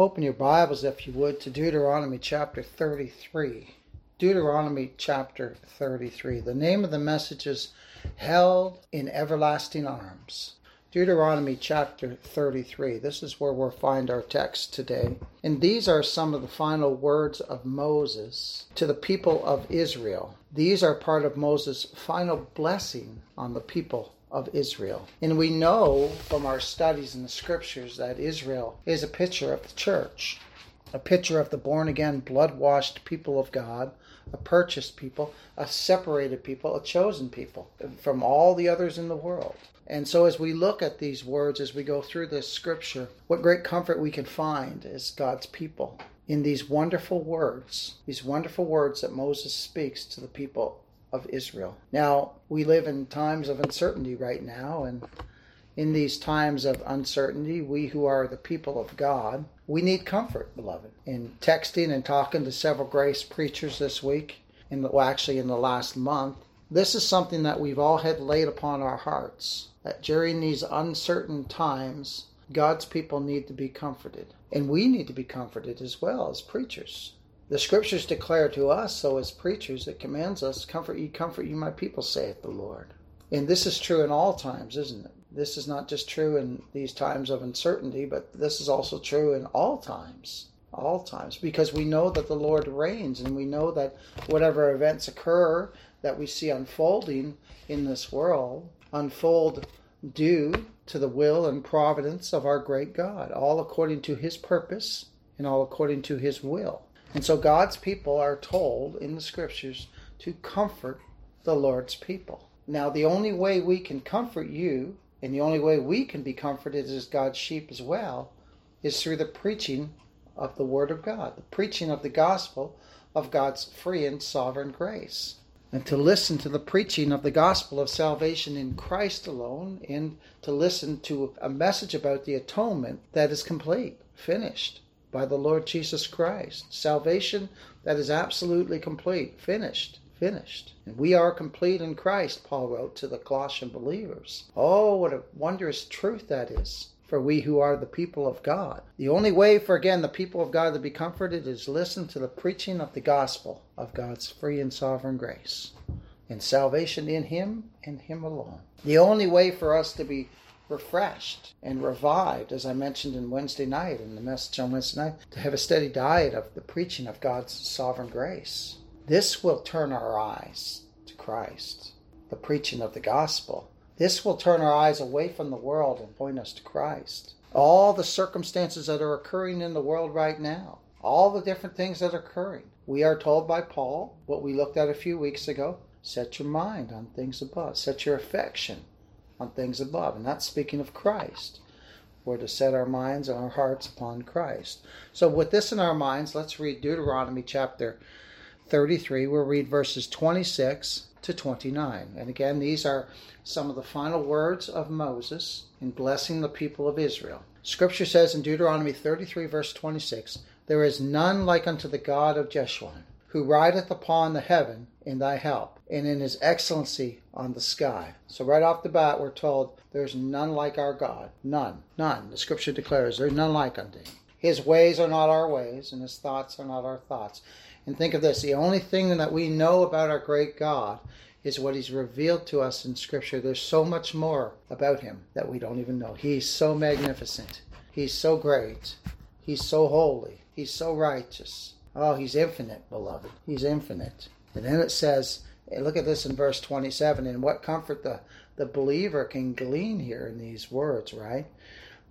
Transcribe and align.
Open 0.00 0.22
your 0.22 0.32
Bibles, 0.32 0.82
if 0.82 1.06
you 1.06 1.12
would, 1.12 1.40
to 1.40 1.50
Deuteronomy 1.50 2.16
chapter 2.16 2.62
33. 2.62 3.74
Deuteronomy 4.18 4.92
chapter 4.96 5.56
33. 5.78 6.40
The 6.40 6.54
name 6.54 6.84
of 6.84 6.90
the 6.90 6.98
message 6.98 7.46
is 7.46 7.74
Held 8.16 8.78
in 8.92 9.10
Everlasting 9.10 9.86
Arms. 9.86 10.54
Deuteronomy 10.90 11.54
chapter 11.54 12.14
33. 12.14 12.96
This 12.96 13.22
is 13.22 13.38
where 13.38 13.52
we'll 13.52 13.70
find 13.70 14.08
our 14.10 14.22
text 14.22 14.72
today. 14.72 15.18
And 15.44 15.60
these 15.60 15.86
are 15.86 16.02
some 16.02 16.32
of 16.32 16.40
the 16.40 16.48
final 16.48 16.94
words 16.94 17.42
of 17.42 17.66
Moses 17.66 18.68
to 18.76 18.86
the 18.86 18.94
people 18.94 19.44
of 19.44 19.70
Israel. 19.70 20.34
These 20.50 20.82
are 20.82 20.94
part 20.94 21.26
of 21.26 21.36
Moses' 21.36 21.84
final 21.94 22.48
blessing 22.54 23.20
on 23.36 23.52
the 23.52 23.60
people 23.60 24.14
of 24.30 24.48
Israel. 24.52 25.08
And 25.20 25.36
we 25.36 25.50
know 25.50 26.08
from 26.28 26.46
our 26.46 26.60
studies 26.60 27.14
in 27.14 27.22
the 27.22 27.28
scriptures 27.28 27.96
that 27.96 28.18
Israel 28.18 28.80
is 28.86 29.02
a 29.02 29.08
picture 29.08 29.52
of 29.52 29.62
the 29.62 29.74
church, 29.74 30.38
a 30.92 30.98
picture 30.98 31.40
of 31.40 31.50
the 31.50 31.56
born 31.56 31.88
again, 31.88 32.20
blood 32.20 32.58
washed 32.58 33.04
people 33.04 33.38
of 33.38 33.52
God, 33.52 33.92
a 34.32 34.36
purchased 34.36 34.96
people, 34.96 35.34
a 35.56 35.66
separated 35.66 36.44
people, 36.44 36.76
a 36.76 36.82
chosen 36.82 37.28
people 37.28 37.70
from 38.00 38.22
all 38.22 38.54
the 38.54 38.68
others 38.68 38.98
in 38.98 39.08
the 39.08 39.16
world. 39.16 39.56
And 39.86 40.06
so, 40.06 40.24
as 40.24 40.38
we 40.38 40.52
look 40.52 40.82
at 40.82 40.98
these 40.98 41.24
words, 41.24 41.58
as 41.58 41.74
we 41.74 41.82
go 41.82 42.00
through 42.00 42.28
this 42.28 42.48
scripture, 42.48 43.08
what 43.26 43.42
great 43.42 43.64
comfort 43.64 43.98
we 43.98 44.12
can 44.12 44.24
find 44.24 44.86
as 44.86 45.10
God's 45.10 45.46
people 45.46 45.98
in 46.28 46.44
these 46.44 46.68
wonderful 46.68 47.20
words, 47.20 47.96
these 48.06 48.22
wonderful 48.22 48.64
words 48.64 49.00
that 49.00 49.12
Moses 49.12 49.52
speaks 49.52 50.04
to 50.04 50.20
the 50.20 50.28
people 50.28 50.80
of 51.12 51.26
Israel. 51.28 51.76
Now, 51.92 52.32
we 52.48 52.64
live 52.64 52.86
in 52.86 53.06
times 53.06 53.48
of 53.48 53.60
uncertainty 53.60 54.14
right 54.14 54.42
now, 54.42 54.84
and 54.84 55.06
in 55.76 55.92
these 55.92 56.18
times 56.18 56.64
of 56.64 56.82
uncertainty, 56.86 57.60
we 57.62 57.86
who 57.86 58.04
are 58.04 58.26
the 58.26 58.36
people 58.36 58.80
of 58.80 58.96
God, 58.96 59.44
we 59.66 59.82
need 59.82 60.04
comfort, 60.04 60.54
beloved. 60.56 60.90
In 61.06 61.36
texting 61.40 61.92
and 61.92 62.04
talking 62.04 62.44
to 62.44 62.52
several 62.52 62.86
grace 62.86 63.22
preachers 63.22 63.78
this 63.78 64.02
week, 64.02 64.42
the, 64.70 64.88
well, 64.88 65.08
actually 65.08 65.38
in 65.38 65.48
the 65.48 65.56
last 65.56 65.96
month, 65.96 66.36
this 66.70 66.94
is 66.94 67.06
something 67.06 67.42
that 67.42 67.58
we've 67.58 67.78
all 67.78 67.98
had 67.98 68.20
laid 68.20 68.46
upon 68.46 68.82
our 68.82 68.96
hearts. 68.96 69.68
That 69.82 70.02
during 70.02 70.40
these 70.40 70.62
uncertain 70.62 71.44
times, 71.44 72.26
God's 72.52 72.84
people 72.84 73.20
need 73.20 73.46
to 73.46 73.52
be 73.52 73.68
comforted. 73.68 74.34
And 74.52 74.68
we 74.68 74.86
need 74.86 75.06
to 75.06 75.12
be 75.12 75.24
comforted 75.24 75.80
as 75.80 76.02
well 76.02 76.30
as 76.30 76.42
preachers. 76.42 77.14
The 77.50 77.58
scriptures 77.58 78.06
declare 78.06 78.48
to 78.50 78.68
us, 78.68 78.94
so 78.94 79.18
as 79.18 79.32
preachers, 79.32 79.88
it 79.88 79.98
commands 79.98 80.44
us, 80.44 80.64
Comfort 80.64 80.98
ye, 80.98 81.08
comfort 81.08 81.46
ye, 81.46 81.54
my 81.54 81.72
people, 81.72 82.00
saith 82.00 82.42
the 82.42 82.48
Lord. 82.48 82.94
And 83.32 83.48
this 83.48 83.66
is 83.66 83.80
true 83.80 84.04
in 84.04 84.12
all 84.12 84.34
times, 84.34 84.76
isn't 84.76 85.04
it? 85.04 85.10
This 85.32 85.56
is 85.56 85.66
not 85.66 85.88
just 85.88 86.08
true 86.08 86.36
in 86.36 86.62
these 86.72 86.92
times 86.92 87.28
of 87.28 87.42
uncertainty, 87.42 88.04
but 88.04 88.32
this 88.32 88.60
is 88.60 88.68
also 88.68 89.00
true 89.00 89.34
in 89.34 89.46
all 89.46 89.78
times. 89.78 90.50
All 90.72 91.02
times. 91.02 91.38
Because 91.38 91.72
we 91.72 91.84
know 91.84 92.08
that 92.10 92.28
the 92.28 92.36
Lord 92.36 92.68
reigns, 92.68 93.20
and 93.20 93.34
we 93.34 93.46
know 93.46 93.72
that 93.72 93.96
whatever 94.28 94.72
events 94.72 95.08
occur 95.08 95.72
that 96.02 96.16
we 96.16 96.26
see 96.26 96.50
unfolding 96.50 97.36
in 97.68 97.84
this 97.84 98.12
world 98.12 98.68
unfold 98.92 99.66
due 100.14 100.66
to 100.86 101.00
the 101.00 101.08
will 101.08 101.46
and 101.46 101.64
providence 101.64 102.32
of 102.32 102.46
our 102.46 102.60
great 102.60 102.94
God, 102.94 103.32
all 103.32 103.58
according 103.58 104.02
to 104.02 104.14
his 104.14 104.36
purpose 104.36 105.06
and 105.36 105.48
all 105.48 105.62
according 105.62 106.02
to 106.02 106.16
his 106.16 106.44
will. 106.44 106.82
And 107.12 107.24
so 107.24 107.36
God's 107.36 107.76
people 107.76 108.16
are 108.16 108.36
told 108.36 108.96
in 108.96 109.16
the 109.16 109.20
scriptures 109.20 109.88
to 110.20 110.32
comfort 110.34 111.00
the 111.42 111.56
Lord's 111.56 111.96
people. 111.96 112.48
Now, 112.66 112.88
the 112.88 113.04
only 113.04 113.32
way 113.32 113.60
we 113.60 113.80
can 113.80 114.00
comfort 114.00 114.48
you, 114.48 114.96
and 115.20 115.34
the 115.34 115.40
only 115.40 115.58
way 115.58 115.78
we 115.80 116.04
can 116.04 116.22
be 116.22 116.32
comforted 116.32 116.86
as 116.86 117.06
God's 117.06 117.36
sheep 117.36 117.68
as 117.70 117.82
well, 117.82 118.32
is 118.82 119.02
through 119.02 119.16
the 119.16 119.24
preaching 119.24 119.92
of 120.36 120.56
the 120.56 120.64
Word 120.64 120.90
of 120.90 121.02
God, 121.02 121.36
the 121.36 121.42
preaching 121.42 121.90
of 121.90 122.02
the 122.02 122.08
gospel 122.08 122.78
of 123.14 123.32
God's 123.32 123.64
free 123.64 124.06
and 124.06 124.22
sovereign 124.22 124.70
grace. 124.70 125.36
And 125.72 125.84
to 125.86 125.96
listen 125.96 126.38
to 126.38 126.48
the 126.48 126.60
preaching 126.60 127.10
of 127.10 127.22
the 127.22 127.30
gospel 127.30 127.80
of 127.80 127.88
salvation 127.88 128.56
in 128.56 128.74
Christ 128.74 129.26
alone, 129.26 129.84
and 129.88 130.16
to 130.42 130.52
listen 130.52 131.00
to 131.00 131.34
a 131.40 131.48
message 131.48 131.94
about 131.94 132.24
the 132.24 132.34
atonement 132.34 133.00
that 133.12 133.32
is 133.32 133.42
complete, 133.42 134.00
finished 134.14 134.80
by 135.10 135.26
the 135.26 135.38
Lord 135.38 135.66
Jesus 135.66 136.06
Christ. 136.06 136.72
Salvation 136.72 137.48
that 137.84 137.96
is 137.96 138.10
absolutely 138.10 138.78
complete, 138.78 139.40
finished, 139.40 139.98
finished. 140.18 140.74
And 140.86 140.96
we 140.96 141.14
are 141.14 141.32
complete 141.32 141.80
in 141.80 141.94
Christ, 141.94 142.44
Paul 142.44 142.68
wrote 142.68 142.96
to 142.96 143.08
the 143.08 143.18
Colossian 143.18 143.70
believers. 143.70 144.44
Oh, 144.56 144.96
what 144.96 145.12
a 145.12 145.22
wondrous 145.34 145.84
truth 145.84 146.28
that 146.28 146.50
is 146.50 146.88
for 147.10 147.20
we 147.20 147.40
who 147.40 147.58
are 147.58 147.76
the 147.76 147.86
people 147.86 148.28
of 148.28 148.40
God. 148.44 148.82
The 148.96 149.08
only 149.08 149.32
way 149.32 149.58
for, 149.58 149.74
again, 149.74 150.00
the 150.00 150.08
people 150.08 150.40
of 150.40 150.52
God 150.52 150.74
to 150.74 150.78
be 150.78 150.90
comforted 150.90 151.44
is 151.44 151.66
listen 151.66 152.06
to 152.06 152.20
the 152.20 152.28
preaching 152.28 152.80
of 152.80 152.92
the 152.92 153.00
gospel 153.00 153.62
of 153.76 153.92
God's 153.92 154.28
free 154.30 154.60
and 154.60 154.72
sovereign 154.72 155.16
grace 155.16 155.72
and 156.28 156.40
salvation 156.40 157.08
in 157.08 157.24
Him 157.24 157.64
and 157.82 158.00
Him 158.00 158.22
alone. 158.22 158.60
The 158.84 158.98
only 158.98 159.26
way 159.26 159.50
for 159.50 159.76
us 159.76 159.92
to 159.94 160.04
be 160.04 160.28
refreshed 160.70 161.54
and 161.62 161.82
revived, 161.82 162.52
as 162.52 162.64
I 162.64 162.72
mentioned 162.72 163.16
in 163.16 163.28
Wednesday 163.28 163.66
night, 163.66 164.00
in 164.00 164.14
the 164.14 164.20
message 164.20 164.58
on 164.60 164.70
Wednesday 164.70 165.00
night, 165.00 165.14
to 165.32 165.40
have 165.40 165.52
a 165.52 165.58
steady 165.58 165.88
diet 165.88 166.32
of 166.32 166.54
the 166.54 166.60
preaching 166.60 167.08
of 167.08 167.20
God's 167.20 167.52
sovereign 167.52 168.08
grace. 168.08 168.76
This 169.06 169.42
will 169.42 169.60
turn 169.60 169.92
our 169.92 170.18
eyes 170.18 170.82
to 171.06 171.14
Christ, 171.14 171.92
the 172.28 172.36
preaching 172.36 172.80
of 172.80 172.94
the 172.94 173.00
gospel. 173.00 173.68
This 173.96 174.24
will 174.24 174.36
turn 174.36 174.60
our 174.60 174.72
eyes 174.72 175.00
away 175.00 175.28
from 175.28 175.50
the 175.50 175.56
world 175.56 176.00
and 176.00 176.16
point 176.16 176.38
us 176.38 176.52
to 176.52 176.62
Christ. 176.62 177.34
All 177.52 177.92
the 177.92 178.04
circumstances 178.04 178.86
that 178.86 179.02
are 179.02 179.14
occurring 179.14 179.60
in 179.60 179.74
the 179.74 179.82
world 179.82 180.14
right 180.14 180.38
now, 180.38 180.78
all 181.02 181.30
the 181.30 181.42
different 181.42 181.76
things 181.76 181.98
that 181.98 182.14
are 182.14 182.18
occurring. 182.18 182.62
We 182.86 183.02
are 183.02 183.18
told 183.18 183.48
by 183.48 183.62
Paul, 183.62 184.16
what 184.26 184.42
we 184.42 184.52
looked 184.52 184.76
at 184.76 184.88
a 184.88 184.94
few 184.94 185.18
weeks 185.18 185.48
ago, 185.48 185.78
set 186.02 186.38
your 186.38 186.48
mind 186.48 186.92
on 186.92 187.06
things 187.06 187.42
above, 187.42 187.76
set 187.76 188.06
your 188.06 188.14
affection 188.14 188.84
on 189.40 189.50
things 189.50 189.80
above. 189.80 190.14
And 190.14 190.24
that's 190.24 190.44
speaking 190.44 190.78
of 190.78 190.94
Christ. 190.94 191.58
We're 192.24 192.36
to 192.36 192.48
set 192.48 192.74
our 192.74 192.86
minds 192.86 193.28
and 193.28 193.38
our 193.38 193.48
hearts 193.48 193.88
upon 193.88 194.22
Christ. 194.22 194.86
So, 195.12 195.26
with 195.28 195.50
this 195.50 195.72
in 195.72 195.80
our 195.80 195.94
minds, 195.94 196.34
let's 196.34 196.60
read 196.60 196.82
Deuteronomy 196.82 197.42
chapter 197.42 197.98
33. 198.68 199.26
We'll 199.26 199.44
read 199.44 199.68
verses 199.68 200.06
26 200.06 201.06
to 201.22 201.34
29. 201.34 202.14
And 202.16 202.28
again, 202.28 202.58
these 202.58 202.84
are 202.84 203.08
some 203.42 203.70
of 203.70 203.76
the 203.76 203.82
final 203.82 204.22
words 204.22 204.68
of 204.68 204.90
Moses 204.90 205.64
in 205.80 205.90
blessing 205.90 206.40
the 206.40 206.48
people 206.48 206.86
of 206.86 206.98
Israel. 206.98 207.42
Scripture 207.62 208.06
says 208.06 208.34
in 208.34 208.42
Deuteronomy 208.42 208.92
33, 208.92 209.46
verse 209.46 209.72
26, 209.72 210.38
There 210.66 210.84
is 210.84 211.00
none 211.00 211.44
like 211.44 211.66
unto 211.66 211.88
the 211.88 211.98
God 211.98 212.38
of 212.38 212.48
Jeshurun, 212.48 213.02
who 213.30 213.44
rideth 213.44 213.90
upon 213.90 214.32
the 214.32 214.40
heaven 214.40 214.86
in 215.06 215.18
thy 215.18 215.36
help, 215.36 215.78
and 215.90 216.06
in 216.06 216.20
his 216.20 216.36
excellency 216.42 217.20
on 217.32 217.52
the 217.52 217.60
sky. 217.60 218.14
So, 218.26 218.44
right 218.44 218.62
off 218.62 218.82
the 218.82 218.88
bat, 218.88 219.20
we're 219.20 219.30
told 219.30 219.80
there's 219.92 220.14
none 220.14 220.52
like 220.52 220.78
our 220.78 220.92
God. 220.92 221.30
None. 221.42 221.82
None. 221.96 222.30
The 222.30 222.36
scripture 222.36 222.72
declares 222.72 223.18
there's 223.18 223.32
none 223.32 223.52
like 223.52 223.78
unto 223.78 223.98
him. 223.98 224.12
His 224.36 224.64
ways 224.64 224.98
are 224.98 225.08
not 225.08 225.28
our 225.28 225.48
ways, 225.48 225.92
and 225.92 226.02
his 226.02 226.18
thoughts 226.18 226.58
are 226.58 226.64
not 226.64 226.84
our 226.84 226.98
thoughts. 226.98 227.42
And 227.86 227.96
think 227.96 228.14
of 228.14 228.22
this 228.22 228.42
the 228.42 228.54
only 228.54 228.78
thing 228.78 229.16
that 229.16 229.32
we 229.32 229.48
know 229.48 229.82
about 229.82 230.10
our 230.10 230.18
great 230.18 230.56
God 230.58 230.98
is 231.42 231.58
what 231.58 231.74
he's 231.74 231.90
revealed 231.90 232.46
to 232.48 232.60
us 232.60 232.84
in 232.84 232.94
scripture. 232.96 233.40
There's 233.40 233.60
so 233.60 233.84
much 233.84 234.14
more 234.14 234.52
about 234.68 235.00
him 235.00 235.22
that 235.34 235.48
we 235.48 235.58
don't 235.58 235.80
even 235.80 235.98
know. 235.98 236.14
He's 236.14 236.48
so 236.48 236.74
magnificent. 236.74 237.62
He's 237.92 238.12
so 238.12 238.36
great. 238.36 238.96
He's 239.40 239.64
so 239.64 239.88
holy. 239.88 240.42
He's 240.54 240.70
so 240.70 240.94
righteous. 240.94 241.74
Oh, 242.02 242.14
he's 242.14 242.34
infinite, 242.34 242.88
beloved. 242.88 243.30
He's 243.44 243.62
infinite. 243.62 244.30
And 244.54 244.64
then 244.64 244.80
it 244.80 244.90
says, 244.90 245.40
look 245.70 245.98
at 245.98 246.06
this 246.06 246.24
in 246.24 246.34
verse 246.34 246.58
27, 246.58 247.26
and 247.26 247.42
what 247.42 247.62
comfort 247.62 248.02
the, 248.02 248.20
the 248.56 248.64
believer 248.64 249.26
can 249.26 249.52
glean 249.52 250.00
here 250.00 250.26
in 250.26 250.38
these 250.38 250.70
words, 250.70 251.12
right? 251.12 251.44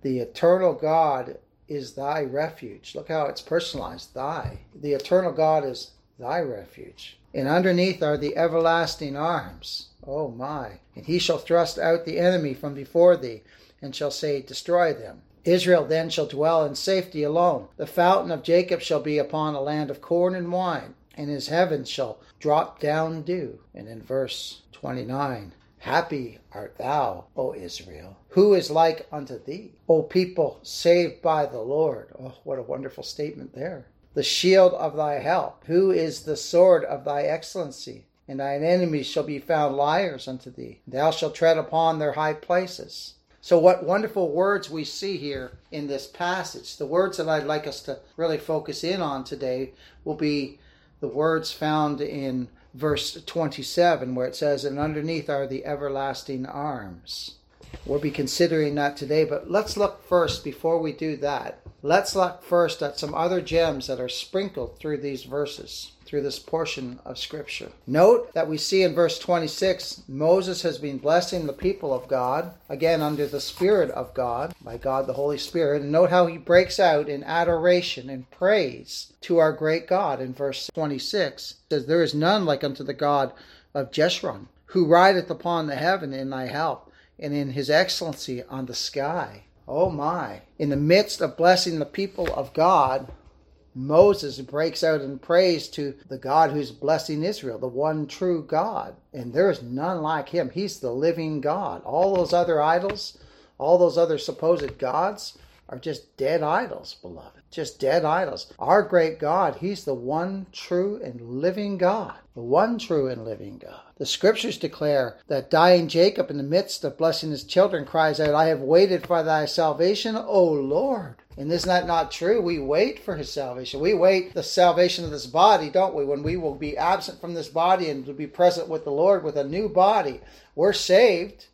The 0.02 0.20
eternal 0.20 0.74
God 0.74 1.38
is 1.66 1.94
thy 1.94 2.22
refuge. 2.22 2.94
Look 2.94 3.08
how 3.08 3.26
it's 3.26 3.42
personalized, 3.42 4.14
thy. 4.14 4.60
The 4.80 4.92
eternal 4.92 5.32
God 5.32 5.64
is 5.64 5.90
thy 6.20 6.38
refuge. 6.38 7.18
And 7.34 7.48
underneath 7.48 8.00
are 8.00 8.16
the 8.16 8.36
everlasting 8.36 9.16
arms. 9.16 9.88
Oh 10.06 10.30
my. 10.30 10.78
And 10.94 11.06
he 11.06 11.18
shall 11.18 11.38
thrust 11.38 11.80
out 11.80 12.04
the 12.04 12.20
enemy 12.20 12.54
from 12.54 12.74
before 12.74 13.16
thee, 13.16 13.42
and 13.82 13.92
shall 13.96 14.12
say, 14.12 14.40
Destroy 14.40 14.94
them. 14.94 15.22
Israel 15.44 15.84
then 15.84 16.10
shall 16.10 16.26
dwell 16.26 16.64
in 16.64 16.74
safety 16.74 17.22
alone. 17.22 17.68
The 17.76 17.86
fountain 17.86 18.30
of 18.30 18.42
Jacob 18.42 18.80
shall 18.80 19.00
be 19.00 19.18
upon 19.18 19.54
a 19.54 19.60
land 19.60 19.90
of 19.90 20.00
corn 20.00 20.34
and 20.34 20.52
wine 20.52 20.94
and 21.20 21.28
his 21.28 21.48
heavens 21.48 21.86
shall 21.86 22.18
drop 22.38 22.80
down 22.80 23.20
dew. 23.20 23.58
And 23.74 23.88
in 23.88 24.02
verse 24.02 24.62
29, 24.72 25.52
Happy 25.80 26.38
art 26.52 26.78
thou, 26.78 27.26
O 27.36 27.52
Israel. 27.54 28.16
Who 28.30 28.54
is 28.54 28.70
like 28.70 29.06
unto 29.12 29.38
thee, 29.38 29.74
O 29.86 30.02
people 30.02 30.60
saved 30.62 31.20
by 31.20 31.44
the 31.44 31.60
Lord? 31.60 32.08
Oh, 32.18 32.38
what 32.44 32.58
a 32.58 32.62
wonderful 32.62 33.02
statement 33.02 33.54
there. 33.54 33.86
The 34.14 34.22
shield 34.22 34.72
of 34.72 34.96
thy 34.96 35.18
help. 35.18 35.64
Who 35.66 35.90
is 35.90 36.22
the 36.22 36.36
sword 36.36 36.84
of 36.84 37.04
thy 37.04 37.24
excellency? 37.24 38.06
And 38.26 38.40
thine 38.40 38.62
enemies 38.62 39.06
shall 39.06 39.24
be 39.24 39.38
found 39.38 39.76
liars 39.76 40.26
unto 40.26 40.50
thee. 40.50 40.80
Thou 40.86 41.10
shalt 41.10 41.34
tread 41.34 41.58
upon 41.58 41.98
their 41.98 42.12
high 42.12 42.34
places. 42.34 43.14
So, 43.42 43.58
what 43.58 43.84
wonderful 43.84 44.30
words 44.30 44.68
we 44.68 44.84
see 44.84 45.16
here 45.16 45.52
in 45.70 45.86
this 45.86 46.06
passage. 46.06 46.76
The 46.76 46.86
words 46.86 47.16
that 47.16 47.28
I'd 47.28 47.44
like 47.44 47.66
us 47.66 47.80
to 47.82 48.00
really 48.16 48.36
focus 48.36 48.84
in 48.84 49.00
on 49.00 49.24
today 49.24 49.72
will 50.04 50.14
be 50.14 50.58
the 51.00 51.08
words 51.08 51.50
found 51.50 52.02
in 52.02 52.48
verse 52.74 53.14
27, 53.24 54.14
where 54.14 54.26
it 54.26 54.36
says, 54.36 54.64
And 54.64 54.78
underneath 54.78 55.30
are 55.30 55.46
the 55.46 55.64
everlasting 55.64 56.44
arms. 56.44 57.36
We'll 57.86 57.98
be 57.98 58.10
considering 58.10 58.74
that 58.74 58.98
today, 58.98 59.24
but 59.24 59.50
let's 59.50 59.76
look 59.76 60.04
first, 60.06 60.44
before 60.44 60.78
we 60.78 60.92
do 60.92 61.16
that, 61.18 61.60
let's 61.82 62.14
look 62.14 62.42
first 62.42 62.82
at 62.82 62.98
some 62.98 63.14
other 63.14 63.40
gems 63.40 63.86
that 63.86 64.00
are 64.00 64.08
sprinkled 64.08 64.78
through 64.78 64.98
these 64.98 65.24
verses 65.24 65.92
through 66.10 66.22
this 66.22 66.40
portion 66.40 66.98
of 67.04 67.16
Scripture. 67.16 67.70
Note 67.86 68.34
that 68.34 68.48
we 68.48 68.58
see 68.58 68.82
in 68.82 68.96
verse 68.96 69.16
26 69.16 70.02
Moses 70.08 70.62
has 70.62 70.76
been 70.76 70.98
blessing 70.98 71.46
the 71.46 71.52
people 71.52 71.94
of 71.94 72.08
God, 72.08 72.52
again 72.68 73.00
under 73.00 73.28
the 73.28 73.40
Spirit 73.40 73.92
of 73.92 74.12
God, 74.12 74.52
by 74.60 74.76
God 74.76 75.06
the 75.06 75.12
Holy 75.12 75.38
Spirit. 75.38 75.82
And 75.82 75.92
note 75.92 76.10
how 76.10 76.26
he 76.26 76.36
breaks 76.36 76.80
out 76.80 77.08
in 77.08 77.22
adoration 77.22 78.10
and 78.10 78.28
praise 78.28 79.12
to 79.20 79.38
our 79.38 79.52
great 79.52 79.86
God 79.86 80.20
in 80.20 80.34
verse 80.34 80.68
26. 80.74 81.52
It 81.52 81.56
says, 81.70 81.86
There 81.86 82.02
is 82.02 82.12
none 82.12 82.44
like 82.44 82.64
unto 82.64 82.82
the 82.82 82.92
God 82.92 83.32
of 83.72 83.92
Jeshurun, 83.92 84.48
who 84.66 84.88
rideth 84.88 85.30
upon 85.30 85.68
the 85.68 85.76
heaven 85.76 86.12
in 86.12 86.30
thy 86.30 86.46
help, 86.46 86.90
and 87.20 87.32
in 87.32 87.50
his 87.50 87.70
excellency 87.70 88.42
on 88.42 88.66
the 88.66 88.74
sky. 88.74 89.44
Oh 89.68 89.90
my. 89.90 90.42
In 90.58 90.70
the 90.70 90.76
midst 90.76 91.20
of 91.20 91.36
blessing 91.36 91.78
the 91.78 91.86
people 91.86 92.26
of 92.34 92.52
God, 92.52 93.12
Moses 93.74 94.40
breaks 94.40 94.82
out 94.82 95.00
in 95.00 95.18
praise 95.18 95.68
to 95.68 95.94
the 96.08 96.18
God 96.18 96.50
who's 96.50 96.72
blessing 96.72 97.22
Israel, 97.22 97.58
the 97.58 97.68
one 97.68 98.06
true 98.06 98.42
God. 98.42 98.96
And 99.12 99.32
there 99.32 99.50
is 99.50 99.62
none 99.62 100.02
like 100.02 100.28
him. 100.30 100.50
He's 100.50 100.80
the 100.80 100.92
living 100.92 101.40
God. 101.40 101.82
All 101.84 102.16
those 102.16 102.32
other 102.32 102.60
idols, 102.60 103.18
all 103.58 103.78
those 103.78 103.96
other 103.96 104.18
supposed 104.18 104.78
gods 104.78 105.38
are 105.68 105.78
just 105.78 106.16
dead 106.16 106.42
idols, 106.42 106.96
beloved. 107.00 107.39
Just 107.50 107.80
dead 107.80 108.04
idols. 108.04 108.52
Our 108.58 108.82
great 108.82 109.18
God, 109.18 109.56
He's 109.56 109.84
the 109.84 109.94
one 109.94 110.46
true 110.52 111.00
and 111.02 111.20
living 111.20 111.78
God. 111.78 112.14
The 112.34 112.42
one 112.42 112.78
true 112.78 113.08
and 113.08 113.24
living 113.24 113.58
God. 113.58 113.80
The 113.96 114.06
scriptures 114.06 114.56
declare 114.56 115.18
that 115.26 115.50
dying 115.50 115.88
Jacob, 115.88 116.30
in 116.30 116.36
the 116.36 116.42
midst 116.42 116.84
of 116.84 116.96
blessing 116.96 117.32
his 117.32 117.44
children, 117.44 117.84
cries 117.84 118.20
out, 118.20 118.34
I 118.34 118.46
have 118.46 118.60
waited 118.60 119.06
for 119.06 119.22
thy 119.22 119.46
salvation, 119.46 120.16
O 120.16 120.44
Lord. 120.44 121.16
And 121.36 121.50
isn't 121.50 121.68
that 121.68 121.86
not 121.86 122.10
true? 122.10 122.40
We 122.40 122.58
wait 122.58 122.98
for 123.00 123.16
his 123.16 123.32
salvation. 123.32 123.80
We 123.80 123.94
wait 123.94 124.32
the 124.32 124.42
salvation 124.42 125.04
of 125.04 125.10
this 125.10 125.26
body, 125.26 125.70
don't 125.70 125.94
we? 125.94 126.04
When 126.04 126.22
we 126.22 126.36
will 126.36 126.54
be 126.54 126.76
absent 126.76 127.20
from 127.20 127.34
this 127.34 127.48
body 127.48 127.90
and 127.90 128.06
to 128.06 128.12
be 128.12 128.26
present 128.26 128.68
with 128.68 128.84
the 128.84 128.90
Lord 128.92 129.24
with 129.24 129.36
a 129.36 129.44
new 129.44 129.68
body. 129.68 130.20
We're 130.54 130.72
saved, 130.72 131.46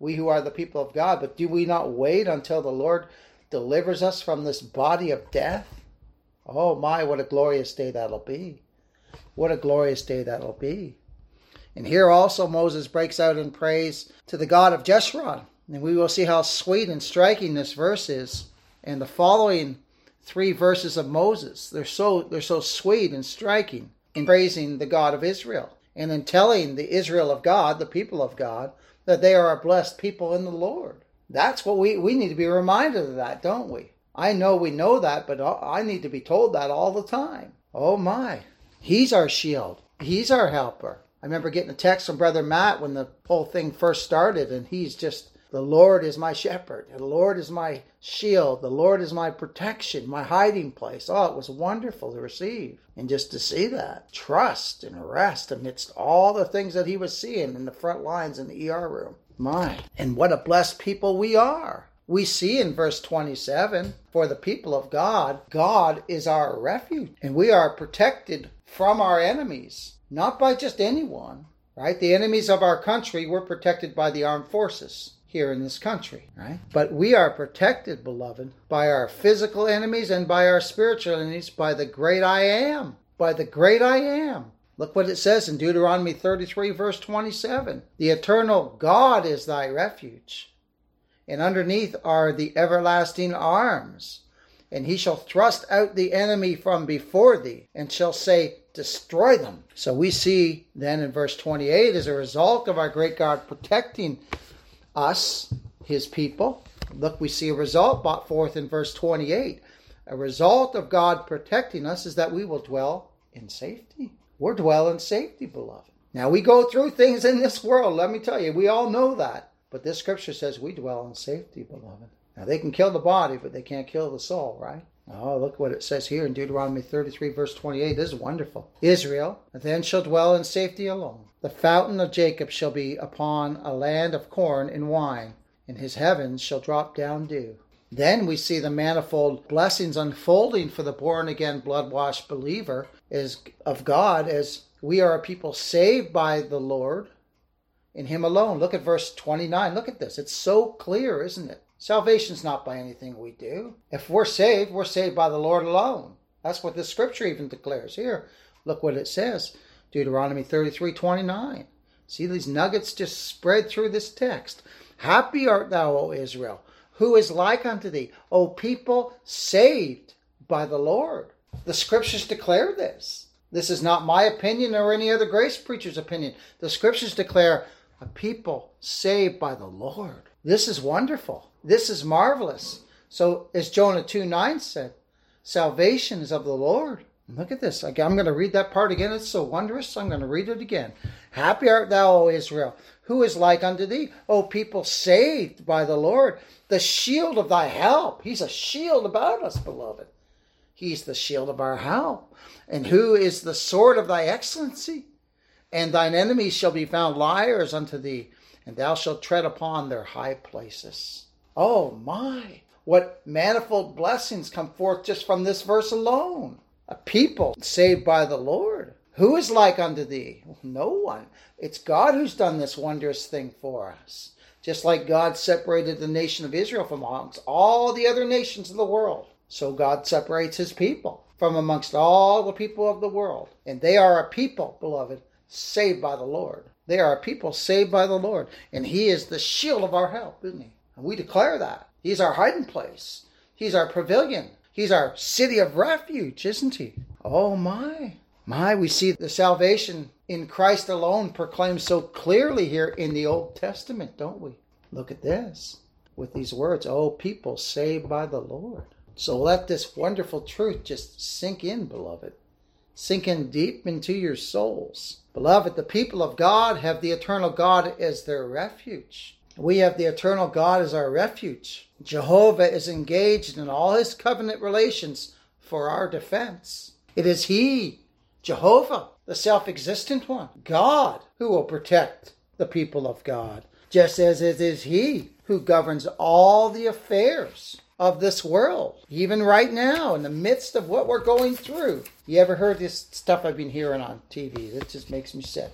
we 0.00 0.16
who 0.16 0.28
are 0.28 0.42
the 0.42 0.50
people 0.50 0.80
of 0.80 0.92
God, 0.92 1.20
but 1.20 1.36
do 1.36 1.48
we 1.48 1.64
not 1.64 1.92
wait 1.92 2.26
until 2.26 2.62
the 2.62 2.70
Lord 2.70 3.06
delivers 3.50 4.02
us 4.02 4.20
from 4.22 4.44
this 4.44 4.62
body 4.62 5.10
of 5.10 5.30
death? 5.30 5.66
Oh 6.46 6.74
my, 6.76 7.04
what 7.04 7.20
a 7.20 7.24
glorious 7.24 7.74
day 7.74 7.90
that'll 7.90 8.20
be. 8.20 8.62
What 9.34 9.52
a 9.52 9.56
glorious 9.56 10.02
day 10.02 10.22
that'll 10.22 10.52
be. 10.52 10.96
And 11.74 11.86
here 11.86 12.08
also 12.08 12.46
Moses 12.46 12.88
breaks 12.88 13.20
out 13.20 13.36
in 13.36 13.50
praise 13.50 14.12
to 14.26 14.36
the 14.36 14.46
God 14.46 14.72
of 14.72 14.82
Jeshurun. 14.82 15.42
And 15.68 15.82
we 15.82 15.96
will 15.96 16.08
see 16.08 16.24
how 16.24 16.42
sweet 16.42 16.88
and 16.88 17.02
striking 17.02 17.54
this 17.54 17.72
verse 17.72 18.08
is 18.08 18.46
and 18.84 19.00
the 19.00 19.06
following 19.06 19.78
three 20.22 20.52
verses 20.52 20.96
of 20.96 21.08
Moses. 21.08 21.68
They're 21.68 21.84
so 21.84 22.22
they're 22.22 22.40
so 22.40 22.60
sweet 22.60 23.12
and 23.12 23.26
striking 23.26 23.90
in 24.14 24.26
praising 24.26 24.78
the 24.78 24.86
God 24.86 25.12
of 25.12 25.24
Israel 25.24 25.76
and 25.94 26.12
in 26.12 26.24
telling 26.24 26.76
the 26.76 26.94
Israel 26.94 27.30
of 27.30 27.42
God, 27.42 27.78
the 27.78 27.86
people 27.86 28.22
of 28.22 28.36
God, 28.36 28.72
that 29.06 29.22
they 29.22 29.34
are 29.34 29.50
a 29.50 29.62
blessed 29.62 29.98
people 29.98 30.34
in 30.34 30.44
the 30.44 30.50
Lord. 30.50 31.04
That's 31.28 31.64
what 31.64 31.78
we 31.78 31.98
we 31.98 32.14
need 32.14 32.28
to 32.28 32.34
be 32.34 32.46
reminded 32.46 33.04
of 33.04 33.16
that, 33.16 33.42
don't 33.42 33.68
we? 33.68 33.92
I 34.14 34.32
know 34.32 34.56
we 34.56 34.70
know 34.70 35.00
that, 35.00 35.26
but 35.26 35.40
I 35.40 35.82
need 35.82 36.02
to 36.02 36.08
be 36.08 36.20
told 36.20 36.54
that 36.54 36.70
all 36.70 36.92
the 36.92 37.02
time. 37.02 37.52
Oh 37.74 37.96
my. 37.96 38.40
He's 38.80 39.12
our 39.12 39.28
shield. 39.28 39.82
He's 40.00 40.30
our 40.30 40.48
helper. 40.48 41.00
I 41.22 41.26
remember 41.26 41.50
getting 41.50 41.70
a 41.70 41.74
text 41.74 42.06
from 42.06 42.16
Brother 42.16 42.42
Matt 42.42 42.80
when 42.80 42.94
the 42.94 43.08
whole 43.26 43.44
thing 43.44 43.72
first 43.72 44.04
started, 44.04 44.52
and 44.52 44.66
he's 44.68 44.94
just 44.94 45.30
the 45.50 45.60
Lord 45.60 46.04
is 46.04 46.18
my 46.18 46.32
shepherd. 46.32 46.88
The 46.90 47.04
Lord 47.04 47.38
is 47.38 47.50
my 47.50 47.82
shield. 48.00 48.62
The 48.62 48.70
Lord 48.70 49.00
is 49.00 49.12
my 49.12 49.30
protection, 49.30 50.08
my 50.08 50.22
hiding 50.22 50.72
place. 50.72 51.08
Oh, 51.08 51.24
it 51.26 51.36
was 51.36 51.48
wonderful 51.48 52.12
to 52.12 52.20
receive 52.20 52.78
and 52.96 53.08
just 53.08 53.30
to 53.30 53.38
see 53.38 53.66
that. 53.68 54.12
Trust 54.12 54.84
and 54.84 55.08
rest 55.08 55.52
amidst 55.52 55.90
all 55.96 56.32
the 56.32 56.44
things 56.44 56.74
that 56.74 56.86
he 56.86 56.96
was 56.96 57.16
seeing 57.16 57.54
in 57.54 57.64
the 57.64 57.72
front 57.72 58.02
lines 58.02 58.38
in 58.38 58.48
the 58.48 58.70
ER 58.70 58.88
room. 58.88 59.14
My, 59.38 59.78
and 59.98 60.16
what 60.16 60.32
a 60.32 60.36
blessed 60.38 60.78
people 60.78 61.18
we 61.18 61.36
are. 61.36 61.88
We 62.06 62.24
see 62.24 62.60
in 62.60 62.74
verse 62.74 63.00
27 63.00 63.94
for 64.12 64.26
the 64.26 64.36
people 64.36 64.74
of 64.74 64.90
God, 64.90 65.40
God 65.50 66.02
is 66.06 66.26
our 66.26 66.58
refuge, 66.58 67.10
and 67.20 67.34
we 67.34 67.50
are 67.50 67.74
protected 67.74 68.50
from 68.64 69.00
our 69.00 69.20
enemies, 69.20 69.94
not 70.10 70.38
by 70.38 70.54
just 70.54 70.80
anyone, 70.80 71.46
right? 71.76 71.98
The 71.98 72.14
enemies 72.14 72.48
of 72.48 72.62
our 72.62 72.80
country 72.80 73.26
were 73.26 73.40
protected 73.40 73.94
by 73.94 74.10
the 74.10 74.24
armed 74.24 74.46
forces 74.46 75.14
here 75.26 75.52
in 75.52 75.60
this 75.60 75.78
country, 75.78 76.30
right? 76.36 76.60
But 76.72 76.92
we 76.92 77.14
are 77.14 77.30
protected, 77.30 78.04
beloved, 78.04 78.52
by 78.68 78.88
our 78.88 79.08
physical 79.08 79.66
enemies 79.66 80.10
and 80.10 80.26
by 80.26 80.46
our 80.46 80.60
spiritual 80.60 81.16
enemies 81.16 81.50
by 81.50 81.74
the 81.74 81.86
great 81.86 82.22
I 82.22 82.42
am. 82.42 82.96
By 83.18 83.32
the 83.32 83.44
great 83.44 83.82
I 83.82 83.98
am. 83.98 84.52
Look 84.78 84.94
what 84.94 85.08
it 85.08 85.16
says 85.16 85.48
in 85.48 85.56
Deuteronomy 85.56 86.12
33, 86.12 86.70
verse 86.70 87.00
27. 87.00 87.82
The 87.96 88.10
eternal 88.10 88.76
God 88.78 89.24
is 89.24 89.46
thy 89.46 89.68
refuge, 89.68 90.54
and 91.26 91.40
underneath 91.40 91.96
are 92.04 92.32
the 92.32 92.56
everlasting 92.56 93.32
arms. 93.32 94.20
And 94.70 94.86
he 94.86 94.96
shall 94.96 95.16
thrust 95.16 95.64
out 95.70 95.94
the 95.94 96.12
enemy 96.12 96.56
from 96.56 96.84
before 96.84 97.38
thee, 97.38 97.68
and 97.74 97.90
shall 97.90 98.12
say, 98.12 98.56
Destroy 98.74 99.38
them. 99.38 99.64
So 99.74 99.94
we 99.94 100.10
see 100.10 100.66
then 100.74 101.00
in 101.00 101.10
verse 101.10 101.34
28, 101.36 101.94
as 101.94 102.06
a 102.06 102.12
result 102.12 102.68
of 102.68 102.76
our 102.76 102.90
great 102.90 103.16
God 103.16 103.48
protecting 103.48 104.18
us, 104.94 105.54
his 105.86 106.06
people. 106.06 106.64
Look, 106.92 107.18
we 107.18 107.28
see 107.28 107.48
a 107.48 107.54
result 107.54 108.02
brought 108.02 108.28
forth 108.28 108.56
in 108.56 108.68
verse 108.68 108.92
28. 108.92 109.62
A 110.08 110.16
result 110.16 110.74
of 110.74 110.90
God 110.90 111.26
protecting 111.26 111.86
us 111.86 112.04
is 112.04 112.16
that 112.16 112.32
we 112.32 112.44
will 112.44 112.58
dwell 112.58 113.12
in 113.32 113.48
safety. 113.48 114.12
We're 114.38 114.54
dwell 114.54 114.88
in 114.88 114.98
safety, 114.98 115.46
beloved. 115.46 115.90
Now 116.12 116.28
we 116.28 116.40
go 116.40 116.64
through 116.64 116.90
things 116.90 117.24
in 117.24 117.38
this 117.38 117.64
world, 117.64 117.94
let 117.94 118.10
me 118.10 118.18
tell 118.18 118.40
you, 118.40 118.52
we 118.52 118.68
all 118.68 118.90
know 118.90 119.14
that. 119.14 119.52
But 119.70 119.82
this 119.82 119.98
scripture 119.98 120.32
says 120.32 120.58
we 120.58 120.72
dwell 120.72 121.06
in 121.06 121.14
safety, 121.14 121.62
beloved. 121.62 122.08
Now 122.36 122.44
they 122.44 122.58
can 122.58 122.70
kill 122.70 122.90
the 122.90 122.98
body, 122.98 123.36
but 123.36 123.52
they 123.52 123.62
can't 123.62 123.86
kill 123.86 124.10
the 124.10 124.20
soul, 124.20 124.58
right? 124.60 124.84
Oh, 125.10 125.38
look 125.38 125.58
what 125.58 125.72
it 125.72 125.82
says 125.82 126.08
here 126.08 126.26
in 126.26 126.32
Deuteronomy 126.32 126.82
33, 126.82 127.30
verse 127.30 127.54
28. 127.54 127.94
This 127.94 128.12
is 128.12 128.18
wonderful. 128.18 128.70
Israel 128.82 129.40
then 129.52 129.82
shall 129.82 130.02
dwell 130.02 130.34
in 130.34 130.44
safety 130.44 130.86
alone. 130.86 131.24
The 131.42 131.48
fountain 131.48 132.00
of 132.00 132.12
Jacob 132.12 132.50
shall 132.50 132.72
be 132.72 132.96
upon 132.96 133.56
a 133.62 133.72
land 133.72 134.14
of 134.14 134.30
corn 134.30 134.68
and 134.68 134.88
wine, 134.88 135.34
and 135.68 135.78
his 135.78 135.94
heavens 135.94 136.42
shall 136.42 136.60
drop 136.60 136.96
down 136.96 137.26
dew. 137.26 137.56
Then 137.92 138.26
we 138.26 138.36
see 138.36 138.58
the 138.58 138.68
manifold 138.68 139.46
blessings 139.46 139.96
unfolding 139.96 140.70
for 140.70 140.82
the 140.82 140.92
born 140.92 141.28
again, 141.28 141.60
blood 141.60 141.92
washed 141.92 142.28
believer 142.28 142.88
is 143.10 143.38
of 143.64 143.84
God 143.84 144.28
as 144.28 144.62
we 144.82 145.00
are 145.00 145.14
a 145.14 145.22
people 145.22 145.52
saved 145.52 146.12
by 146.12 146.40
the 146.40 146.60
Lord 146.60 147.08
in 147.94 148.06
Him 148.06 148.24
alone. 148.24 148.58
Look 148.58 148.74
at 148.74 148.82
verse 148.82 149.14
29. 149.14 149.74
Look 149.74 149.88
at 149.88 149.98
this. 149.98 150.18
It's 150.18 150.32
so 150.32 150.66
clear, 150.66 151.22
isn't 151.22 151.50
it? 151.50 151.62
Salvation's 151.78 152.44
not 152.44 152.64
by 152.64 152.78
anything 152.78 153.18
we 153.18 153.32
do. 153.32 153.74
If 153.90 154.08
we're 154.08 154.24
saved, 154.24 154.70
we're 154.70 154.84
saved 154.84 155.14
by 155.14 155.28
the 155.28 155.38
Lord 155.38 155.64
alone. 155.64 156.14
That's 156.42 156.62
what 156.62 156.74
the 156.76 156.84
scripture 156.84 157.26
even 157.26 157.48
declares 157.48 157.96
here. 157.96 158.28
Look 158.64 158.82
what 158.82 158.96
it 158.96 159.08
says. 159.08 159.56
Deuteronomy 159.92 160.42
33 160.42 160.92
29. 160.92 161.66
See 162.06 162.26
these 162.26 162.46
nuggets 162.46 162.92
just 162.92 163.26
spread 163.26 163.68
through 163.68 163.90
this 163.90 164.12
text. 164.12 164.62
Happy 164.98 165.48
art 165.48 165.70
thou, 165.70 165.96
O 165.96 166.12
Israel, 166.12 166.62
who 166.92 167.16
is 167.16 167.30
like 167.30 167.66
unto 167.66 167.90
thee, 167.90 168.12
O 168.30 168.48
people 168.48 169.16
saved 169.24 170.14
by 170.46 170.66
the 170.66 170.78
Lord. 170.78 171.30
The 171.64 171.74
scriptures 171.74 172.26
declare 172.26 172.74
this. 172.74 173.26
This 173.52 173.70
is 173.70 173.82
not 173.82 174.04
my 174.04 174.24
opinion 174.24 174.74
or 174.74 174.92
any 174.92 175.10
other 175.10 175.26
grace 175.26 175.56
preacher's 175.56 175.98
opinion. 175.98 176.34
The 176.60 176.70
scriptures 176.70 177.14
declare 177.14 177.66
a 178.00 178.06
people 178.06 178.72
saved 178.80 179.38
by 179.38 179.54
the 179.54 179.66
Lord. 179.66 180.22
This 180.44 180.68
is 180.68 180.80
wonderful. 180.80 181.50
This 181.64 181.88
is 181.88 182.04
marvelous. 182.04 182.82
So, 183.08 183.48
as 183.54 183.70
Jonah 183.70 184.02
2 184.02 184.24
9 184.24 184.60
said, 184.60 184.94
salvation 185.42 186.20
is 186.20 186.32
of 186.32 186.44
the 186.44 186.52
Lord. 186.52 187.04
Look 187.28 187.50
at 187.50 187.60
this. 187.60 187.82
I'm 187.82 187.94
going 187.94 188.24
to 188.26 188.32
read 188.32 188.52
that 188.52 188.70
part 188.70 188.92
again. 188.92 189.12
It's 189.12 189.28
so 189.28 189.42
wondrous. 189.42 189.96
I'm 189.96 190.08
going 190.08 190.20
to 190.20 190.26
read 190.26 190.48
it 190.48 190.60
again. 190.60 190.92
Happy 191.32 191.68
art 191.68 191.90
thou, 191.90 192.14
O 192.14 192.28
Israel, 192.28 192.76
who 193.02 193.24
is 193.24 193.36
like 193.36 193.64
unto 193.64 193.84
thee, 193.86 194.12
O 194.28 194.44
people 194.44 194.84
saved 194.84 195.66
by 195.66 195.84
the 195.84 195.96
Lord, 195.96 196.38
the 196.68 196.78
shield 196.78 197.38
of 197.38 197.48
thy 197.48 197.66
help. 197.66 198.22
He's 198.22 198.40
a 198.40 198.48
shield 198.48 199.06
about 199.06 199.42
us, 199.42 199.56
beloved. 199.56 200.06
He's 200.76 201.04
the 201.04 201.14
shield 201.14 201.48
of 201.48 201.58
our 201.58 201.78
help. 201.78 202.34
And 202.68 202.86
who 202.86 203.14
is 203.14 203.40
the 203.40 203.54
sword 203.54 203.96
of 203.96 204.08
thy 204.08 204.26
excellency? 204.26 205.06
And 205.72 205.90
thine 205.90 206.14
enemies 206.14 206.52
shall 206.52 206.70
be 206.70 206.84
found 206.84 207.16
liars 207.16 207.72
unto 207.72 207.96
thee, 207.96 208.28
and 208.66 208.76
thou 208.76 208.94
shalt 208.94 209.22
tread 209.22 209.46
upon 209.46 209.88
their 209.88 210.04
high 210.04 210.34
places. 210.34 211.28
Oh 211.56 211.92
my, 211.92 212.60
what 212.84 213.22
manifold 213.24 213.96
blessings 213.96 214.50
come 214.50 214.68
forth 214.68 215.02
just 215.02 215.24
from 215.24 215.44
this 215.44 215.62
verse 215.62 215.92
alone. 215.92 216.58
A 216.88 216.94
people 216.94 217.56
saved 217.58 218.04
by 218.04 218.26
the 218.26 218.36
Lord. 218.36 218.96
Who 219.12 219.34
is 219.36 219.50
like 219.50 219.78
unto 219.78 220.04
thee? 220.04 220.44
No 220.62 220.90
one. 220.90 221.24
It's 221.56 221.78
God 221.78 222.12
who's 222.12 222.34
done 222.34 222.58
this 222.58 222.76
wondrous 222.76 223.24
thing 223.26 223.54
for 223.62 223.96
us. 224.04 224.32
Just 224.60 224.84
like 224.84 225.06
God 225.06 225.38
separated 225.38 226.00
the 226.00 226.06
nation 226.06 226.44
of 226.44 226.54
Israel 226.54 226.84
from 226.84 227.02
amongst 227.02 227.42
all 227.46 227.94
the 227.94 228.06
other 228.06 228.26
nations 228.26 228.70
of 228.70 228.76
the 228.76 228.84
world, 228.84 229.28
so 229.48 229.72
God 229.72 230.06
separates 230.06 230.56
his 230.56 230.72
people 230.72 231.24
from 231.38 231.56
amongst 231.56 231.94
all 231.94 232.42
the 232.42 232.52
people 232.52 232.88
of 232.90 233.00
the 233.00 233.08
world. 233.08 233.48
And 233.64 233.80
they 233.80 233.96
are 233.96 234.20
a 234.20 234.28
people, 234.28 234.76
beloved, 234.80 235.22
saved 235.48 236.00
by 236.00 236.16
the 236.16 236.24
Lord. 236.24 236.64
They 236.86 236.98
are 236.98 237.16
a 237.16 237.20
people 237.20 237.52
saved 237.52 237.90
by 237.90 238.06
the 238.06 238.18
Lord. 238.18 238.48
And 238.72 238.86
he 238.86 239.08
is 239.08 239.26
the 239.26 239.38
shield 239.38 239.82
of 239.82 239.94
our 239.94 240.10
help, 240.10 240.44
isn't 240.44 240.60
he? 240.60 240.72
And 240.96 241.04
we 241.04 241.16
declare 241.16 241.58
that. 241.58 241.88
He's 242.02 242.20
our 242.20 242.34
hiding 242.34 242.64
place. 242.64 243.26
He's 243.54 243.74
our 243.74 243.86
pavilion. 243.86 244.50
He's 244.72 244.92
our 244.92 245.16
city 245.16 245.58
of 245.58 245.76
refuge, 245.76 246.44
isn't 246.46 246.76
he? 246.76 246.94
Oh 247.24 247.56
my. 247.56 248.16
My, 248.44 248.74
we 248.74 248.88
see 248.88 249.12
the 249.12 249.28
salvation 249.28 250.10
in 250.28 250.46
Christ 250.46 250.88
alone 250.88 251.30
proclaimed 251.30 251.82
so 251.82 252.00
clearly 252.00 252.68
here 252.68 252.88
in 252.88 253.12
the 253.12 253.26
Old 253.26 253.56
Testament, 253.56 254.16
don't 254.16 254.40
we? 254.40 254.52
Look 254.92 255.10
at 255.10 255.22
this 255.22 255.78
with 256.14 256.32
these 256.32 256.52
words, 256.52 256.86
Oh, 256.86 257.10
people 257.10 257.56
saved 257.56 258.08
by 258.08 258.26
the 258.26 258.40
Lord. 258.40 258.84
So 259.16 259.36
let 259.38 259.66
this 259.66 259.96
wonderful 259.96 260.42
truth 260.42 260.84
just 260.84 261.20
sink 261.20 261.64
in, 261.64 261.86
beloved. 261.86 262.34
Sink 262.94 263.26
in 263.26 263.50
deep 263.50 263.86
into 263.86 264.12
your 264.12 264.36
souls. 264.36 265.18
Beloved, 265.32 265.74
the 265.74 265.82
people 265.82 266.22
of 266.22 266.36
God 266.36 266.78
have 266.78 267.00
the 267.00 267.10
eternal 267.10 267.50
God 267.50 267.98
as 267.98 268.24
their 268.24 268.46
refuge. 268.46 269.38
We 269.56 269.78
have 269.78 269.96
the 269.96 270.04
eternal 270.04 270.48
God 270.48 270.82
as 270.82 270.94
our 270.94 271.10
refuge. 271.10 271.88
Jehovah 272.02 272.70
is 272.70 272.88
engaged 272.88 273.56
in 273.56 273.68
all 273.68 273.94
his 273.94 274.14
covenant 274.14 274.60
relations 274.60 275.34
for 275.58 275.88
our 275.88 276.08
defense. 276.08 276.92
It 277.16 277.26
is 277.26 277.46
he 277.46 278.00
Jehovah, 278.46 279.08
the 279.26 279.34
self 279.34 279.66
existent 279.66 280.28
one, 280.28 280.50
God, 280.62 281.20
who 281.40 281.48
will 281.48 281.64
protect 281.64 282.34
the 282.58 282.66
people 282.66 283.08
of 283.08 283.24
God, 283.24 283.64
just 283.90 284.20
as 284.20 284.40
it 284.40 284.60
is 284.60 284.84
He 284.84 285.30
who 285.46 285.58
governs 285.58 286.06
all 286.06 286.70
the 286.70 286.86
affairs 286.86 287.80
of 287.98 288.20
this 288.20 288.44
world, 288.44 289.04
even 289.08 289.42
right 289.42 289.72
now, 289.72 290.14
in 290.14 290.22
the 290.22 290.30
midst 290.30 290.76
of 290.76 290.88
what 290.88 291.06
we're 291.06 291.24
going 291.24 291.56
through. 291.56 292.04
You 292.26 292.38
ever 292.40 292.56
heard 292.56 292.78
this 292.78 293.06
stuff 293.10 293.44
I've 293.44 293.56
been 293.56 293.70
hearing 293.70 294.00
on 294.00 294.22
TV? 294.30 294.74
It 294.74 294.88
just 294.88 295.10
makes 295.10 295.34
me 295.34 295.42
sick. 295.42 295.72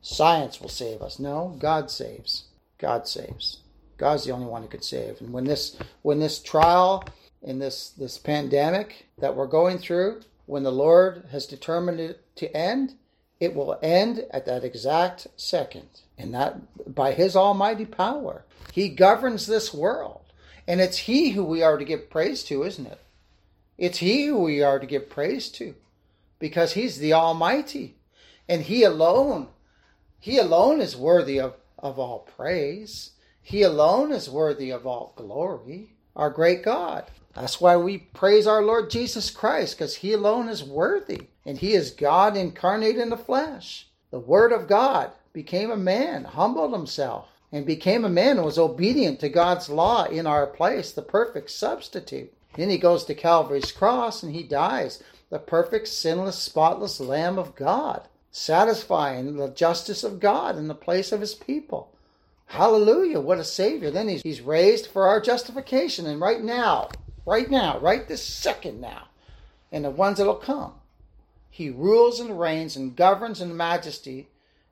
Science 0.00 0.60
will 0.60 0.68
save 0.68 1.02
us. 1.02 1.18
No, 1.18 1.56
God 1.58 1.90
saves. 1.90 2.44
God 2.78 3.08
saves. 3.08 3.58
God's 3.96 4.24
the 4.24 4.30
only 4.30 4.46
one 4.46 4.62
who 4.62 4.68
can 4.68 4.82
save. 4.82 5.20
And 5.20 5.32
when 5.32 5.44
this 5.44 5.76
when 6.02 6.20
this 6.20 6.40
trial 6.40 7.04
and 7.42 7.60
this 7.60 7.90
this 7.90 8.16
pandemic 8.16 9.06
that 9.18 9.34
we're 9.34 9.48
going 9.48 9.78
through 9.78 10.22
when 10.46 10.62
the 10.62 10.72
Lord 10.72 11.24
has 11.30 11.46
determined 11.46 12.00
it 12.00 12.24
to 12.36 12.56
end, 12.56 12.94
it 13.40 13.54
will 13.54 13.78
end 13.82 14.24
at 14.30 14.46
that 14.46 14.64
exact 14.64 15.26
second. 15.36 15.88
And 16.16 16.32
that 16.34 16.94
by 16.94 17.12
his 17.12 17.36
almighty 17.36 17.84
power. 17.84 18.44
He 18.72 18.88
governs 18.88 19.46
this 19.46 19.74
world. 19.74 20.20
And 20.68 20.80
it's 20.80 20.98
he 20.98 21.30
who 21.30 21.42
we 21.42 21.62
are 21.62 21.78
to 21.78 21.84
give 21.84 22.10
praise 22.10 22.44
to, 22.44 22.62
isn't 22.62 22.86
it? 22.86 23.00
It's 23.76 23.98
he 23.98 24.26
who 24.26 24.42
we 24.42 24.62
are 24.62 24.78
to 24.78 24.86
give 24.86 25.10
praise 25.10 25.48
to. 25.52 25.74
Because 26.38 26.74
he's 26.74 26.98
the 26.98 27.14
Almighty. 27.14 27.96
And 28.48 28.62
he 28.62 28.84
alone, 28.84 29.48
he 30.20 30.38
alone 30.38 30.80
is 30.80 30.96
worthy 30.96 31.40
of, 31.40 31.54
of 31.78 31.98
all 31.98 32.28
praise. 32.36 33.12
He 33.40 33.62
alone 33.62 34.12
is 34.12 34.30
worthy 34.30 34.70
of 34.70 34.86
all 34.86 35.14
glory. 35.16 35.94
Our 36.14 36.30
great 36.30 36.62
God. 36.62 37.06
That's 37.34 37.60
why 37.60 37.76
we 37.76 37.98
praise 37.98 38.46
our 38.46 38.62
Lord 38.62 38.90
Jesus 38.90 39.30
Christ, 39.30 39.78
because 39.78 39.96
He 39.96 40.12
alone 40.12 40.48
is 40.48 40.64
worthy, 40.64 41.28
and 41.46 41.56
He 41.56 41.72
is 41.74 41.92
God 41.92 42.36
incarnate 42.36 42.98
in 42.98 43.10
the 43.10 43.16
flesh. 43.16 43.86
The 44.10 44.18
Word 44.18 44.50
of 44.50 44.66
God 44.66 45.12
became 45.32 45.70
a 45.70 45.76
man, 45.76 46.24
humbled 46.24 46.72
Himself, 46.72 47.28
and 47.50 47.64
became 47.64 48.04
a 48.04 48.10
man 48.10 48.36
and 48.36 48.44
was 48.44 48.58
obedient 48.58 49.20
to 49.20 49.28
God's 49.28 49.68
law 49.68 50.04
in 50.04 50.26
our 50.26 50.46
place, 50.46 50.92
the 50.92 51.02
perfect 51.02 51.50
substitute. 51.50 52.32
Then 52.54 52.70
He 52.70 52.78
goes 52.78 53.04
to 53.04 53.14
Calvary's 53.14 53.72
cross 53.72 54.22
and 54.22 54.34
He 54.34 54.42
dies, 54.42 55.02
the 55.30 55.38
perfect, 55.38 55.88
sinless, 55.88 56.38
spotless 56.38 57.00
Lamb 57.00 57.38
of 57.38 57.54
God, 57.54 58.08
satisfying 58.30 59.36
the 59.36 59.48
justice 59.48 60.04
of 60.04 60.20
God 60.20 60.56
in 60.56 60.68
the 60.68 60.74
place 60.74 61.12
of 61.12 61.20
His 61.20 61.34
people. 61.34 61.92
Hallelujah, 62.48 63.20
what 63.20 63.38
a 63.38 63.44
Savior. 63.44 63.90
Then 63.90 64.08
he's, 64.08 64.22
he's 64.22 64.40
raised 64.40 64.86
for 64.86 65.06
our 65.06 65.20
justification. 65.20 66.06
And 66.06 66.18
right 66.18 66.42
now, 66.42 66.88
right 67.26 67.50
now, 67.50 67.78
right 67.78 68.08
this 68.08 68.24
second 68.24 68.80
now, 68.80 69.08
and 69.70 69.84
the 69.84 69.90
ones 69.90 70.16
that'll 70.16 70.34
come. 70.34 70.72
He 71.50 71.68
rules 71.68 72.20
and 72.20 72.40
reigns 72.40 72.74
and 72.74 72.96
governs 72.96 73.42
in 73.42 73.56
majesty 73.56 74.28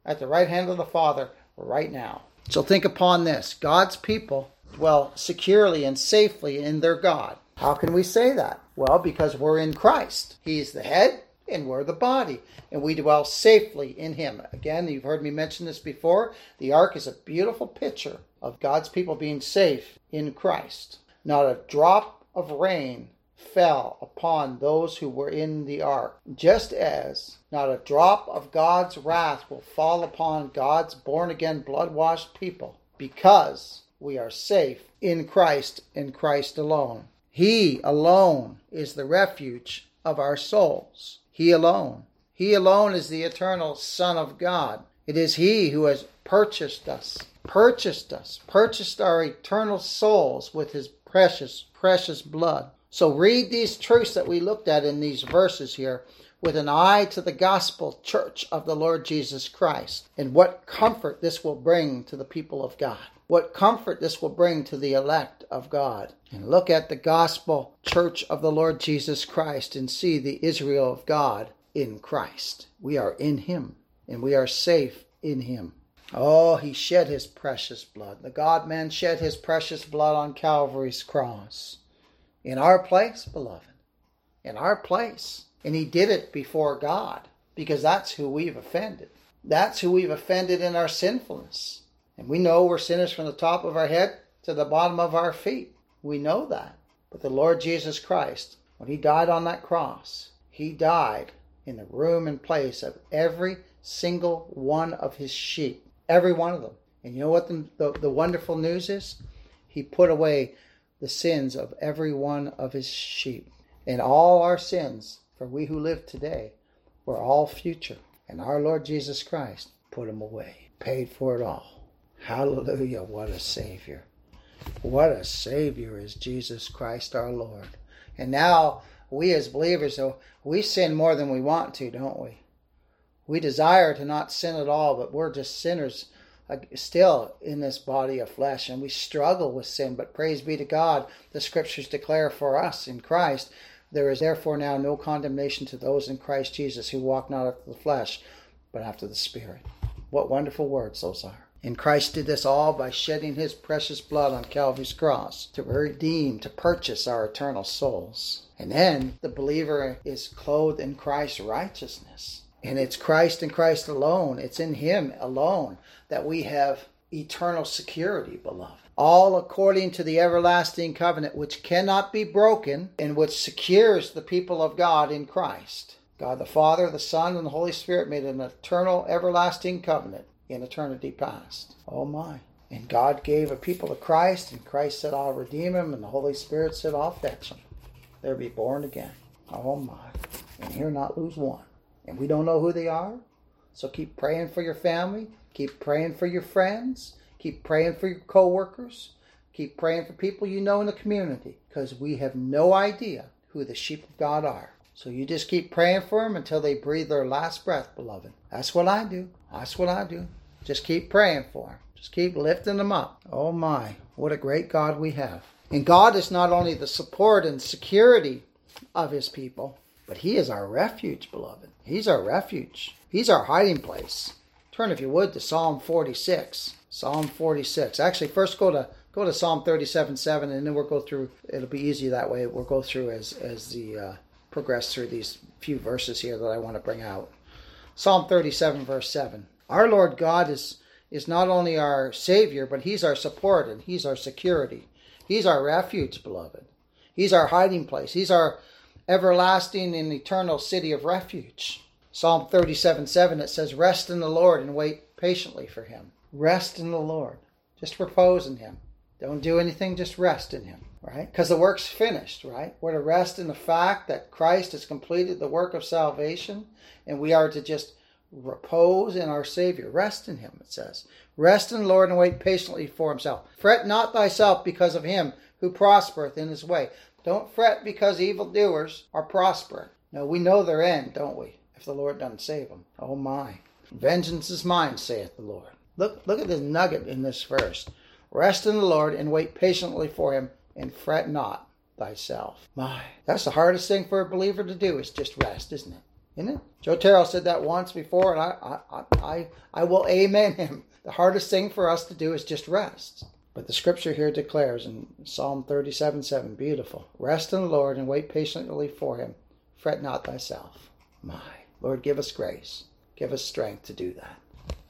at 0.06 0.18
the 0.18 0.26
right 0.26 0.48
hand 0.48 0.70
of 0.70 0.78
the 0.78 0.84
Father 0.84 1.30
right 1.56 1.92
now. 1.92 2.22
So 2.48 2.62
think 2.62 2.84
upon 2.84 3.24
this 3.24 3.54
God's 3.54 3.96
people 3.96 4.50
dwell 4.72 5.12
securely 5.14 5.84
and 5.84 5.98
safely 5.98 6.62
in 6.62 6.80
their 6.80 6.96
God. 6.96 7.38
How 7.56 7.74
can 7.74 7.92
we 7.92 8.02
say 8.02 8.32
that? 8.32 8.60
Well, 8.76 8.98
because 8.98 9.36
we're 9.36 9.58
in 9.58 9.74
Christ. 9.74 10.36
He's 10.42 10.72
the 10.72 10.82
head 10.82 11.22
and 11.48 11.66
we're 11.66 11.84
the 11.84 11.92
body, 11.92 12.40
and 12.72 12.82
we 12.82 12.94
dwell 12.94 13.24
safely 13.24 13.98
in 13.98 14.14
Him. 14.14 14.42
Again, 14.52 14.88
you've 14.88 15.04
heard 15.04 15.22
me 15.22 15.30
mention 15.30 15.66
this 15.66 15.78
before. 15.78 16.34
The 16.58 16.72
ark 16.72 16.96
is 16.96 17.06
a 17.06 17.12
beautiful 17.12 17.68
picture 17.68 18.18
of 18.42 18.60
God's 18.60 18.88
people 18.88 19.14
being 19.14 19.40
safe 19.40 19.98
in 20.10 20.32
Christ. 20.32 20.98
Not 21.24 21.46
a 21.46 21.60
drop 21.68 22.24
of 22.34 22.50
rain 22.50 23.10
fell 23.36 23.98
upon 24.00 24.58
those 24.58 24.98
who 24.98 25.08
were 25.08 25.28
in 25.28 25.66
the 25.66 25.82
ark, 25.82 26.18
just 26.34 26.72
as 26.72 27.36
not 27.52 27.68
a 27.68 27.80
drop 27.84 28.26
of 28.28 28.50
God's 28.50 28.96
wrath 28.96 29.44
will 29.50 29.60
fall 29.60 30.02
upon 30.02 30.50
God's 30.54 30.94
born 30.94 31.30
again, 31.30 31.60
blood 31.60 31.92
washed 31.92 32.38
people, 32.38 32.78
because 32.98 33.82
we 34.00 34.18
are 34.18 34.30
safe 34.30 34.84
in 35.00 35.26
Christ 35.26 35.82
and 35.94 36.14
Christ 36.14 36.58
alone. 36.58 37.08
He 37.30 37.80
alone 37.84 38.60
is 38.70 38.94
the 38.94 39.04
refuge 39.04 39.88
of 40.04 40.18
our 40.18 40.36
souls. 40.36 41.18
He 41.30 41.50
alone. 41.50 42.04
He 42.32 42.54
alone 42.54 42.94
is 42.94 43.08
the 43.08 43.22
eternal 43.22 43.74
Son 43.74 44.16
of 44.16 44.38
God. 44.38 44.84
It 45.06 45.16
is 45.16 45.34
He 45.34 45.70
who 45.70 45.84
has 45.84 46.04
purchased 46.24 46.88
us, 46.88 47.18
purchased 47.42 48.12
us, 48.12 48.40
purchased 48.46 49.00
our 49.00 49.22
eternal 49.22 49.78
souls 49.78 50.54
with 50.54 50.72
His 50.72 50.88
precious, 50.88 51.64
precious 51.72 52.22
blood. 52.22 52.70
So 52.96 53.12
read 53.12 53.50
these 53.50 53.76
truths 53.76 54.14
that 54.14 54.26
we 54.26 54.40
looked 54.40 54.68
at 54.68 54.82
in 54.82 55.00
these 55.00 55.20
verses 55.20 55.74
here 55.74 56.04
with 56.40 56.56
an 56.56 56.70
eye 56.70 57.04
to 57.10 57.20
the 57.20 57.30
gospel 57.30 58.00
church 58.02 58.46
of 58.50 58.64
the 58.64 58.74
Lord 58.74 59.04
Jesus 59.04 59.50
Christ 59.50 60.08
and 60.16 60.32
what 60.32 60.64
comfort 60.64 61.20
this 61.20 61.44
will 61.44 61.56
bring 61.56 62.04
to 62.04 62.16
the 62.16 62.24
people 62.24 62.64
of 62.64 62.78
God. 62.78 62.96
What 63.26 63.52
comfort 63.52 64.00
this 64.00 64.22
will 64.22 64.30
bring 64.30 64.64
to 64.64 64.78
the 64.78 64.94
elect 64.94 65.44
of 65.50 65.68
God. 65.68 66.14
And 66.32 66.48
look 66.48 66.70
at 66.70 66.88
the 66.88 66.96
gospel 66.96 67.76
church 67.82 68.24
of 68.30 68.40
the 68.40 68.50
Lord 68.50 68.80
Jesus 68.80 69.26
Christ 69.26 69.76
and 69.76 69.90
see 69.90 70.18
the 70.18 70.42
Israel 70.42 70.90
of 70.90 71.04
God 71.04 71.50
in 71.74 71.98
Christ. 71.98 72.68
We 72.80 72.96
are 72.96 73.12
in 73.18 73.36
Him 73.36 73.76
and 74.08 74.22
we 74.22 74.34
are 74.34 74.46
safe 74.46 75.04
in 75.22 75.42
Him. 75.42 75.74
Oh, 76.14 76.56
he 76.56 76.72
shed 76.72 77.08
his 77.08 77.26
precious 77.26 77.84
blood. 77.84 78.22
The 78.22 78.30
God 78.30 78.66
man 78.66 78.88
shed 78.88 79.20
his 79.20 79.36
precious 79.36 79.84
blood 79.84 80.16
on 80.16 80.32
Calvary's 80.32 81.02
cross. 81.02 81.76
In 82.46 82.58
our 82.58 82.78
place, 82.78 83.24
beloved. 83.24 83.66
In 84.44 84.56
our 84.56 84.76
place. 84.76 85.46
And 85.64 85.74
he 85.74 85.84
did 85.84 86.10
it 86.10 86.32
before 86.32 86.78
God 86.78 87.22
because 87.56 87.82
that's 87.82 88.12
who 88.12 88.28
we've 88.28 88.56
offended. 88.56 89.10
That's 89.42 89.80
who 89.80 89.90
we've 89.90 90.10
offended 90.10 90.60
in 90.60 90.76
our 90.76 90.86
sinfulness. 90.86 91.82
And 92.16 92.28
we 92.28 92.38
know 92.38 92.64
we're 92.64 92.78
sinners 92.78 93.12
from 93.12 93.26
the 93.26 93.32
top 93.32 93.64
of 93.64 93.76
our 93.76 93.88
head 93.88 94.18
to 94.44 94.54
the 94.54 94.64
bottom 94.64 95.00
of 95.00 95.12
our 95.12 95.32
feet. 95.32 95.74
We 96.04 96.18
know 96.18 96.46
that. 96.46 96.78
But 97.10 97.20
the 97.20 97.30
Lord 97.30 97.60
Jesus 97.60 97.98
Christ, 97.98 98.58
when 98.78 98.88
he 98.88 98.96
died 98.96 99.28
on 99.28 99.42
that 99.44 99.64
cross, 99.64 100.30
he 100.48 100.70
died 100.70 101.32
in 101.66 101.76
the 101.76 101.86
room 101.90 102.28
and 102.28 102.40
place 102.40 102.84
of 102.84 102.96
every 103.10 103.56
single 103.82 104.46
one 104.50 104.92
of 104.94 105.16
his 105.16 105.32
sheep. 105.32 105.84
Every 106.08 106.32
one 106.32 106.54
of 106.54 106.62
them. 106.62 106.74
And 107.02 107.12
you 107.12 107.22
know 107.22 107.28
what 107.28 107.48
the, 107.48 107.64
the, 107.76 107.90
the 107.90 108.10
wonderful 108.10 108.56
news 108.56 108.88
is? 108.88 109.16
He 109.66 109.82
put 109.82 110.10
away 110.10 110.54
the 111.00 111.08
sins 111.08 111.54
of 111.56 111.74
every 111.80 112.12
one 112.12 112.48
of 112.58 112.72
his 112.72 112.86
sheep. 112.86 113.50
And 113.86 114.00
all 114.00 114.42
our 114.42 114.58
sins, 114.58 115.20
for 115.36 115.46
we 115.46 115.66
who 115.66 115.78
live 115.78 116.06
today, 116.06 116.52
were 117.04 117.18
all 117.18 117.46
future. 117.46 117.98
And 118.28 118.40
our 118.40 118.60
Lord 118.60 118.84
Jesus 118.84 119.22
Christ 119.22 119.70
put 119.90 120.06
them 120.06 120.20
away, 120.20 120.68
paid 120.78 121.08
for 121.10 121.40
it 121.40 121.44
all. 121.44 121.84
Hallelujah. 122.20 123.02
What 123.02 123.28
a 123.28 123.38
Savior. 123.38 124.04
What 124.82 125.12
a 125.12 125.24
Savior 125.24 125.98
is 125.98 126.14
Jesus 126.14 126.68
Christ 126.68 127.14
our 127.14 127.30
Lord. 127.30 127.68
And 128.18 128.30
now 128.30 128.82
we 129.10 129.32
as 129.32 129.48
believers, 129.48 130.00
we 130.42 130.62
sin 130.62 130.94
more 130.94 131.14
than 131.14 131.30
we 131.30 131.40
want 131.40 131.74
to, 131.74 131.90
don't 131.90 132.18
we? 132.18 132.40
We 133.28 133.38
desire 133.38 133.94
to 133.94 134.04
not 134.04 134.32
sin 134.32 134.56
at 134.56 134.68
all, 134.68 134.96
but 134.96 135.12
we're 135.12 135.32
just 135.32 135.60
sinners 135.60 136.06
still 136.74 137.34
in 137.40 137.60
this 137.60 137.78
body 137.78 138.18
of 138.18 138.28
flesh 138.30 138.68
and 138.68 138.80
we 138.80 138.88
struggle 138.88 139.52
with 139.52 139.66
sin. 139.66 139.94
But 139.94 140.14
praise 140.14 140.40
be 140.40 140.56
to 140.56 140.64
God, 140.64 141.06
the 141.32 141.40
scriptures 141.40 141.88
declare 141.88 142.30
for 142.30 142.62
us 142.62 142.86
in 142.86 143.00
Christ, 143.00 143.50
there 143.90 144.10
is 144.10 144.20
therefore 144.20 144.56
now 144.56 144.76
no 144.76 144.96
condemnation 144.96 145.66
to 145.66 145.76
those 145.76 146.08
in 146.08 146.18
Christ 146.18 146.54
Jesus 146.54 146.90
who 146.90 147.00
walk 147.00 147.30
not 147.30 147.46
after 147.46 147.70
the 147.70 147.76
flesh, 147.76 148.22
but 148.72 148.82
after 148.82 149.06
the 149.06 149.14
Spirit. 149.14 149.62
What 150.10 150.30
wonderful 150.30 150.68
words 150.68 151.00
those 151.00 151.24
are. 151.24 151.46
And 151.62 151.76
Christ 151.76 152.14
did 152.14 152.26
this 152.26 152.44
all 152.44 152.72
by 152.72 152.90
shedding 152.90 153.34
his 153.34 153.54
precious 153.54 154.00
blood 154.00 154.32
on 154.32 154.44
Calvary's 154.44 154.92
cross 154.92 155.46
to 155.46 155.62
redeem, 155.62 156.38
to 156.40 156.50
purchase 156.50 157.08
our 157.08 157.24
eternal 157.24 157.64
souls. 157.64 158.42
And 158.58 158.70
then 158.70 159.18
the 159.20 159.28
believer 159.28 159.98
is 160.04 160.28
clothed 160.28 160.78
in 160.78 160.94
Christ's 160.94 161.40
righteousness. 161.40 162.42
And 162.66 162.80
it's 162.80 162.96
Christ 162.96 163.44
and 163.44 163.52
Christ 163.52 163.86
alone, 163.86 164.40
it's 164.40 164.58
in 164.58 164.74
him 164.74 165.14
alone 165.20 165.78
that 166.08 166.26
we 166.26 166.42
have 166.42 166.88
eternal 167.12 167.64
security, 167.64 168.38
beloved. 168.38 168.82
All 168.96 169.36
according 169.36 169.92
to 169.92 170.02
the 170.02 170.18
everlasting 170.18 170.92
covenant, 170.92 171.36
which 171.36 171.62
cannot 171.62 172.12
be 172.12 172.24
broken 172.24 172.90
and 172.98 173.14
which 173.14 173.40
secures 173.40 174.10
the 174.10 174.20
people 174.20 174.60
of 174.60 174.76
God 174.76 175.12
in 175.12 175.26
Christ. 175.26 175.94
God 176.18 176.40
the 176.40 176.46
Father, 176.46 176.90
the 176.90 176.98
Son, 176.98 177.36
and 177.36 177.46
the 177.46 177.50
Holy 177.50 177.70
Spirit 177.70 178.08
made 178.08 178.24
an 178.24 178.40
eternal, 178.40 179.06
everlasting 179.08 179.80
covenant 179.80 180.24
in 180.48 180.64
eternity 180.64 181.12
past. 181.12 181.76
Oh 181.86 182.04
my. 182.04 182.40
And 182.68 182.88
God 182.88 183.22
gave 183.22 183.52
a 183.52 183.56
people 183.56 183.90
to 183.90 183.94
Christ, 183.94 184.50
and 184.50 184.64
Christ 184.64 185.00
said, 185.00 185.14
I'll 185.14 185.34
redeem 185.34 185.76
him, 185.76 185.94
and 185.94 186.02
the 186.02 186.08
Holy 186.08 186.34
Spirit 186.34 186.74
said, 186.74 186.94
I'll 186.94 187.12
fetch 187.12 187.50
him. 187.50 187.58
They'll 188.22 188.36
be 188.36 188.48
born 188.48 188.82
again. 188.82 189.12
Oh 189.52 189.76
my. 189.76 190.10
And 190.58 190.72
here 190.72 190.90
not 190.90 191.16
lose 191.16 191.36
one. 191.36 191.62
And 192.06 192.18
we 192.18 192.26
don't 192.26 192.44
know 192.44 192.60
who 192.60 192.72
they 192.72 192.88
are. 192.88 193.14
So 193.72 193.88
keep 193.88 194.16
praying 194.16 194.50
for 194.50 194.62
your 194.62 194.74
family. 194.74 195.28
Keep 195.54 195.80
praying 195.80 196.14
for 196.14 196.26
your 196.26 196.42
friends. 196.42 197.16
Keep 197.38 197.62
praying 197.62 197.96
for 197.96 198.08
your 198.08 198.20
coworkers. 198.20 199.10
Keep 199.52 199.76
praying 199.76 200.06
for 200.06 200.12
people 200.12 200.46
you 200.46 200.60
know 200.60 200.80
in 200.80 200.86
the 200.86 200.92
community. 200.92 201.56
Because 201.68 201.94
we 201.94 202.16
have 202.16 202.34
no 202.34 202.72
idea 202.72 203.26
who 203.48 203.64
the 203.64 203.74
sheep 203.74 204.04
of 204.04 204.16
God 204.18 204.44
are. 204.44 204.70
So 204.94 205.10
you 205.10 205.26
just 205.26 205.48
keep 205.48 205.70
praying 205.70 206.02
for 206.08 206.22
them 206.22 206.36
until 206.36 206.60
they 206.60 206.74
breathe 206.74 207.10
their 207.10 207.26
last 207.26 207.64
breath, 207.64 207.94
beloved. 207.94 208.32
That's 208.50 208.74
what 208.74 208.88
I 208.88 209.04
do. 209.04 209.28
That's 209.52 209.78
what 209.78 209.90
I 209.90 210.04
do. 210.04 210.26
Just 210.64 210.84
keep 210.84 211.10
praying 211.10 211.44
for 211.52 211.68
them. 211.68 211.78
Just 211.94 212.12
keep 212.12 212.34
lifting 212.34 212.78
them 212.78 212.92
up. 212.92 213.22
Oh 213.30 213.52
my, 213.52 213.96
what 214.14 214.32
a 214.32 214.36
great 214.36 214.68
God 214.68 214.98
we 214.98 215.12
have. 215.12 215.44
And 215.70 215.84
God 215.84 216.16
is 216.16 216.30
not 216.30 216.50
only 216.50 216.74
the 216.74 216.86
support 216.86 217.44
and 217.44 217.60
security 217.60 218.42
of 218.94 219.10
his 219.10 219.28
people, 219.28 219.78
but 220.06 220.18
he 220.18 220.36
is 220.36 220.48
our 220.48 220.66
refuge, 220.66 221.30
beloved. 221.30 221.70
He's 221.84 222.08
our 222.08 222.22
refuge. 222.22 222.96
He's 223.08 223.30
our 223.30 223.44
hiding 223.44 223.78
place. 223.78 224.34
Turn, 224.72 224.90
if 224.90 225.00
you 225.00 225.08
would, 225.08 225.32
to 225.32 225.40
Psalm 225.40 225.80
46. 225.80 226.74
Psalm 226.90 227.28
46. 227.28 228.00
Actually, 228.00 228.28
first 228.28 228.58
go 228.58 228.70
to 228.70 228.88
go 229.12 229.24
to 229.24 229.32
Psalm 229.32 229.64
37, 229.64 230.16
7, 230.16 230.50
and 230.50 230.66
then 230.66 230.74
we'll 230.74 230.84
go 230.84 231.00
through. 231.00 231.30
It'll 231.48 231.68
be 231.68 231.80
easy 231.80 232.08
that 232.08 232.30
way. 232.30 232.46
We'll 232.46 232.64
go 232.64 232.82
through 232.82 233.10
as 233.10 233.32
as 233.34 233.70
the 233.70 233.98
uh, 233.98 234.16
progress 234.50 234.94
through 234.94 235.08
these 235.08 235.38
few 235.60 235.78
verses 235.78 236.20
here 236.20 236.38
that 236.38 236.46
I 236.46 236.58
want 236.58 236.76
to 236.76 236.82
bring 236.82 237.02
out. 237.02 237.30
Psalm 237.94 238.26
37, 238.26 238.84
verse 238.84 239.10
7. 239.10 239.46
Our 239.68 239.88
Lord 239.88 240.16
God 240.16 240.48
is, 240.48 240.78
is 241.10 241.26
not 241.26 241.48
only 241.48 241.76
our 241.76 242.12
Savior, 242.12 242.66
but 242.66 242.82
He's 242.82 243.02
our 243.02 243.16
support 243.16 243.68
and 243.68 243.82
He's 243.82 244.06
our 244.06 244.16
security. 244.16 244.88
He's 245.26 245.46
our 245.46 245.62
refuge, 245.62 246.22
beloved. 246.22 246.64
He's 247.14 247.32
our 247.32 247.48
hiding 247.48 247.86
place. 247.86 248.12
He's 248.12 248.30
our 248.30 248.58
everlasting 249.08 249.94
and 249.94 250.12
eternal 250.12 250.58
city 250.58 250.92
of 250.92 251.04
refuge. 251.04 251.82
Psalm 252.12 252.48
37, 252.48 253.06
7, 253.06 253.40
it 253.40 253.48
says, 253.48 253.74
Rest 253.74 254.10
in 254.10 254.20
the 254.20 254.28
Lord 254.28 254.62
and 254.62 254.74
wait 254.74 255.16
patiently 255.16 255.66
for 255.66 255.84
Him. 255.84 256.12
Rest 256.32 256.78
in 256.78 256.90
the 256.90 256.98
Lord. 256.98 257.38
Just 257.78 258.00
repose 258.00 258.46
in 258.46 258.56
Him. 258.56 258.78
Don't 259.20 259.40
do 259.40 259.58
anything, 259.58 259.96
just 259.96 260.18
rest 260.18 260.54
in 260.54 260.64
Him 260.64 260.80
right? 261.06 261.30
Because 261.30 261.48
the 261.48 261.56
work's 261.56 261.86
finished, 261.86 262.44
right? 262.44 262.74
We're 262.80 262.92
to 262.92 263.00
rest 263.00 263.38
in 263.38 263.46
the 263.46 263.54
fact 263.54 264.08
that 264.08 264.30
Christ 264.30 264.72
has 264.72 264.84
completed 264.84 265.38
the 265.38 265.48
work 265.48 265.72
of 265.74 265.84
salvation, 265.84 266.66
and 267.06 267.20
we 267.20 267.32
are 267.32 267.50
to 267.50 267.62
just 267.62 267.94
repose 268.32 269.14
in 269.14 269.28
our 269.28 269.44
Savior. 269.44 269.88
Rest 269.88 270.28
in 270.28 270.38
Him, 270.38 270.58
it 270.60 270.72
says. 270.72 271.06
Rest 271.36 271.70
in 271.70 271.82
the 271.82 271.86
Lord 271.86 272.08
and 272.08 272.18
wait 272.18 272.40
patiently 272.40 272.86
for 272.86 273.10
Himself. 273.10 273.48
Fret 273.56 273.86
not 273.86 274.12
thyself 274.12 274.64
because 274.64 274.94
of 274.94 275.04
him 275.04 275.32
who 275.60 275.70
prospereth 275.70 276.36
in 276.36 276.48
his 276.48 276.64
way. 276.64 276.90
Don't 277.26 277.52
fret 277.52 277.82
because 277.84 278.20
evildoers 278.20 279.08
are 279.12 279.24
prospering. 279.24 279.88
No, 280.12 280.24
we 280.24 280.38
know 280.38 280.62
their 280.62 280.80
end, 280.80 281.12
don't 281.12 281.36
we? 281.36 281.58
If 281.74 281.84
the 281.84 281.92
Lord 281.92 282.20
doesn't 282.20 282.40
save 282.40 282.68
them. 282.68 282.84
Oh 283.00 283.16
my. 283.16 283.58
Vengeance 283.90 284.48
is 284.48 284.64
mine, 284.64 284.96
saith 284.96 285.34
the 285.34 285.42
Lord. 285.42 285.72
Look, 285.96 286.24
look 286.26 286.40
at 286.40 286.46
this 286.46 286.60
nugget 286.60 287.08
in 287.08 287.22
this 287.22 287.42
verse. 287.42 287.90
Rest 288.30 288.64
in 288.64 288.76
the 288.76 288.84
Lord 288.84 289.12
and 289.12 289.32
wait 289.32 289.56
patiently 289.56 290.06
for 290.06 290.34
him 290.34 290.50
and 290.76 290.94
fret 290.94 291.28
not 291.28 291.68
thyself. 291.98 292.68
My, 292.76 293.02
that's 293.24 293.44
the 293.44 293.50
hardest 293.50 293.88
thing 293.88 294.06
for 294.06 294.20
a 294.20 294.28
believer 294.28 294.62
to 294.62 294.74
do 294.74 294.98
is 294.98 295.10
just 295.10 295.36
rest, 295.42 295.72
isn't 295.72 295.94
it? 295.94 296.40
Isn't 296.40 296.54
it? 296.54 296.60
Joe 296.80 296.94
Terrell 296.94 297.24
said 297.24 297.42
that 297.42 297.62
once 297.62 297.90
before, 297.90 298.34
and 298.34 298.40
I, 298.40 298.78
I, 298.92 299.04
I, 299.18 299.46
I 299.74 299.82
will 299.82 300.06
amen 300.08 300.54
him. 300.54 300.84
The 301.04 301.10
hardest 301.10 301.50
thing 301.50 301.70
for 301.70 301.90
us 301.90 302.04
to 302.04 302.14
do 302.14 302.34
is 302.34 302.44
just 302.44 302.68
rest. 302.68 303.24
But 303.56 303.68
the 303.68 303.72
scripture 303.72 304.12
here 304.12 304.30
declares 304.30 304.84
in 304.84 305.06
Psalm 305.24 305.64
37 305.64 306.22
7, 306.22 306.56
beautiful. 306.56 307.08
Rest 307.18 307.54
in 307.54 307.62
the 307.62 307.66
Lord 307.66 307.96
and 307.96 308.06
wait 308.06 308.28
patiently 308.28 308.86
for 308.86 309.16
him. 309.16 309.34
Fret 309.78 310.02
not 310.02 310.24
thyself. 310.26 310.90
My, 311.22 311.40
Lord, 311.80 312.02
give 312.02 312.18
us 312.18 312.32
grace. 312.32 312.84
Give 313.16 313.32
us 313.32 313.42
strength 313.42 313.84
to 313.84 313.94
do 313.94 314.12
that. 314.12 314.36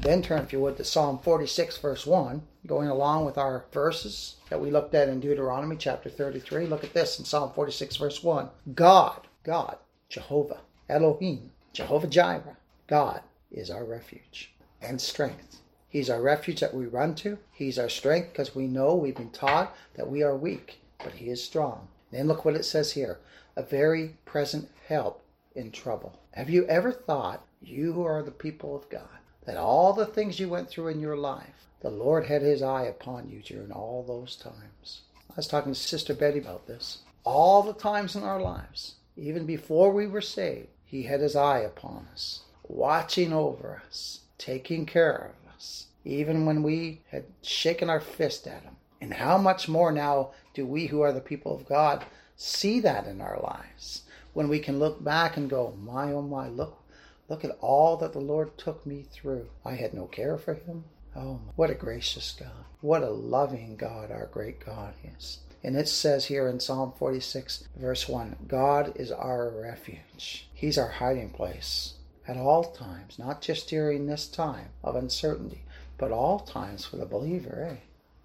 Then 0.01 0.21
turn, 0.21 0.43
if 0.43 0.53
you 0.53 0.59
would, 0.59 0.79
to 0.79 0.85
Psalm 0.85 1.21
46, 1.21 1.79
verse 1.79 2.07
1, 2.07 2.43
going 2.67 2.89
along 2.89 3.25
with 3.25 3.39
our 3.39 3.67
verses 3.71 4.35
that 4.51 4.61
we 4.61 4.73
looked 4.73 4.97
at 4.97 5.09
in 5.09 5.21
Deuteronomy 5.21 5.77
chapter 5.77 6.11
33. 6.11 6.67
Look 6.67 6.83
at 6.83 6.93
this 6.93 7.21
in 7.21 7.25
Psalm 7.25 7.53
46, 7.55 7.95
verse 7.95 8.25
1. 8.25 8.49
God, 8.75 9.29
God, 9.45 9.77
Jehovah, 10.09 10.63
Elohim, 10.89 11.53
Jehovah 11.73 12.09
Jireh, 12.09 12.57
God 12.89 13.21
is 13.49 13.71
our 13.71 13.85
refuge 13.85 14.53
and 14.83 15.01
strength. 15.01 15.61
He's 15.89 16.11
our 16.11 16.21
refuge 16.21 16.61
that 16.61 16.75
we 16.75 16.87
run 16.87 17.15
to. 17.17 17.39
He's 17.53 17.79
our 17.79 17.89
strength 17.89 18.33
because 18.33 18.55
we 18.55 18.67
know 18.67 18.95
we've 18.95 19.17
been 19.17 19.31
taught 19.31 19.75
that 19.95 20.11
we 20.11 20.23
are 20.23 20.37
weak, 20.37 20.81
but 21.03 21.13
He 21.15 21.31
is 21.31 21.43
strong. 21.43 21.89
Then 22.11 22.29
look 22.29 22.45
what 22.45 22.57
it 22.57 22.65
says 22.65 22.93
here 22.93 23.19
a 23.57 23.63
very 23.63 24.17
present 24.25 24.71
help 24.87 25.23
in 25.55 25.71
trouble. 25.71 26.19
Have 26.33 26.51
you 26.51 26.67
ever 26.67 26.93
thought 26.93 27.47
you 27.63 27.93
who 27.93 28.05
are 28.05 28.23
the 28.23 28.31
people 28.31 28.77
of 28.77 28.89
God? 28.91 29.09
that 29.47 29.57
all 29.57 29.93
the 29.93 30.07
things 30.07 30.39
you 30.39 30.49
went 30.49 30.69
through 30.69 30.89
in 30.89 31.01
your 31.01 31.17
life, 31.17 31.69
the 31.81 31.91
Lord 31.91 32.27
had 32.27 32.43
his 32.43 32.63
eye 32.63 32.85
upon 32.85 33.29
you 33.29 33.41
during 33.43 33.71
all 33.71 34.03
those 34.03 34.37
times. 34.37 35.03
I 35.31 35.35
was 35.37 35.47
talking 35.47 35.73
to 35.73 35.79
Sister 35.79 36.15
Betty 36.15 36.41
about 36.41 36.67
this. 36.67 36.99
All 37.25 37.63
the 37.63 37.73
times 37.73 38.17
in 38.17 38.23
our 38.23 38.41
lives, 38.41 38.97
even 39.17 39.47
before 39.47 39.93
we 39.93 40.07
were 40.07 40.21
saved, 40.21 40.69
he 40.85 41.05
had 41.05 41.21
his 41.21 41.37
eye 41.37 41.61
upon 41.61 42.09
us, 42.13 42.43
watching 42.65 43.33
over 43.33 43.83
us, 43.87 44.21
taking 44.37 44.85
care 44.85 45.17
of 45.17 45.46
us, 45.57 45.87
even 46.05 46.47
when 46.47 46.63
we 46.63 47.01
had 47.11 47.25
shaken 47.43 47.91
our 47.91 48.01
fist 48.01 48.47
at 48.47 48.63
him. 48.63 48.77
And 49.01 49.15
how 49.15 49.39
much 49.39 49.69
more 49.69 49.93
now 49.93 50.31
do 50.55 50.65
we 50.65 50.87
who 50.87 51.01
are 51.01 51.13
the 51.13 51.21
people 51.21 51.55
of 51.55 51.69
God 51.69 52.05
see 52.37 52.81
that 52.81 53.07
in 53.07 53.21
our 53.21 53.41
lives? 53.43 54.03
When 54.33 54.49
we 54.49 54.61
can 54.61 54.79
look 54.79 55.03
back 55.03 55.37
and 55.37 55.51
go, 55.51 55.75
my 55.83 56.13
oh 56.13 56.23
my, 56.23 56.49
look 56.49 56.83
Look 57.29 57.45
at 57.45 57.59
all 57.61 57.97
that 57.97 58.13
the 58.13 58.21
Lord 58.21 58.57
took 58.57 58.87
me 58.87 59.05
through. 59.11 59.49
I 59.65 59.75
had 59.75 59.95
no 59.95 60.07
care 60.07 60.39
for 60.39 60.55
him. 60.55 60.85
Oh, 61.15 61.41
what 61.57 61.71
a 61.71 61.75
gracious 61.75 62.37
God. 62.39 62.65
What 62.81 63.03
a 63.03 63.11
loving 63.11 63.77
God 63.77 64.11
our 64.13 64.27
great 64.27 64.65
God 64.65 64.95
is. 65.17 65.41
And 65.65 65.77
it 65.77 65.89
says 65.89 66.27
here 66.27 66.47
in 66.47 66.61
Psalm 66.61 66.93
46, 66.97 67.67
verse 67.75 68.09
1 68.09 68.37
God 68.47 68.93
is 68.95 69.11
our 69.11 69.51
refuge. 69.51 70.49
He's 70.55 70.79
our 70.79 70.89
hiding 70.89 71.31
place 71.31 71.95
at 72.29 72.37
all 72.37 72.65
times, 72.65 73.19
not 73.19 73.41
just 73.41 73.69
during 73.69 74.07
this 74.07 74.27
time 74.27 74.69
of 74.83 74.97
uncertainty, 74.97 75.63
but 75.99 76.11
all 76.13 76.41
times 76.41 76.85
for 76.85 76.97
the 76.97 77.07
believer, 77.07 77.69
eh? 77.71 77.77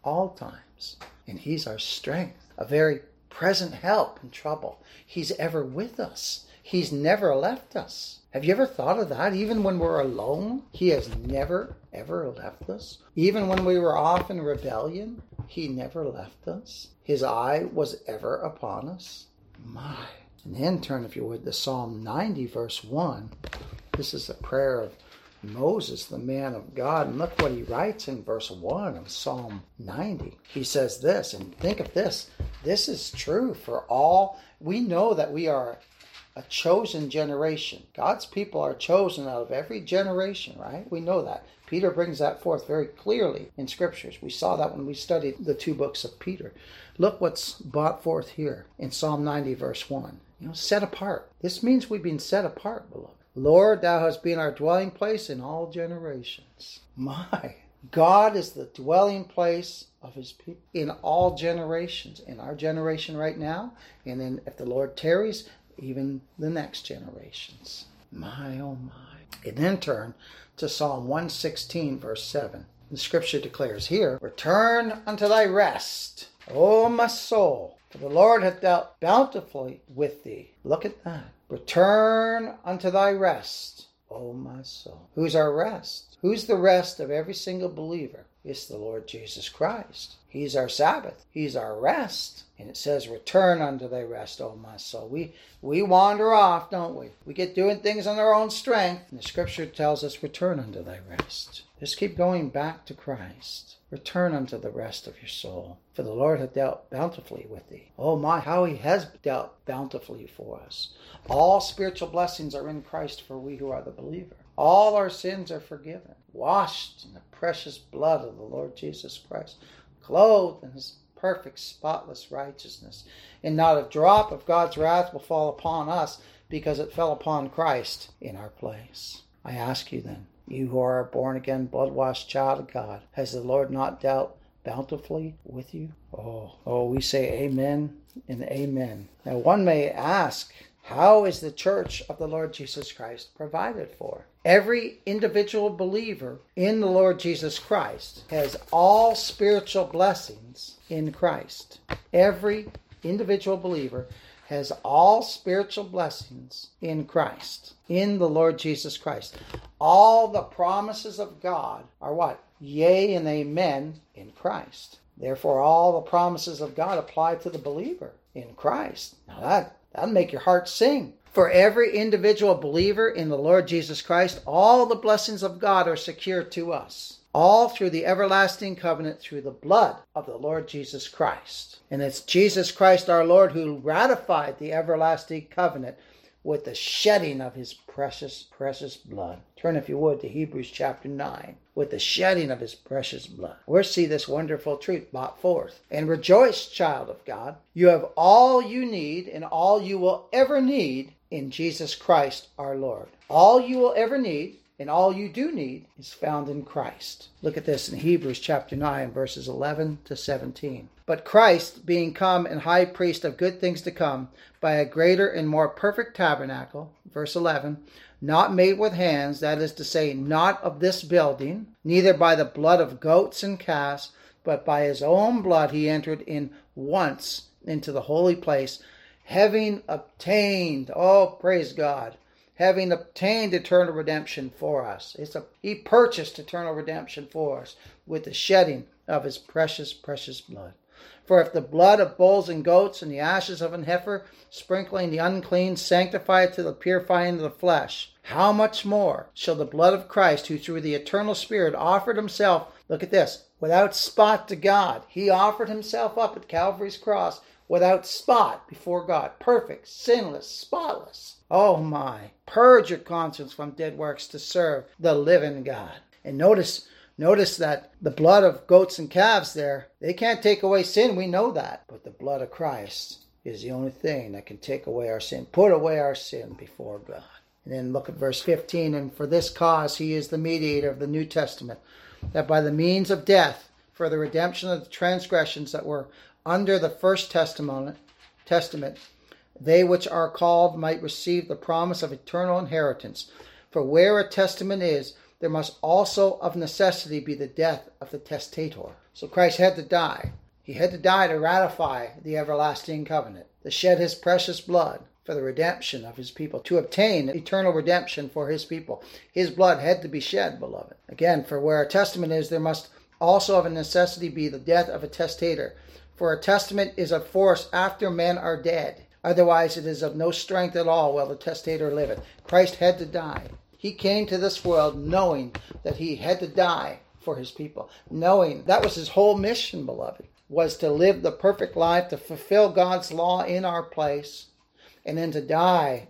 All 0.03 0.29
times. 0.29 0.97
And 1.27 1.39
He's 1.39 1.67
our 1.67 1.79
strength, 1.79 2.47
a 2.57 2.65
very 2.65 3.01
present 3.29 3.73
help 3.73 4.19
in 4.23 4.29
trouble. 4.31 4.81
He's 5.05 5.31
ever 5.33 5.63
with 5.63 5.99
us, 5.99 6.45
He's 6.63 6.91
never 6.91 7.35
left 7.35 7.75
us. 7.75 8.19
Have 8.31 8.45
you 8.45 8.53
ever 8.53 8.65
thought 8.65 8.99
of 8.99 9.09
that? 9.09 9.33
Even 9.33 9.63
when 9.63 9.77
we're 9.77 9.99
alone, 9.99 10.63
He 10.71 10.89
has 10.89 11.13
never, 11.15 11.75
ever 11.91 12.29
left 12.29 12.69
us. 12.69 12.99
Even 13.15 13.47
when 13.47 13.65
we 13.65 13.77
were 13.77 13.97
off 13.97 14.31
in 14.31 14.41
rebellion, 14.41 15.21
He 15.47 15.67
never 15.67 16.05
left 16.05 16.47
us. 16.47 16.87
His 17.03 17.23
eye 17.23 17.65
was 17.71 18.01
ever 18.07 18.37
upon 18.37 18.87
us. 18.87 19.25
My. 19.63 20.05
And 20.43 20.55
then 20.55 20.81
turn, 20.81 21.03
if 21.03 21.15
you 21.15 21.25
would, 21.25 21.43
to 21.45 21.53
Psalm 21.53 22.03
90, 22.03 22.47
verse 22.47 22.83
1. 22.83 23.29
This 24.01 24.15
is 24.15 24.25
the 24.25 24.33
prayer 24.33 24.81
of 24.81 24.95
Moses, 25.43 26.07
the 26.07 26.17
man 26.17 26.55
of 26.55 26.73
God. 26.73 27.05
And 27.05 27.19
look 27.19 27.39
what 27.39 27.51
he 27.51 27.61
writes 27.61 28.07
in 28.07 28.23
verse 28.23 28.49
1 28.49 28.97
of 28.97 29.11
Psalm 29.11 29.61
90. 29.77 30.39
He 30.51 30.63
says 30.63 30.99
this, 30.99 31.35
and 31.35 31.55
think 31.59 31.79
of 31.79 31.93
this. 31.93 32.31
This 32.63 32.89
is 32.89 33.11
true 33.11 33.53
for 33.53 33.81
all. 33.81 34.39
We 34.59 34.79
know 34.79 35.13
that 35.13 35.31
we 35.31 35.47
are 35.47 35.77
a 36.35 36.41
chosen 36.49 37.11
generation. 37.11 37.83
God's 37.95 38.25
people 38.25 38.59
are 38.59 38.73
chosen 38.73 39.27
out 39.27 39.43
of 39.43 39.51
every 39.51 39.81
generation, 39.81 40.57
right? 40.57 40.91
We 40.91 40.99
know 40.99 41.21
that. 41.21 41.45
Peter 41.67 41.91
brings 41.91 42.17
that 42.17 42.41
forth 42.41 42.65
very 42.65 42.87
clearly 42.87 43.51
in 43.55 43.67
scriptures. 43.67 44.17
We 44.19 44.31
saw 44.31 44.55
that 44.55 44.75
when 44.75 44.87
we 44.87 44.95
studied 44.95 45.45
the 45.45 45.53
two 45.53 45.75
books 45.75 46.03
of 46.03 46.17
Peter. 46.17 46.53
Look 46.97 47.21
what's 47.21 47.53
brought 47.59 48.01
forth 48.01 48.29
here 48.29 48.65
in 48.79 48.89
Psalm 48.89 49.23
90, 49.23 49.53
verse 49.53 49.91
1. 49.91 50.19
You 50.39 50.47
know, 50.47 50.53
set 50.53 50.81
apart. 50.81 51.31
This 51.43 51.61
means 51.61 51.87
we've 51.87 52.01
been 52.01 52.17
set 52.17 52.45
apart, 52.45 52.91
beloved. 52.91 53.20
Lord, 53.35 53.81
thou 53.81 53.99
hast 53.99 54.23
been 54.23 54.39
our 54.39 54.51
dwelling 54.51 54.91
place 54.91 55.29
in 55.29 55.39
all 55.39 55.69
generations. 55.69 56.81
My, 56.97 57.55
God 57.89 58.35
is 58.35 58.51
the 58.51 58.65
dwelling 58.65 59.23
place 59.23 59.85
of 60.01 60.15
his 60.15 60.33
people 60.33 60.61
in 60.73 60.89
all 60.89 61.35
generations. 61.35 62.19
In 62.19 62.39
our 62.39 62.55
generation 62.55 63.15
right 63.15 63.37
now, 63.37 63.73
and 64.05 64.19
then 64.19 64.41
if 64.45 64.57
the 64.57 64.65
Lord 64.65 64.97
tarries, 64.97 65.49
even 65.77 66.21
the 66.37 66.49
next 66.49 66.81
generations. 66.81 67.85
My, 68.11 68.59
oh 68.59 68.75
my. 68.75 69.47
And 69.47 69.57
then 69.57 69.79
turn 69.79 70.13
to 70.57 70.67
Psalm 70.67 71.07
116, 71.07 71.99
verse 71.99 72.23
7. 72.25 72.65
The 72.91 72.97
scripture 72.97 73.39
declares 73.39 73.87
here, 73.87 74.19
Return 74.21 75.01
unto 75.07 75.29
thy 75.29 75.45
rest, 75.45 76.27
O 76.49 76.89
my 76.89 77.07
soul, 77.07 77.77
for 77.89 77.97
the 77.97 78.09
Lord 78.09 78.43
hath 78.43 78.59
dealt 78.59 78.99
bountifully 78.99 79.81
with 79.87 80.25
thee. 80.25 80.51
Look 80.65 80.83
at 80.83 81.03
that. 81.05 81.31
Return 81.51 82.55
unto 82.63 82.89
thy 82.89 83.11
rest, 83.11 83.87
O 84.09 84.31
my 84.31 84.61
soul. 84.61 85.09
Who's 85.15 85.35
our 85.35 85.53
rest? 85.53 86.17
Who's 86.21 86.45
the 86.45 86.55
rest 86.55 87.01
of 87.01 87.11
every 87.11 87.33
single 87.33 87.67
believer? 87.67 88.25
It's 88.43 88.65
the 88.65 88.77
Lord 88.77 89.07
Jesus 89.07 89.49
Christ. 89.49 90.15
He's 90.27 90.55
our 90.55 90.67
Sabbath. 90.67 91.25
He's 91.29 91.55
our 91.55 91.79
rest. 91.79 92.45
And 92.57 92.69
it 92.69 92.77
says, 92.77 93.07
Return 93.07 93.61
unto 93.61 93.87
thy 93.87 94.01
rest, 94.01 94.41
O 94.41 94.55
my 94.55 94.77
soul. 94.77 95.07
We 95.07 95.33
we 95.61 95.83
wander 95.83 96.33
off, 96.33 96.71
don't 96.71 96.95
we? 96.95 97.09
We 97.23 97.35
get 97.35 97.53
doing 97.53 97.81
things 97.81 98.07
on 98.07 98.17
our 98.17 98.33
own 98.33 98.49
strength. 98.49 99.11
And 99.11 99.19
the 99.19 99.23
scripture 99.23 99.67
tells 99.67 100.03
us, 100.03 100.23
Return 100.23 100.59
unto 100.59 100.83
thy 100.83 100.99
rest. 101.07 101.63
Just 101.79 101.97
keep 101.97 102.17
going 102.17 102.49
back 102.49 102.85
to 102.85 102.95
Christ. 102.95 103.75
Return 103.91 104.33
unto 104.33 104.57
the 104.57 104.71
rest 104.71 105.05
of 105.05 105.21
your 105.21 105.27
soul. 105.27 105.77
For 105.93 106.01
the 106.01 106.13
Lord 106.13 106.39
hath 106.39 106.53
dealt 106.53 106.89
bountifully 106.89 107.45
with 107.47 107.69
thee. 107.69 107.91
Oh 107.99 108.15
my, 108.15 108.39
how 108.39 108.65
he 108.65 108.77
has 108.77 109.05
dealt 109.21 109.63
bountifully 109.65 110.25
for 110.25 110.59
us. 110.61 110.93
All 111.29 111.61
spiritual 111.61 112.07
blessings 112.07 112.55
are 112.55 112.69
in 112.69 112.81
Christ 112.81 113.21
for 113.21 113.37
we 113.37 113.57
who 113.57 113.69
are 113.69 113.83
the 113.83 113.91
believer. 113.91 114.37
All 114.57 114.95
our 114.95 115.09
sins 115.09 115.51
are 115.51 115.59
forgiven, 115.59 116.15
washed 116.33 117.05
in 117.05 117.13
the 117.13 117.21
precious 117.31 117.77
blood 117.77 118.25
of 118.25 118.37
the 118.37 118.43
Lord 118.43 118.75
Jesus 118.75 119.17
Christ, 119.17 119.55
clothed 120.01 120.63
in 120.63 120.71
his 120.71 120.95
perfect, 121.15 121.59
spotless 121.59 122.31
righteousness. 122.31 123.05
And 123.43 123.55
not 123.55 123.77
a 123.77 123.89
drop 123.89 124.31
of 124.31 124.45
God's 124.45 124.77
wrath 124.77 125.13
will 125.13 125.19
fall 125.19 125.49
upon 125.49 125.87
us 125.87 126.21
because 126.49 126.79
it 126.79 126.91
fell 126.91 127.11
upon 127.11 127.49
Christ 127.49 128.11
in 128.19 128.35
our 128.35 128.49
place. 128.49 129.21
I 129.45 129.53
ask 129.53 129.91
you 129.91 130.01
then, 130.01 130.27
you 130.47 130.67
who 130.67 130.79
are 130.79 130.99
a 130.99 131.05
born 131.05 131.37
again, 131.37 131.67
blood 131.67 131.91
washed 131.91 132.29
child 132.29 132.59
of 132.59 132.73
God, 132.73 133.01
has 133.13 133.31
the 133.31 133.41
Lord 133.41 133.71
not 133.71 134.01
dealt 134.01 134.37
bountifully 134.63 135.35
with 135.43 135.73
you? 135.73 135.89
Oh, 136.13 136.55
oh, 136.65 136.85
we 136.85 137.01
say 137.01 137.43
amen 137.43 137.97
and 138.27 138.43
amen. 138.43 139.07
Now, 139.25 139.37
one 139.37 139.63
may 139.63 139.89
ask, 139.89 140.53
how 140.83 141.25
is 141.25 141.39
the 141.39 141.51
church 141.51 142.03
of 142.09 142.17
the 142.17 142.27
Lord 142.27 142.53
Jesus 142.53 142.91
Christ 142.91 143.35
provided 143.35 143.91
for? 143.91 144.25
Every 144.43 144.97
individual 145.05 145.69
believer 145.69 146.39
in 146.55 146.79
the 146.79 146.87
Lord 146.87 147.19
Jesus 147.19 147.59
Christ 147.59 148.23
has 148.31 148.57
all 148.71 149.13
spiritual 149.13 149.85
blessings 149.85 150.77
in 150.89 151.11
Christ. 151.11 151.79
Every 152.11 152.67
individual 153.03 153.57
believer 153.57 154.07
has 154.47 154.71
all 154.83 155.21
spiritual 155.21 155.83
blessings 155.83 156.71
in 156.81 157.05
Christ, 157.05 157.75
in 157.87 158.17
the 158.17 158.27
Lord 158.27 158.57
Jesus 158.57 158.97
Christ. 158.97 159.37
All 159.79 160.27
the 160.27 160.41
promises 160.41 161.19
of 161.19 161.39
God 161.39 161.85
are 162.01 162.13
what? 162.13 162.43
Yea 162.59 163.13
and 163.13 163.27
amen 163.27 164.01
in 164.15 164.31
Christ. 164.31 164.97
Therefore, 165.17 165.61
all 165.61 165.93
the 165.93 166.09
promises 166.09 166.61
of 166.61 166.75
God 166.75 166.97
apply 166.97 167.35
to 167.35 167.51
the 167.51 167.59
believer 167.59 168.11
in 168.33 168.55
Christ. 168.55 169.17
Now 169.27 169.39
that 169.41 169.77
that'll 169.93 170.11
make 170.11 170.31
your 170.31 170.41
heart 170.41 170.67
sing. 170.67 171.13
For 171.33 171.49
every 171.49 171.95
individual 171.95 172.55
believer 172.55 173.09
in 173.09 173.29
the 173.29 173.37
Lord 173.37 173.65
Jesus 173.65 174.01
Christ, 174.01 174.41
all 174.45 174.85
the 174.85 174.95
blessings 174.95 175.43
of 175.43 175.59
God 175.59 175.87
are 175.87 175.95
secured 175.95 176.51
to 176.51 176.73
us. 176.73 177.19
All 177.33 177.69
through 177.69 177.91
the 177.91 178.05
everlasting 178.05 178.75
covenant 178.75 179.21
through 179.21 179.39
the 179.39 179.51
blood 179.51 179.95
of 180.13 180.25
the 180.25 180.35
Lord 180.35 180.67
Jesus 180.67 181.07
Christ. 181.07 181.79
And 181.89 182.01
it's 182.01 182.19
Jesus 182.19 182.69
Christ 182.73 183.09
our 183.09 183.23
Lord 183.23 183.53
who 183.53 183.77
ratified 183.77 184.59
the 184.59 184.73
everlasting 184.73 185.47
covenant 185.47 185.95
with 186.43 186.65
the 186.65 186.75
shedding 186.75 187.39
of 187.39 187.53
his 187.53 187.73
precious, 187.73 188.43
precious 188.51 188.97
blood. 188.97 189.39
Turn, 189.55 189.77
if 189.77 189.87
you 189.87 189.97
would, 189.97 190.19
to 190.21 190.27
Hebrews 190.27 190.69
chapter 190.69 191.07
9. 191.07 191.55
With 191.75 191.91
the 191.91 191.99
shedding 191.99 192.51
of 192.51 192.59
his 192.59 192.75
precious 192.75 193.25
blood. 193.27 193.55
We'll 193.65 193.85
see 193.85 194.05
this 194.05 194.27
wonderful 194.27 194.75
truth 194.75 195.09
brought 195.13 195.39
forth. 195.39 195.79
And 195.89 196.09
rejoice, 196.09 196.67
child 196.67 197.09
of 197.09 197.23
God. 197.23 197.55
You 197.73 197.87
have 197.87 198.09
all 198.17 198.61
you 198.61 198.85
need 198.85 199.29
and 199.29 199.45
all 199.45 199.81
you 199.81 199.97
will 199.97 200.27
ever 200.33 200.59
need 200.59 201.13
in 201.31 201.49
Jesus 201.49 201.95
Christ 201.95 202.49
our 202.59 202.75
Lord. 202.75 203.07
All 203.29 203.59
you 203.59 203.77
will 203.79 203.93
ever 203.95 204.17
need 204.17 204.57
and 204.81 204.89
all 204.89 205.13
you 205.13 205.29
do 205.29 205.51
need 205.51 205.85
is 205.99 206.11
found 206.11 206.49
in 206.49 206.63
Christ. 206.63 207.29
Look 207.43 207.55
at 207.55 207.65
this 207.65 207.87
in 207.87 207.99
Hebrews 207.99 208.39
chapter 208.39 208.75
9, 208.75 209.11
verses 209.11 209.47
11 209.47 209.99
to 210.05 210.15
17. 210.15 210.89
But 211.05 211.23
Christ, 211.23 211.85
being 211.85 212.15
come 212.15 212.47
and 212.47 212.61
high 212.61 212.85
priest 212.85 213.23
of 213.23 213.37
good 213.37 213.61
things 213.61 213.83
to 213.83 213.91
come, 213.91 214.29
by 214.59 214.73
a 214.73 214.85
greater 214.85 215.27
and 215.27 215.47
more 215.47 215.69
perfect 215.69 216.17
tabernacle, 216.17 216.91
verse 217.13 217.35
11, 217.35 217.77
not 218.21 218.55
made 218.55 218.79
with 218.79 218.93
hands, 218.93 219.39
that 219.41 219.59
is 219.59 219.71
to 219.73 219.83
say, 219.83 220.15
not 220.15 220.59
of 220.63 220.79
this 220.79 221.03
building, 221.03 221.67
neither 221.83 222.15
by 222.15 222.33
the 222.33 222.45
blood 222.45 222.81
of 222.81 222.99
goats 222.99 223.43
and 223.43 223.59
calves, 223.59 224.13
but 224.43 224.65
by 224.65 224.81
his 224.81 225.03
own 225.03 225.43
blood 225.43 225.69
he 225.69 225.87
entered 225.87 226.21
in 226.21 226.49
once 226.73 227.49
into 227.63 227.91
the 227.91 228.01
holy 228.01 228.35
place 228.35 228.81
having 229.31 229.81
obtained, 229.87 230.91
oh, 230.93 231.37
praise 231.39 231.71
God, 231.71 232.17
having 232.55 232.91
obtained 232.91 233.53
eternal 233.53 233.93
redemption 233.93 234.51
for 234.57 234.85
us. 234.85 235.15
It's 235.17 235.35
a, 235.35 235.45
he 235.61 235.73
purchased 235.73 236.37
eternal 236.37 236.73
redemption 236.73 237.29
for 237.31 237.61
us 237.61 237.77
with 238.05 238.25
the 238.25 238.33
shedding 238.33 238.87
of 239.07 239.23
his 239.23 239.37
precious, 239.37 239.93
precious 239.93 240.41
blood. 240.41 240.73
For 241.25 241.41
if 241.41 241.53
the 241.53 241.61
blood 241.61 242.01
of 242.01 242.17
bulls 242.17 242.49
and 242.49 242.61
goats 242.61 243.01
and 243.01 243.09
the 243.09 243.21
ashes 243.21 243.61
of 243.61 243.71
an 243.71 243.83
heifer, 243.83 244.25
sprinkling 244.49 245.11
the 245.11 245.19
unclean, 245.19 245.77
sanctify 245.77 246.43
it 246.43 246.53
to 246.55 246.63
the 246.63 246.73
purifying 246.73 247.35
of 247.35 247.41
the 247.41 247.49
flesh, 247.49 248.11
how 248.23 248.51
much 248.51 248.83
more 248.83 249.27
shall 249.33 249.55
the 249.55 249.63
blood 249.63 249.93
of 249.93 250.09
Christ, 250.09 250.47
who 250.47 250.57
through 250.57 250.81
the 250.81 250.93
eternal 250.93 251.35
Spirit 251.35 251.73
offered 251.73 252.17
himself, 252.17 252.67
look 252.89 253.01
at 253.01 253.11
this, 253.11 253.45
without 253.61 253.95
spot 253.95 254.49
to 254.49 254.57
God, 254.57 255.03
he 255.07 255.29
offered 255.29 255.69
himself 255.69 256.17
up 256.17 256.35
at 256.35 256.49
Calvary's 256.49 256.97
cross 256.97 257.39
without 257.71 258.05
spot 258.05 258.67
before 258.67 259.05
God, 259.05 259.31
perfect, 259.39 259.87
sinless, 259.87 260.45
spotless. 260.45 261.37
Oh 261.49 261.77
my, 261.77 262.31
purge 262.45 262.89
your 262.89 262.99
conscience 262.99 263.53
from 263.53 263.71
dead 263.71 263.97
works 263.97 264.27
to 264.27 264.39
serve 264.39 264.83
the 264.99 265.15
living 265.15 265.63
God. 265.63 265.95
And 266.25 266.37
notice 266.37 266.89
Notice 267.17 267.55
that 267.57 267.91
the 268.01 268.09
blood 268.09 268.43
of 268.43 268.65
goats 268.65 268.97
and 268.97 269.09
calves 269.09 269.53
there, 269.53 269.89
they 269.99 270.11
can't 270.11 270.41
take 270.41 270.63
away 270.63 270.81
sin. 270.81 271.15
We 271.15 271.27
know 271.27 271.51
that. 271.51 271.83
But 271.87 272.03
the 272.03 272.09
blood 272.09 272.41
of 272.41 272.49
Christ 272.49 273.19
is 273.45 273.61
the 273.61 273.71
only 273.71 273.91
thing 273.91 274.31
that 274.31 274.47
can 274.47 274.57
take 274.57 274.87
away 274.87 275.09
our 275.09 275.19
sin, 275.19 275.45
put 275.45 275.71
away 275.71 275.99
our 275.99 276.15
sin 276.15 276.55
before 276.57 276.99
God. 276.99 277.23
And 277.63 277.73
then 277.73 277.93
look 277.93 278.09
at 278.09 278.15
verse 278.15 278.41
15. 278.41 278.95
And 278.95 279.13
for 279.13 279.27
this 279.27 279.51
cause 279.51 279.97
he 279.97 280.13
is 280.13 280.29
the 280.29 280.37
mediator 280.37 280.89
of 280.89 280.99
the 280.99 281.05
New 281.05 281.25
Testament, 281.25 281.79
that 282.33 282.47
by 282.47 282.59
the 282.59 282.71
means 282.71 283.11
of 283.11 283.23
death, 283.23 283.69
for 283.93 284.09
the 284.09 284.17
redemption 284.17 284.69
of 284.69 284.83
the 284.83 284.89
transgressions 284.89 285.73
that 285.73 285.85
were 285.85 286.07
under 286.45 286.79
the 286.79 286.89
first 286.89 287.31
testament, 287.31 287.97
testament, 288.45 288.97
they 289.59 289.83
which 289.83 290.07
are 290.07 290.29
called 290.29 290.79
might 290.79 291.01
receive 291.01 291.47
the 291.47 291.55
promise 291.55 292.01
of 292.01 292.11
eternal 292.11 292.57
inheritance. 292.57 293.31
For 293.69 293.83
where 293.83 294.19
a 294.19 294.27
testament 294.27 294.81
is, 294.81 295.13
there 295.39 295.49
must 295.49 295.77
also 295.81 296.37
of 296.39 296.55
necessity 296.55 297.19
be 297.19 297.35
the 297.35 297.47
death 297.47 297.89
of 297.99 298.11
the 298.11 298.17
testator. 298.17 298.91
So 299.13 299.27
Christ 299.27 299.57
had 299.57 299.75
to 299.75 299.83
die. 299.83 300.33
He 300.63 300.73
had 300.73 300.91
to 300.91 300.97
die 300.97 301.27
to 301.27 301.39
ratify 301.39 302.07
the 302.23 302.37
everlasting 302.37 303.05
covenant, 303.05 303.47
to 303.63 303.71
shed 303.71 303.99
his 303.99 304.15
precious 304.15 304.61
blood 304.61 305.03
for 305.23 305.33
the 305.33 305.41
redemption 305.41 306.05
of 306.05 306.17
his 306.17 306.31
people, 306.31 306.59
to 306.61 306.77
obtain 306.77 307.29
eternal 307.29 307.71
redemption 307.71 308.29
for 308.29 308.49
his 308.49 308.65
people. 308.65 309.03
His 309.31 309.49
blood 309.49 309.79
had 309.79 310.01
to 310.01 310.07
be 310.07 310.19
shed, 310.19 310.59
beloved. 310.59 310.95
Again, 311.09 311.43
for 311.43 311.59
where 311.59 311.81
a 311.81 311.87
testament 311.87 312.33
is, 312.33 312.49
there 312.49 312.59
must 312.59 312.89
also 313.19 313.57
of 313.57 313.65
a 313.65 313.69
necessity 313.69 314.29
be 314.29 314.47
the 314.47 314.59
death 314.59 314.89
of 314.89 315.03
a 315.03 315.07
testator. 315.07 315.75
For 316.21 316.33
a 316.33 316.39
testament 316.39 316.93
is 316.97 317.11
of 317.11 317.25
force 317.25 317.67
after 317.73 318.11
men 318.11 318.37
are 318.37 318.61
dead. 318.61 319.07
Otherwise, 319.23 319.75
it 319.75 319.87
is 319.87 320.03
of 320.03 320.15
no 320.15 320.29
strength 320.29 320.75
at 320.75 320.87
all 320.87 321.15
while 321.15 321.27
the 321.27 321.35
testator 321.35 321.91
liveth. 321.91 322.21
Christ 322.43 322.75
had 322.75 322.99
to 322.99 323.07
die. 323.07 323.47
He 323.75 323.93
came 323.93 324.27
to 324.27 324.37
this 324.37 324.63
world 324.63 324.99
knowing 324.99 325.55
that 325.81 325.95
he 325.95 326.17
had 326.17 326.39
to 326.41 326.47
die 326.47 326.99
for 327.19 327.37
his 327.37 327.49
people, 327.49 327.89
knowing 328.11 328.65
that 328.65 328.83
was 328.83 328.93
his 328.93 329.09
whole 329.09 329.35
mission, 329.35 329.83
beloved, 329.83 330.27
was 330.47 330.77
to 330.77 330.91
live 330.91 331.23
the 331.23 331.31
perfect 331.31 331.75
life, 331.75 332.09
to 332.09 332.17
fulfill 332.17 332.69
God's 332.69 333.11
law 333.11 333.41
in 333.41 333.65
our 333.65 333.81
place, 333.81 334.49
and 335.03 335.17
then 335.17 335.31
to 335.31 335.41
die 335.41 336.07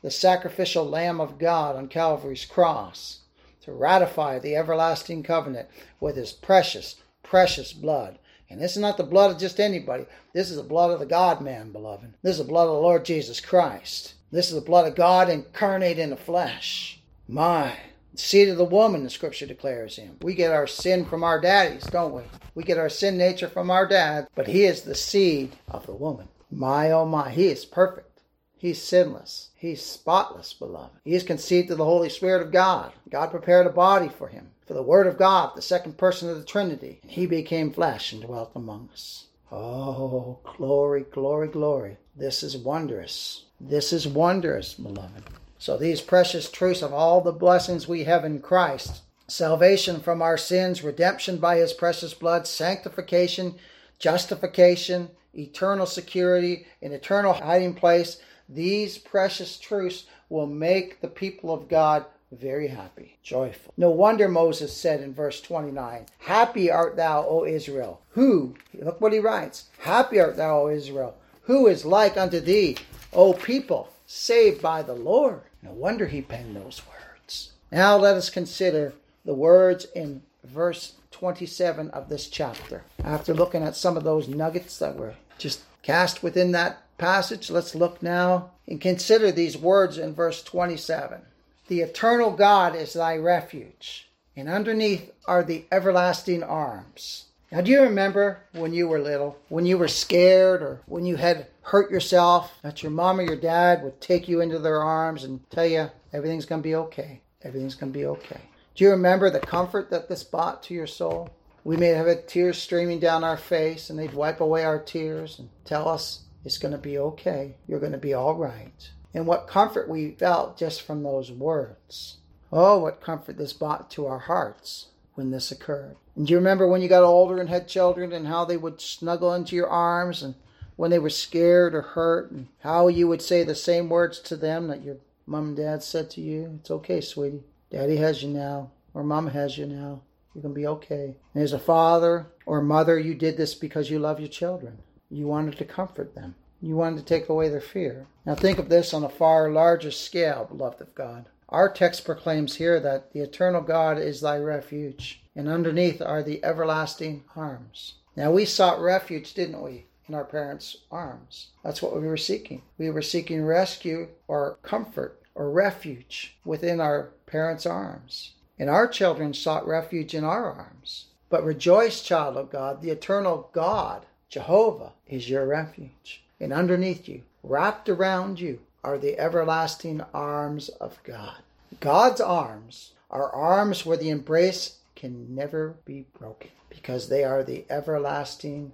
the 0.00 0.10
sacrificial 0.10 0.86
Lamb 0.86 1.20
of 1.20 1.38
God 1.38 1.76
on 1.76 1.88
Calvary's 1.88 2.46
cross 2.46 3.24
to 3.60 3.72
ratify 3.72 4.38
the 4.38 4.56
everlasting 4.56 5.22
covenant 5.22 5.68
with 6.00 6.16
his 6.16 6.32
precious, 6.32 7.02
precious 7.22 7.74
blood. 7.74 8.18
And 8.50 8.60
this 8.60 8.72
is 8.72 8.82
not 8.82 8.96
the 8.96 9.04
blood 9.04 9.30
of 9.30 9.38
just 9.38 9.60
anybody. 9.60 10.06
This 10.34 10.50
is 10.50 10.56
the 10.56 10.62
blood 10.62 10.90
of 10.90 10.98
the 10.98 11.06
God 11.06 11.40
man, 11.40 11.70
beloved. 11.70 12.14
This 12.22 12.32
is 12.32 12.44
the 12.44 12.52
blood 12.52 12.64
of 12.64 12.74
the 12.74 12.80
Lord 12.80 13.04
Jesus 13.04 13.40
Christ. 13.40 14.14
This 14.32 14.48
is 14.48 14.54
the 14.54 14.60
blood 14.60 14.86
of 14.86 14.96
God 14.96 15.30
incarnate 15.30 15.98
in 15.98 16.10
the 16.10 16.16
flesh. 16.16 17.00
My, 17.28 17.76
seed 18.16 18.48
of 18.48 18.58
the 18.58 18.64
woman, 18.64 19.04
the 19.04 19.10
scripture 19.10 19.46
declares 19.46 19.96
him. 19.96 20.16
We 20.22 20.34
get 20.34 20.52
our 20.52 20.66
sin 20.66 21.04
from 21.04 21.22
our 21.22 21.40
daddies, 21.40 21.84
don't 21.84 22.12
we? 22.12 22.22
We 22.54 22.64
get 22.64 22.78
our 22.78 22.88
sin 22.88 23.16
nature 23.16 23.48
from 23.48 23.70
our 23.70 23.86
dad, 23.86 24.28
but 24.34 24.48
he 24.48 24.64
is 24.64 24.82
the 24.82 24.94
seed 24.94 25.56
of 25.68 25.86
the 25.86 25.94
woman. 25.94 26.28
My, 26.50 26.90
oh 26.90 27.06
my, 27.06 27.30
he 27.30 27.46
is 27.46 27.64
perfect. 27.64 28.22
He's 28.58 28.82
sinless. 28.82 29.50
He's 29.56 29.82
spotless, 29.82 30.52
beloved. 30.52 30.98
He 31.04 31.14
is 31.14 31.22
conceived 31.22 31.70
of 31.70 31.78
the 31.78 31.84
Holy 31.84 32.10
Spirit 32.10 32.42
of 32.42 32.52
God. 32.52 32.92
God 33.08 33.30
prepared 33.30 33.66
a 33.66 33.70
body 33.70 34.08
for 34.08 34.28
him, 34.28 34.50
for 34.70 34.74
the 34.74 34.82
Word 34.82 35.08
of 35.08 35.18
God, 35.18 35.56
the 35.56 35.62
second 35.62 35.98
person 35.98 36.30
of 36.30 36.38
the 36.38 36.44
Trinity. 36.44 37.00
And 37.02 37.10
he 37.10 37.26
became 37.26 37.72
flesh 37.72 38.12
and 38.12 38.22
dwelt 38.22 38.52
among 38.54 38.88
us. 38.92 39.26
Oh, 39.50 40.38
glory, 40.56 41.04
glory, 41.10 41.48
glory. 41.48 41.96
This 42.14 42.44
is 42.44 42.56
wondrous. 42.56 43.46
This 43.60 43.92
is 43.92 44.06
wondrous, 44.06 44.74
beloved. 44.74 45.24
So, 45.58 45.76
these 45.76 46.00
precious 46.00 46.48
truths 46.48 46.82
of 46.82 46.92
all 46.92 47.20
the 47.20 47.32
blessings 47.32 47.88
we 47.88 48.04
have 48.04 48.24
in 48.24 48.38
Christ 48.38 49.02
salvation 49.26 49.98
from 49.98 50.22
our 50.22 50.38
sins, 50.38 50.84
redemption 50.84 51.38
by 51.38 51.56
his 51.56 51.72
precious 51.72 52.14
blood, 52.14 52.46
sanctification, 52.46 53.56
justification, 53.98 55.08
eternal 55.34 55.86
security, 55.86 56.64
an 56.80 56.92
eternal 56.92 57.32
hiding 57.32 57.74
place. 57.74 58.20
These 58.48 58.98
precious 58.98 59.58
truths 59.58 60.04
will 60.28 60.46
make 60.46 61.00
the 61.00 61.08
people 61.08 61.52
of 61.52 61.68
God 61.68 62.04
very 62.32 62.68
happy, 62.68 63.16
joyful. 63.22 63.74
No 63.76 63.90
wonder 63.90 64.28
Moses 64.28 64.76
said 64.76 65.00
in 65.00 65.12
verse 65.12 65.40
29, 65.40 66.06
Happy 66.18 66.70
art 66.70 66.96
thou, 66.96 67.26
O 67.26 67.44
Israel. 67.44 68.00
Who, 68.10 68.54
look 68.74 69.00
what 69.00 69.12
he 69.12 69.18
writes, 69.18 69.66
Happy 69.78 70.20
art 70.20 70.36
thou, 70.36 70.62
O 70.62 70.68
Israel. 70.68 71.16
Who 71.42 71.66
is 71.66 71.84
like 71.84 72.16
unto 72.16 72.38
thee, 72.38 72.76
O 73.12 73.32
people, 73.32 73.88
saved 74.06 74.62
by 74.62 74.82
the 74.82 74.94
Lord? 74.94 75.42
No 75.62 75.72
wonder 75.72 76.06
he 76.06 76.22
penned 76.22 76.54
those 76.54 76.82
words. 76.88 77.52
Now 77.72 77.96
let 77.96 78.16
us 78.16 78.30
consider 78.30 78.94
the 79.24 79.34
words 79.34 79.86
in 79.94 80.22
verse 80.44 80.94
27 81.10 81.90
of 81.90 82.08
this 82.08 82.28
chapter. 82.28 82.84
After 83.02 83.34
looking 83.34 83.62
at 83.62 83.76
some 83.76 83.96
of 83.96 84.04
those 84.04 84.28
nuggets 84.28 84.78
that 84.78 84.96
were 84.96 85.14
just 85.38 85.60
cast 85.82 86.22
within 86.22 86.52
that 86.52 86.82
passage, 86.96 87.50
let's 87.50 87.74
look 87.74 88.02
now 88.02 88.52
and 88.68 88.80
consider 88.80 89.32
these 89.32 89.56
words 89.56 89.98
in 89.98 90.14
verse 90.14 90.42
27. 90.42 91.22
The 91.70 91.82
eternal 91.82 92.32
God 92.32 92.74
is 92.74 92.94
thy 92.94 93.16
refuge, 93.16 94.08
and 94.34 94.48
underneath 94.48 95.12
are 95.24 95.44
the 95.44 95.66
everlasting 95.70 96.42
arms. 96.42 97.26
Now, 97.52 97.60
do 97.60 97.70
you 97.70 97.82
remember 97.82 98.40
when 98.50 98.72
you 98.72 98.88
were 98.88 98.98
little, 98.98 99.38
when 99.48 99.66
you 99.66 99.78
were 99.78 99.86
scared 99.86 100.62
or 100.62 100.80
when 100.86 101.06
you 101.06 101.14
had 101.14 101.46
hurt 101.62 101.92
yourself, 101.92 102.58
that 102.62 102.82
your 102.82 102.90
mom 102.90 103.20
or 103.20 103.22
your 103.22 103.36
dad 103.36 103.84
would 103.84 104.00
take 104.00 104.26
you 104.26 104.40
into 104.40 104.58
their 104.58 104.82
arms 104.82 105.22
and 105.22 105.48
tell 105.48 105.64
you 105.64 105.92
everything's 106.12 106.44
going 106.44 106.60
to 106.60 106.68
be 106.68 106.74
okay? 106.74 107.20
Everything's 107.42 107.76
going 107.76 107.92
to 107.92 107.98
be 108.00 108.04
okay. 108.04 108.40
Do 108.74 108.82
you 108.82 108.90
remember 108.90 109.30
the 109.30 109.38
comfort 109.38 109.90
that 109.90 110.08
this 110.08 110.24
brought 110.24 110.64
to 110.64 110.74
your 110.74 110.88
soul? 110.88 111.30
We 111.62 111.76
may 111.76 111.90
have 111.90 112.08
had 112.08 112.26
tears 112.26 112.58
streaming 112.58 112.98
down 112.98 113.22
our 113.22 113.36
face, 113.36 113.90
and 113.90 113.96
they'd 113.96 114.12
wipe 114.12 114.40
away 114.40 114.64
our 114.64 114.80
tears 114.80 115.38
and 115.38 115.48
tell 115.64 115.88
us 115.88 116.22
it's 116.44 116.58
going 116.58 116.72
to 116.72 116.78
be 116.78 116.98
okay. 116.98 117.54
You're 117.68 117.78
going 117.78 117.92
to 117.92 117.98
be 117.98 118.14
all 118.14 118.34
right. 118.34 118.90
And 119.12 119.26
what 119.26 119.48
comfort 119.48 119.88
we 119.88 120.12
felt 120.12 120.56
just 120.56 120.82
from 120.82 121.02
those 121.02 121.32
words. 121.32 122.18
Oh, 122.52 122.78
what 122.78 123.00
comfort 123.00 123.38
this 123.38 123.52
brought 123.52 123.90
to 123.92 124.06
our 124.06 124.18
hearts 124.18 124.86
when 125.14 125.30
this 125.30 125.50
occurred. 125.50 125.96
And 126.16 126.26
do 126.26 126.32
you 126.32 126.38
remember 126.38 126.66
when 126.66 126.82
you 126.82 126.88
got 126.88 127.02
older 127.02 127.38
and 127.40 127.48
had 127.48 127.68
children 127.68 128.12
and 128.12 128.26
how 128.26 128.44
they 128.44 128.56
would 128.56 128.80
snuggle 128.80 129.34
into 129.34 129.56
your 129.56 129.68
arms 129.68 130.22
and 130.22 130.34
when 130.76 130.90
they 130.90 130.98
were 130.98 131.10
scared 131.10 131.74
or 131.74 131.82
hurt 131.82 132.30
and 132.30 132.48
how 132.60 132.88
you 132.88 133.06
would 133.06 133.22
say 133.22 133.42
the 133.42 133.54
same 133.54 133.88
words 133.88 134.18
to 134.20 134.36
them 134.36 134.68
that 134.68 134.82
your 134.82 134.96
mom 135.26 135.48
and 135.48 135.56
dad 135.56 135.82
said 135.82 136.10
to 136.10 136.20
you? 136.20 136.58
It's 136.60 136.70
okay, 136.70 137.00
sweetie. 137.00 137.44
Daddy 137.70 137.96
has 137.98 138.22
you 138.22 138.30
now, 138.30 138.70
or 138.94 139.04
mom 139.04 139.28
has 139.28 139.58
you 139.58 139.66
now. 139.66 140.02
You're 140.34 140.42
going 140.42 140.54
to 140.54 140.60
be 140.60 140.66
okay. 140.66 141.16
And 141.34 141.42
as 141.42 141.52
a 141.52 141.58
father 141.58 142.26
or 142.46 142.62
mother, 142.62 142.98
you 142.98 143.14
did 143.14 143.36
this 143.36 143.54
because 143.54 143.90
you 143.90 143.98
love 143.98 144.20
your 144.20 144.28
children. 144.28 144.78
You 145.10 145.26
wanted 145.26 145.58
to 145.58 145.64
comfort 145.64 146.14
them. 146.14 146.34
You 146.62 146.76
wanted 146.76 146.98
to 146.98 147.04
take 147.04 147.30
away 147.30 147.48
their 147.48 147.60
fear. 147.60 148.06
Now 148.26 148.34
think 148.34 148.58
of 148.58 148.68
this 148.68 148.92
on 148.92 149.02
a 149.02 149.08
far 149.08 149.50
larger 149.50 149.90
scale, 149.90 150.44
beloved 150.44 150.82
of 150.82 150.94
God. 150.94 151.26
Our 151.48 151.72
text 151.72 152.04
proclaims 152.04 152.56
here 152.56 152.78
that 152.80 153.12
the 153.12 153.20
eternal 153.20 153.62
God 153.62 153.98
is 153.98 154.20
thy 154.20 154.36
refuge, 154.38 155.22
and 155.34 155.48
underneath 155.48 156.02
are 156.02 156.22
the 156.22 156.44
everlasting 156.44 157.24
arms. 157.34 157.94
Now 158.14 158.30
we 158.30 158.44
sought 158.44 158.80
refuge, 158.80 159.32
didn't 159.32 159.62
we, 159.62 159.86
in 160.06 160.14
our 160.14 160.24
parents' 160.24 160.76
arms? 160.90 161.48
That's 161.64 161.80
what 161.80 161.98
we 161.98 162.06
were 162.06 162.16
seeking. 162.16 162.62
We 162.76 162.90
were 162.90 163.00
seeking 163.00 163.42
rescue 163.44 164.08
or 164.28 164.58
comfort 164.62 165.22
or 165.34 165.50
refuge 165.50 166.36
within 166.44 166.80
our 166.80 167.12
parents' 167.24 167.64
arms. 167.64 168.34
And 168.58 168.68
our 168.68 168.86
children 168.86 169.32
sought 169.32 169.66
refuge 169.66 170.14
in 170.14 170.24
our 170.24 170.52
arms. 170.52 171.06
But 171.30 171.42
rejoice, 171.42 172.02
child 172.02 172.36
of 172.36 172.50
God, 172.50 172.82
the 172.82 172.90
eternal 172.90 173.48
God, 173.52 174.04
Jehovah, 174.28 174.92
is 175.06 175.30
your 175.30 175.46
refuge. 175.46 176.22
And 176.40 176.52
underneath 176.52 177.06
you, 177.08 177.22
wrapped 177.42 177.88
around 177.88 178.40
you, 178.40 178.60
are 178.82 178.96
the 178.96 179.18
everlasting 179.18 180.00
arms 180.14 180.70
of 180.70 181.02
God. 181.04 181.42
God's 181.80 182.20
arms 182.20 182.92
are 183.10 183.30
arms 183.30 183.84
where 183.84 183.96
the 183.96 184.08
embrace 184.08 184.78
can 184.96 185.34
never 185.34 185.76
be 185.84 186.06
broken 186.18 186.50
because 186.68 187.08
they 187.08 187.24
are 187.24 187.42
the 187.42 187.64
everlasting 187.68 188.72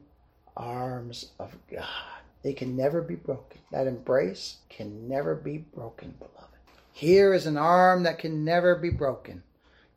arms 0.57 1.33
of 1.39 1.57
God. 1.71 1.87
They 2.43 2.53
can 2.53 2.77
never 2.77 3.03
be 3.03 3.17
broken. 3.17 3.61
That 3.73 3.89
embrace 3.89 4.59
can 4.69 5.09
never 5.09 5.35
be 5.35 5.59
broken, 5.59 6.15
beloved. 6.19 6.55
Here 6.93 7.35
is 7.35 7.47
an 7.47 7.57
arm 7.57 8.05
that 8.05 8.19
can 8.19 8.45
never 8.45 8.77
be 8.77 8.91
broken. 8.91 9.43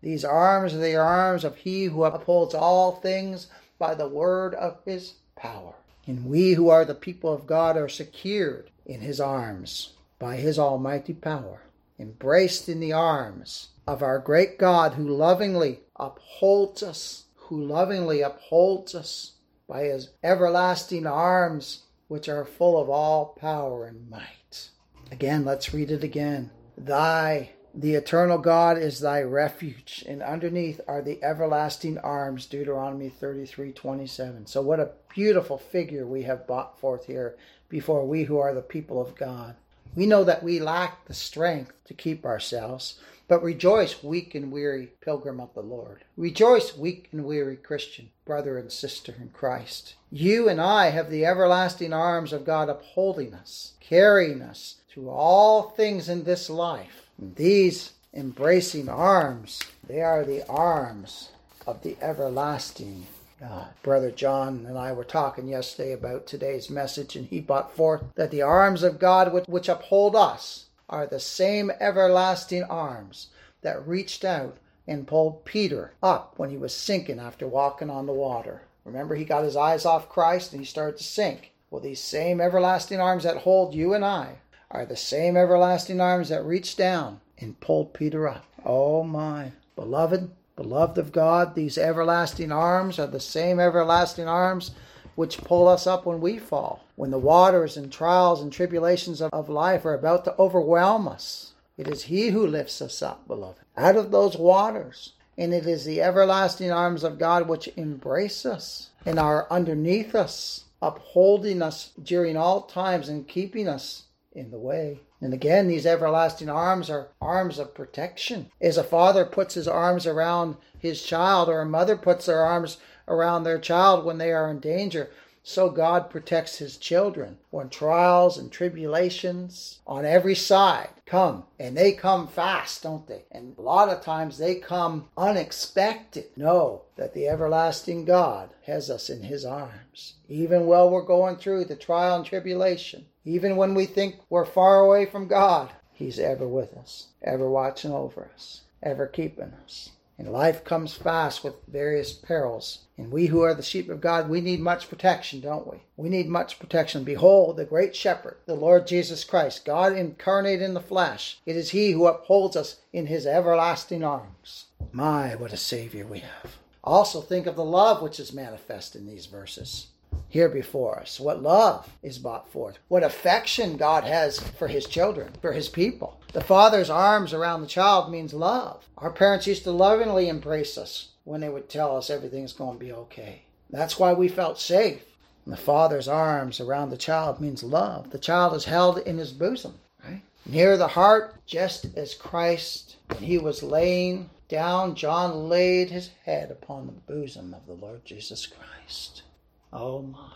These 0.01 0.25
arms 0.25 0.73
are 0.73 0.79
the 0.79 0.95
arms 0.95 1.43
of 1.43 1.57
he 1.57 1.85
who 1.85 2.03
upholds 2.03 2.55
all 2.55 2.93
things 2.93 3.47
by 3.77 3.93
the 3.93 4.07
word 4.07 4.55
of 4.55 4.77
his 4.85 5.13
power. 5.35 5.75
And 6.09 6.25
we 6.25 6.53
who 6.53 6.69
are 6.69 6.85
the 6.85 6.95
people 6.95 7.31
of 7.31 7.45
God 7.45 7.77
are 7.77 7.87
secured 7.87 8.71
in 8.83 9.01
his 9.01 9.21
arms 9.21 9.93
by 10.17 10.37
his 10.37 10.57
almighty 10.57 11.13
power, 11.13 11.61
embraced 11.99 12.67
in 12.67 12.79
the 12.79 12.93
arms 12.93 13.67
of 13.85 14.01
our 14.01 14.17
great 14.17 14.57
God 14.57 14.95
who 14.95 15.07
lovingly 15.07 15.81
upholds 15.95 16.81
us, 16.81 17.25
who 17.35 17.63
lovingly 17.63 18.21
upholds 18.21 18.95
us 18.95 19.33
by 19.67 19.83
his 19.83 20.09
everlasting 20.23 21.05
arms, 21.05 21.83
which 22.07 22.27
are 22.27 22.43
full 22.43 22.81
of 22.81 22.89
all 22.89 23.37
power 23.39 23.85
and 23.85 24.09
might. 24.09 24.71
Again, 25.11 25.45
let's 25.45 25.75
read 25.75 25.91
it 25.91 26.03
again. 26.03 26.49
Thy 26.75 27.51
the 27.81 27.95
eternal 27.95 28.37
God 28.37 28.77
is 28.77 28.99
thy 28.99 29.21
refuge, 29.21 30.03
and 30.05 30.21
underneath 30.21 30.81
are 30.85 31.01
the 31.01 31.23
everlasting 31.23 31.97
arms, 31.97 32.45
Deuteronomy 32.45 33.07
33 33.07 33.71
27. 33.71 34.47
So, 34.47 34.61
what 34.61 34.81
a 34.81 34.91
beautiful 35.07 35.57
figure 35.57 36.05
we 36.05 36.23
have 36.23 36.45
brought 36.45 36.77
forth 36.77 37.05
here 37.05 37.37
before 37.69 38.05
we 38.05 38.25
who 38.25 38.37
are 38.37 38.53
the 38.53 38.61
people 38.61 38.99
of 38.99 39.15
God. 39.15 39.55
We 39.95 40.07
know 40.07 40.25
that 40.25 40.43
we 40.43 40.59
lack 40.59 41.05
the 41.05 41.13
strength 41.13 41.71
to 41.85 41.93
keep 41.93 42.25
ourselves, 42.25 42.99
but 43.29 43.41
rejoice, 43.41 44.03
weak 44.03 44.35
and 44.35 44.51
weary 44.51 44.91
pilgrim 44.99 45.39
of 45.39 45.53
the 45.53 45.63
Lord. 45.63 46.03
Rejoice, 46.17 46.75
weak 46.75 47.07
and 47.13 47.23
weary 47.23 47.55
Christian, 47.55 48.09
brother 48.25 48.57
and 48.57 48.73
sister 48.73 49.15
in 49.17 49.29
Christ. 49.29 49.95
You 50.11 50.49
and 50.49 50.59
I 50.59 50.89
have 50.89 51.09
the 51.09 51.25
everlasting 51.25 51.93
arms 51.93 52.33
of 52.33 52.43
God 52.43 52.67
upholding 52.67 53.33
us, 53.33 53.75
carrying 53.79 54.41
us 54.41 54.81
through 54.89 55.09
all 55.09 55.69
things 55.69 56.09
in 56.09 56.25
this 56.25 56.49
life 56.49 57.08
these 57.21 57.91
embracing 58.13 58.87
arms, 58.87 59.61
they 59.85 60.01
are 60.01 60.23
the 60.23 60.47
arms 60.47 61.29
of 61.67 61.83
the 61.83 61.97
everlasting 62.01 63.07
God. 63.41 63.67
Brother 63.83 64.11
John 64.11 64.65
and 64.67 64.77
I 64.77 64.91
were 64.93 65.03
talking 65.03 65.47
yesterday 65.47 65.91
about 65.91 66.27
today's 66.27 66.69
message, 66.69 67.15
and 67.15 67.25
he 67.25 67.41
brought 67.41 67.75
forth 67.75 68.03
that 68.15 68.31
the 68.31 68.41
arms 68.41 68.83
of 68.83 68.99
God 68.99 69.33
which, 69.33 69.47
which 69.47 69.69
uphold 69.69 70.15
us 70.15 70.65
are 70.89 71.05
the 71.05 71.19
same 71.19 71.71
everlasting 71.79 72.63
arms 72.63 73.27
that 73.61 73.85
reached 73.85 74.23
out 74.23 74.57
and 74.87 75.07
pulled 75.07 75.45
Peter 75.45 75.91
up 76.01 76.33
when 76.37 76.49
he 76.49 76.57
was 76.57 76.73
sinking 76.73 77.19
after 77.19 77.47
walking 77.47 77.89
on 77.89 78.05
the 78.05 78.13
water. 78.13 78.61
Remember, 78.85 79.15
he 79.15 79.25
got 79.25 79.43
his 79.43 79.55
eyes 79.55 79.85
off 79.85 80.09
Christ 80.09 80.51
and 80.51 80.61
he 80.61 80.65
started 80.65 80.97
to 80.97 81.03
sink. 81.03 81.51
Well, 81.69 81.81
these 81.81 82.01
same 82.01 82.41
everlasting 82.41 82.99
arms 82.99 83.23
that 83.23 83.37
hold 83.37 83.75
you 83.75 83.93
and 83.93 84.03
I 84.03 84.37
are 84.71 84.85
the 84.85 84.95
same 84.95 85.35
everlasting 85.35 85.99
arms 85.99 86.29
that 86.29 86.45
reached 86.45 86.77
down 86.77 87.19
and 87.39 87.59
pulled 87.59 87.93
Peter 87.93 88.27
up. 88.27 88.45
Oh 88.63 89.03
my. 89.03 89.51
Beloved, 89.75 90.29
beloved 90.55 90.97
of 90.97 91.11
God, 91.11 91.55
these 91.55 91.77
everlasting 91.77 92.51
arms 92.51 92.99
are 92.99 93.07
the 93.07 93.19
same 93.19 93.59
everlasting 93.59 94.27
arms 94.27 94.71
which 95.15 95.39
pull 95.39 95.67
us 95.67 95.87
up 95.87 96.05
when 96.05 96.21
we 96.21 96.37
fall, 96.37 96.85
when 96.95 97.11
the 97.11 97.17
waters 97.17 97.77
and 97.77 97.91
trials 97.91 98.41
and 98.41 98.53
tribulations 98.53 99.21
of, 99.21 99.49
life 99.49 99.85
are 99.85 99.93
about 99.93 100.23
to 100.25 100.35
overwhelm 100.37 101.07
us. 101.07 101.53
It 101.77 101.87
is 101.87 102.03
He 102.03 102.29
who 102.29 102.45
lifts 102.45 102.81
us 102.81 103.01
up, 103.01 103.27
beloved, 103.27 103.61
out 103.75 103.95
of 103.95 104.11
those 104.11 104.37
waters. 104.37 105.13
And 105.37 105.53
it 105.53 105.65
is 105.65 105.85
the 105.85 106.01
everlasting 106.01 106.71
arms 106.71 107.03
of 107.03 107.17
God 107.17 107.47
which 107.47 107.69
embrace 107.75 108.45
us 108.45 108.91
and 109.05 109.17
are 109.17 109.47
underneath 109.49 110.13
us, 110.13 110.65
upholding 110.81 111.61
us 111.61 111.91
during 112.01 112.37
all 112.37 112.61
times 112.61 113.09
and 113.09 113.27
keeping 113.27 113.67
us 113.67 114.03
in 114.31 114.51
the 114.51 114.59
way. 114.59 115.01
And 115.21 115.33
again, 115.33 115.67
these 115.67 115.85
everlasting 115.85 116.49
arms 116.49 116.89
are 116.89 117.09
arms 117.21 117.59
of 117.59 117.73
protection. 117.73 118.51
As 118.61 118.77
a 118.77 118.83
father 118.83 119.25
puts 119.25 119.55
his 119.55 119.67
arms 119.67 120.05
around 120.05 120.55
his 120.77 121.03
child, 121.03 121.49
or 121.49 121.61
a 121.61 121.65
mother 121.65 121.97
puts 121.97 122.25
their 122.25 122.45
arms 122.45 122.77
around 123.07 123.43
their 123.43 123.59
child 123.59 124.05
when 124.05 124.17
they 124.17 124.31
are 124.31 124.49
in 124.49 124.59
danger, 124.59 125.09
so 125.41 125.69
God 125.69 126.09
protects 126.09 126.57
his 126.57 126.77
children 126.77 127.37
when 127.49 127.69
trials 127.69 128.37
and 128.37 128.51
tribulations 128.51 129.79
on 129.87 130.05
every 130.05 130.35
side 130.35 130.89
come. 131.05 131.45
And 131.57 131.75
they 131.75 131.93
come 131.93 132.27
fast, 132.27 132.83
don't 132.83 133.07
they? 133.07 133.23
And 133.31 133.57
a 133.57 133.61
lot 133.61 133.89
of 133.89 134.03
times 134.03 134.37
they 134.37 134.55
come 134.55 135.09
unexpected. 135.17 136.25
Know 136.37 136.83
that 136.97 137.13
the 137.13 137.27
everlasting 137.27 138.05
God 138.05 138.51
has 138.65 138.89
us 138.89 139.09
in 139.09 139.23
his 139.23 139.43
arms. 139.43 140.15
Even 140.27 140.65
while 140.67 140.89
we're 140.89 141.01
going 141.01 141.37
through 141.37 141.65
the 141.65 141.75
trial 141.75 142.17
and 142.17 142.25
tribulation, 142.25 143.05
even 143.25 143.57
when 143.57 143.73
we 143.73 143.85
think 143.85 144.15
we're 144.29 144.45
far 144.45 144.79
away 144.79 145.05
from 145.05 145.27
God, 145.27 145.71
he's 145.93 146.19
ever 146.19 146.47
with 146.47 146.73
us, 146.75 147.07
ever 147.21 147.49
watching 147.49 147.91
over 147.91 148.29
us, 148.33 148.61
ever 148.81 149.07
keeping 149.07 149.53
us. 149.63 149.91
And 150.17 150.31
life 150.31 150.65
comes 150.65 150.95
fast 150.95 151.43
with 151.43 151.53
various 151.67 152.11
perils. 152.11 152.79
And 152.97 153.09
we 153.09 153.27
who 153.27 153.41
are 153.41 153.53
the 153.53 153.63
sheep 153.63 153.89
of 153.89 154.01
God, 154.01 154.29
we 154.29 154.41
need 154.41 154.59
much 154.59 154.89
protection, 154.89 155.39
don't 155.39 155.65
we? 155.65 155.77
We 155.95 156.09
need 156.09 156.27
much 156.27 156.59
protection. 156.59 157.05
Behold, 157.05 157.55
the 157.55 157.63
great 157.63 157.95
shepherd, 157.95 158.37
the 158.45 158.55
Lord 158.55 158.85
Jesus 158.85 159.23
Christ, 159.23 159.63
God 159.63 159.93
incarnate 159.93 160.61
in 160.61 160.73
the 160.73 160.81
flesh. 160.81 161.39
It 161.45 161.55
is 161.55 161.69
he 161.69 161.91
who 161.91 162.07
upholds 162.07 162.57
us 162.57 162.81
in 162.91 163.07
his 163.07 163.25
everlasting 163.25 164.03
arms. 164.03 164.65
My, 164.91 165.35
what 165.35 165.53
a 165.53 165.57
Savior 165.57 166.05
we 166.05 166.19
have. 166.19 166.57
Also, 166.83 167.21
think 167.21 167.47
of 167.47 167.55
the 167.55 167.63
love 167.63 168.01
which 168.01 168.19
is 168.19 168.33
manifest 168.33 168.95
in 168.95 169.07
these 169.07 169.25
verses 169.25 169.87
here 170.29 170.49
before 170.49 170.99
us. 170.99 171.19
What 171.19 171.41
love 171.41 171.89
is 172.03 172.19
brought 172.19 172.51
forth. 172.51 172.77
What 172.87 173.03
affection 173.03 173.77
God 173.77 174.03
has 174.03 174.39
for 174.39 174.67
his 174.67 174.85
children, 174.85 175.33
for 175.41 175.53
his 175.53 175.69
people. 175.69 176.19
The 176.33 176.41
father's 176.41 176.89
arms 176.89 177.33
around 177.33 177.61
the 177.61 177.67
child 177.67 178.11
means 178.11 178.33
love. 178.33 178.85
Our 178.97 179.11
parents 179.11 179.47
used 179.47 179.63
to 179.63 179.71
lovingly 179.71 180.29
embrace 180.29 180.77
us 180.77 181.09
when 181.23 181.41
they 181.41 181.49
would 181.49 181.69
tell 181.69 181.97
us 181.97 182.09
everything's 182.09 182.53
going 182.53 182.77
to 182.77 182.85
be 182.85 182.91
okay. 182.91 183.43
That's 183.71 183.99
why 183.99 184.13
we 184.13 184.27
felt 184.27 184.59
safe. 184.59 185.03
And 185.45 185.53
the 185.53 185.57
father's 185.57 186.07
arms 186.07 186.59
around 186.59 186.91
the 186.91 186.97
child 186.97 187.41
means 187.41 187.63
love. 187.63 188.11
The 188.11 188.19
child 188.19 188.53
is 188.53 188.65
held 188.65 188.99
in 188.99 189.17
his 189.17 189.31
bosom, 189.31 189.79
right? 190.03 190.21
Near 190.45 190.77
the 190.77 190.87
heart, 190.87 191.43
just 191.47 191.97
as 191.97 192.13
Christ, 192.13 192.97
when 193.07 193.23
he 193.23 193.39
was 193.39 193.63
laying 193.63 194.29
down, 194.47 194.95
John 194.95 195.49
laid 195.49 195.89
his 195.89 196.11
head 196.25 196.51
upon 196.51 196.85
the 196.85 197.13
bosom 197.13 197.53
of 197.53 197.65
the 197.65 197.73
Lord 197.73 198.05
Jesus 198.05 198.45
Christ. 198.45 199.23
Oh 199.71 200.01
my. 200.01 200.31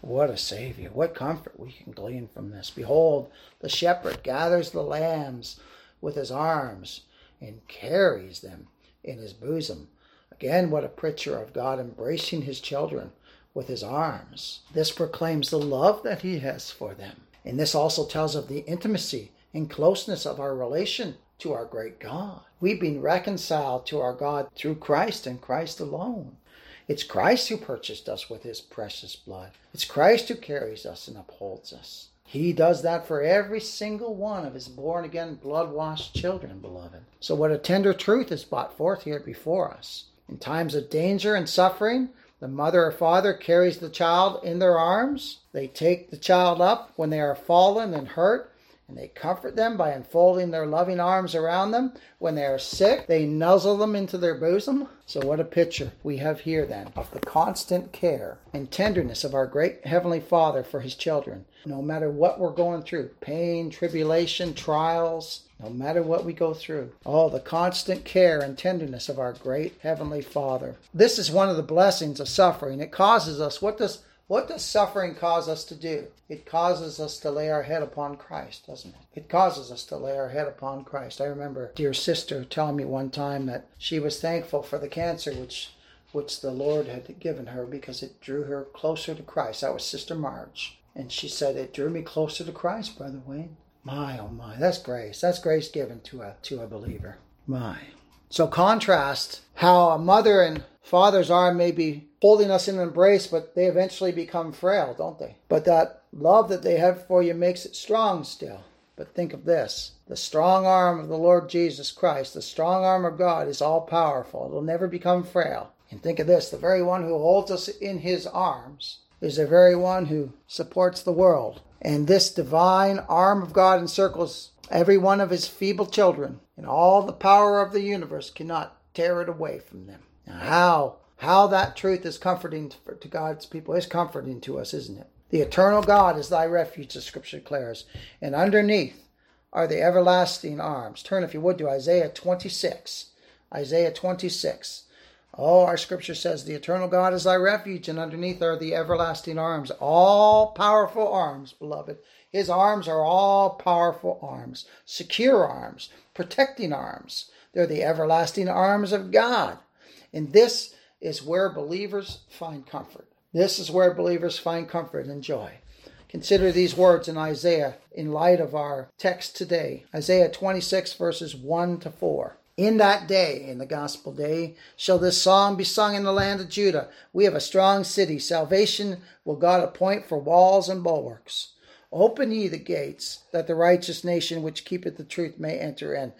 What 0.00 0.30
a 0.30 0.36
Savior. 0.36 0.90
What 0.92 1.14
comfort 1.14 1.58
we 1.58 1.70
can 1.70 1.92
glean 1.92 2.26
from 2.26 2.50
this. 2.50 2.70
Behold, 2.70 3.30
the 3.60 3.68
shepherd 3.68 4.22
gathers 4.24 4.70
the 4.70 4.82
lambs 4.82 5.60
with 6.00 6.16
his 6.16 6.32
arms 6.32 7.02
and 7.40 7.66
carries 7.68 8.40
them 8.40 8.66
in 9.04 9.18
his 9.18 9.32
bosom. 9.32 9.88
Again, 10.32 10.70
what 10.70 10.84
a 10.84 10.88
picture 10.88 11.38
of 11.38 11.52
God 11.52 11.78
embracing 11.78 12.42
his 12.42 12.60
children 12.60 13.12
with 13.54 13.68
his 13.68 13.84
arms. 13.84 14.60
This 14.72 14.90
proclaims 14.90 15.50
the 15.50 15.58
love 15.58 16.02
that 16.02 16.22
he 16.22 16.40
has 16.40 16.70
for 16.70 16.94
them. 16.94 17.20
And 17.44 17.60
this 17.60 17.74
also 17.74 18.06
tells 18.06 18.34
of 18.34 18.48
the 18.48 18.60
intimacy 18.60 19.30
and 19.54 19.70
closeness 19.70 20.26
of 20.26 20.40
our 20.40 20.56
relation 20.56 21.16
to 21.38 21.52
our 21.52 21.64
great 21.64 22.00
God. 22.00 22.40
We've 22.60 22.80
been 22.80 23.00
reconciled 23.00 23.86
to 23.86 24.00
our 24.00 24.14
God 24.14 24.48
through 24.56 24.76
Christ 24.76 25.26
and 25.26 25.40
Christ 25.40 25.78
alone. 25.80 26.36
It's 26.92 27.04
Christ 27.04 27.48
who 27.48 27.56
purchased 27.56 28.06
us 28.06 28.28
with 28.28 28.42
his 28.42 28.60
precious 28.60 29.16
blood. 29.16 29.52
It's 29.72 29.86
Christ 29.86 30.28
who 30.28 30.34
carries 30.34 30.84
us 30.84 31.08
and 31.08 31.16
upholds 31.16 31.72
us. 31.72 32.08
He 32.26 32.52
does 32.52 32.82
that 32.82 33.06
for 33.06 33.22
every 33.22 33.60
single 33.60 34.14
one 34.14 34.44
of 34.44 34.52
his 34.52 34.68
born 34.68 35.06
again, 35.06 35.36
blood 35.36 35.70
washed 35.70 36.14
children, 36.14 36.58
beloved. 36.58 37.00
So, 37.18 37.34
what 37.34 37.50
a 37.50 37.56
tender 37.56 37.94
truth 37.94 38.30
is 38.30 38.44
brought 38.44 38.76
forth 38.76 39.04
here 39.04 39.20
before 39.20 39.70
us. 39.72 40.04
In 40.28 40.36
times 40.36 40.74
of 40.74 40.90
danger 40.90 41.34
and 41.34 41.48
suffering, 41.48 42.10
the 42.40 42.48
mother 42.48 42.84
or 42.84 42.92
father 42.92 43.32
carries 43.32 43.78
the 43.78 43.88
child 43.88 44.44
in 44.44 44.58
their 44.58 44.78
arms. 44.78 45.38
They 45.52 45.68
take 45.68 46.10
the 46.10 46.18
child 46.18 46.60
up 46.60 46.92
when 46.96 47.08
they 47.08 47.20
are 47.20 47.34
fallen 47.34 47.94
and 47.94 48.06
hurt 48.06 48.51
and 48.92 49.00
they 49.00 49.08
comfort 49.08 49.56
them 49.56 49.78
by 49.78 49.88
unfolding 49.88 50.50
their 50.50 50.66
loving 50.66 51.00
arms 51.00 51.34
around 51.34 51.70
them. 51.70 51.94
When 52.18 52.34
they 52.34 52.44
are 52.44 52.58
sick, 52.58 53.06
they 53.06 53.24
nuzzle 53.24 53.78
them 53.78 53.96
into 53.96 54.18
their 54.18 54.34
bosom. 54.34 54.86
So, 55.06 55.26
what 55.26 55.40
a 55.40 55.44
picture 55.44 55.92
we 56.02 56.18
have 56.18 56.40
here 56.40 56.66
then 56.66 56.92
of 56.94 57.10
the 57.10 57.20
constant 57.20 57.92
care 57.92 58.36
and 58.52 58.70
tenderness 58.70 59.24
of 59.24 59.34
our 59.34 59.46
great 59.46 59.86
Heavenly 59.86 60.20
Father 60.20 60.62
for 60.62 60.80
His 60.80 60.94
children. 60.94 61.46
No 61.64 61.80
matter 61.80 62.10
what 62.10 62.38
we're 62.38 62.50
going 62.50 62.82
through 62.82 63.08
pain, 63.22 63.70
tribulation, 63.70 64.52
trials, 64.52 65.44
no 65.58 65.70
matter 65.70 66.02
what 66.02 66.26
we 66.26 66.34
go 66.34 66.52
through. 66.52 66.92
Oh, 67.06 67.30
the 67.30 67.40
constant 67.40 68.04
care 68.04 68.40
and 68.40 68.58
tenderness 68.58 69.08
of 69.08 69.18
our 69.18 69.32
great 69.32 69.78
Heavenly 69.80 70.20
Father. 70.20 70.76
This 70.92 71.18
is 71.18 71.30
one 71.30 71.48
of 71.48 71.56
the 71.56 71.62
blessings 71.62 72.20
of 72.20 72.28
suffering. 72.28 72.80
It 72.80 72.92
causes 72.92 73.40
us, 73.40 73.62
what 73.62 73.78
does 73.78 74.02
what 74.26 74.48
does 74.48 74.64
suffering 74.64 75.14
cause 75.14 75.48
us 75.48 75.64
to 75.64 75.74
do? 75.74 76.06
It 76.28 76.46
causes 76.46 76.98
us 77.00 77.18
to 77.18 77.30
lay 77.30 77.50
our 77.50 77.64
head 77.64 77.82
upon 77.82 78.16
Christ, 78.16 78.66
doesn't 78.66 78.94
it? 78.94 79.20
It 79.20 79.28
causes 79.28 79.70
us 79.70 79.84
to 79.84 79.96
lay 79.96 80.16
our 80.16 80.30
head 80.30 80.48
upon 80.48 80.84
Christ. 80.84 81.20
I 81.20 81.24
remember 81.24 81.72
dear 81.74 81.92
sister 81.92 82.44
telling 82.44 82.76
me 82.76 82.84
one 82.84 83.10
time 83.10 83.46
that 83.46 83.66
she 83.78 83.98
was 83.98 84.20
thankful 84.20 84.62
for 84.62 84.78
the 84.78 84.88
cancer 84.88 85.32
which 85.34 85.70
which 86.12 86.40
the 86.40 86.50
Lord 86.50 86.88
had 86.88 87.18
given 87.20 87.46
her 87.46 87.64
because 87.64 88.02
it 88.02 88.20
drew 88.20 88.44
her 88.44 88.64
closer 88.74 89.14
to 89.14 89.22
Christ. 89.22 89.62
That 89.62 89.72
was 89.72 89.84
Sister 89.84 90.14
Marge. 90.14 90.78
And 90.94 91.10
she 91.10 91.28
said, 91.28 91.56
It 91.56 91.72
drew 91.72 91.88
me 91.88 92.02
closer 92.02 92.44
to 92.44 92.52
Christ, 92.52 92.98
Brother 92.98 93.22
Wayne. 93.26 93.56
My 93.82 94.18
oh 94.18 94.28
my, 94.28 94.56
that's 94.56 94.78
grace. 94.78 95.20
That's 95.20 95.40
grace 95.40 95.68
given 95.68 96.00
to 96.02 96.22
a 96.22 96.36
to 96.42 96.60
a 96.60 96.66
believer. 96.66 97.18
My. 97.46 97.78
So 98.28 98.46
contrast 98.46 99.40
how 99.54 99.90
a 99.90 99.98
mother 99.98 100.40
and 100.40 100.64
father's 100.82 101.30
arm 101.30 101.56
may 101.56 101.72
be 101.72 102.08
holding 102.22 102.52
us 102.52 102.68
in 102.68 102.76
an 102.76 102.80
embrace, 102.82 103.26
but 103.26 103.56
they 103.56 103.66
eventually 103.66 104.12
become 104.12 104.52
frail, 104.52 104.94
don't 104.96 105.18
they? 105.18 105.34
But 105.48 105.64
that 105.64 106.04
love 106.12 106.48
that 106.50 106.62
they 106.62 106.76
have 106.76 107.04
for 107.08 107.20
you 107.20 107.34
makes 107.34 107.66
it 107.66 107.74
strong 107.74 108.22
still. 108.22 108.60
But 108.94 109.12
think 109.12 109.32
of 109.32 109.44
this 109.44 109.94
the 110.06 110.16
strong 110.16 110.64
arm 110.64 111.00
of 111.00 111.08
the 111.08 111.18
Lord 111.18 111.48
Jesus 111.50 111.90
Christ, 111.90 112.34
the 112.34 112.40
strong 112.40 112.84
arm 112.84 113.04
of 113.04 113.18
God, 113.18 113.48
is 113.48 113.60
all 113.60 113.80
powerful. 113.80 114.46
It 114.46 114.52
will 114.52 114.62
never 114.62 114.86
become 114.86 115.24
frail. 115.24 115.72
And 115.90 116.00
think 116.00 116.20
of 116.20 116.28
this 116.28 116.48
the 116.48 116.56
very 116.56 116.80
one 116.80 117.02
who 117.02 117.18
holds 117.18 117.50
us 117.50 117.66
in 117.66 117.98
his 117.98 118.24
arms 118.28 119.00
is 119.20 119.34
the 119.34 119.46
very 119.46 119.74
one 119.74 120.06
who 120.06 120.32
supports 120.46 121.02
the 121.02 121.10
world. 121.10 121.60
And 121.80 122.06
this 122.06 122.32
divine 122.32 123.00
arm 123.08 123.42
of 123.42 123.52
God 123.52 123.80
encircles 123.80 124.52
every 124.70 124.96
one 124.96 125.20
of 125.20 125.30
his 125.30 125.48
feeble 125.48 125.86
children, 125.86 126.38
and 126.56 126.66
all 126.66 127.02
the 127.02 127.12
power 127.12 127.60
of 127.60 127.72
the 127.72 127.82
universe 127.82 128.30
cannot 128.30 128.76
tear 128.94 129.20
it 129.22 129.28
away 129.28 129.58
from 129.58 129.86
them. 129.86 130.02
Now, 130.24 130.38
how 130.38 130.96
how 131.22 131.46
that 131.46 131.76
truth 131.76 132.04
is 132.04 132.18
comforting 132.18 132.72
to 133.00 133.06
God's 133.06 133.46
people 133.46 133.74
is 133.74 133.86
comforting 133.86 134.40
to 134.40 134.58
us, 134.58 134.74
isn't 134.74 134.98
it? 134.98 135.06
The 135.30 135.40
eternal 135.40 135.80
God 135.80 136.18
is 136.18 136.28
thy 136.28 136.44
refuge, 136.46 136.94
the 136.94 137.00
scripture 137.00 137.38
declares, 137.38 137.84
and 138.20 138.34
underneath 138.34 139.08
are 139.52 139.68
the 139.68 139.80
everlasting 139.80 140.60
arms. 140.60 141.00
Turn, 141.00 141.22
if 141.22 141.32
you 141.32 141.40
would, 141.40 141.58
to 141.58 141.68
Isaiah 141.68 142.08
26. 142.08 143.10
Isaiah 143.54 143.92
26. 143.92 144.86
Oh, 145.38 145.64
our 145.64 145.76
scripture 145.76 146.16
says, 146.16 146.44
The 146.44 146.54
eternal 146.54 146.88
God 146.88 147.14
is 147.14 147.22
thy 147.22 147.36
refuge, 147.36 147.88
and 147.88 148.00
underneath 148.00 148.42
are 148.42 148.58
the 148.58 148.74
everlasting 148.74 149.38
arms. 149.38 149.70
All 149.70 150.48
powerful 150.48 151.06
arms, 151.06 151.52
beloved. 151.52 151.98
His 152.30 152.50
arms 152.50 152.88
are 152.88 153.04
all 153.04 153.50
powerful 153.50 154.18
arms, 154.22 154.64
secure 154.84 155.46
arms, 155.46 155.88
protecting 156.14 156.72
arms. 156.72 157.30
They're 157.52 157.64
the 157.64 157.84
everlasting 157.84 158.48
arms 158.48 158.90
of 158.90 159.12
God. 159.12 159.58
And 160.12 160.32
this 160.32 160.74
is 161.02 161.22
where 161.22 161.50
believers 161.50 162.20
find 162.30 162.66
comfort. 162.66 163.08
This 163.32 163.58
is 163.58 163.70
where 163.70 163.92
believers 163.92 164.38
find 164.38 164.68
comfort 164.68 165.06
and 165.06 165.22
joy. 165.22 165.58
Consider 166.08 166.52
these 166.52 166.76
words 166.76 167.08
in 167.08 167.18
Isaiah 167.18 167.74
in 167.90 168.12
light 168.12 168.40
of 168.40 168.54
our 168.54 168.88
text 168.98 169.36
today 169.36 169.84
Isaiah 169.94 170.30
26, 170.30 170.94
verses 170.94 171.34
1 171.34 171.80
to 171.80 171.90
4. 171.90 172.36
In 172.58 172.76
that 172.76 173.08
day, 173.08 173.44
in 173.48 173.58
the 173.58 173.66
gospel 173.66 174.12
day, 174.12 174.56
shall 174.76 174.98
this 174.98 175.20
song 175.20 175.56
be 175.56 175.64
sung 175.64 175.94
in 175.94 176.04
the 176.04 176.12
land 176.12 176.40
of 176.40 176.50
Judah. 176.50 176.90
We 177.12 177.24
have 177.24 177.34
a 177.34 177.40
strong 177.40 177.82
city. 177.82 178.18
Salvation 178.18 179.00
will 179.24 179.36
God 179.36 179.64
appoint 179.64 180.06
for 180.06 180.18
walls 180.18 180.68
and 180.68 180.84
bulwarks. 180.84 181.54
Open 181.90 182.30
ye 182.30 182.48
the 182.48 182.58
gates, 182.58 183.24
that 183.32 183.46
the 183.46 183.54
righteous 183.54 184.04
nation 184.04 184.42
which 184.42 184.66
keepeth 184.66 184.98
the 184.98 185.04
truth 185.04 185.38
may 185.38 185.58
enter 185.58 185.94
in. 185.94 186.12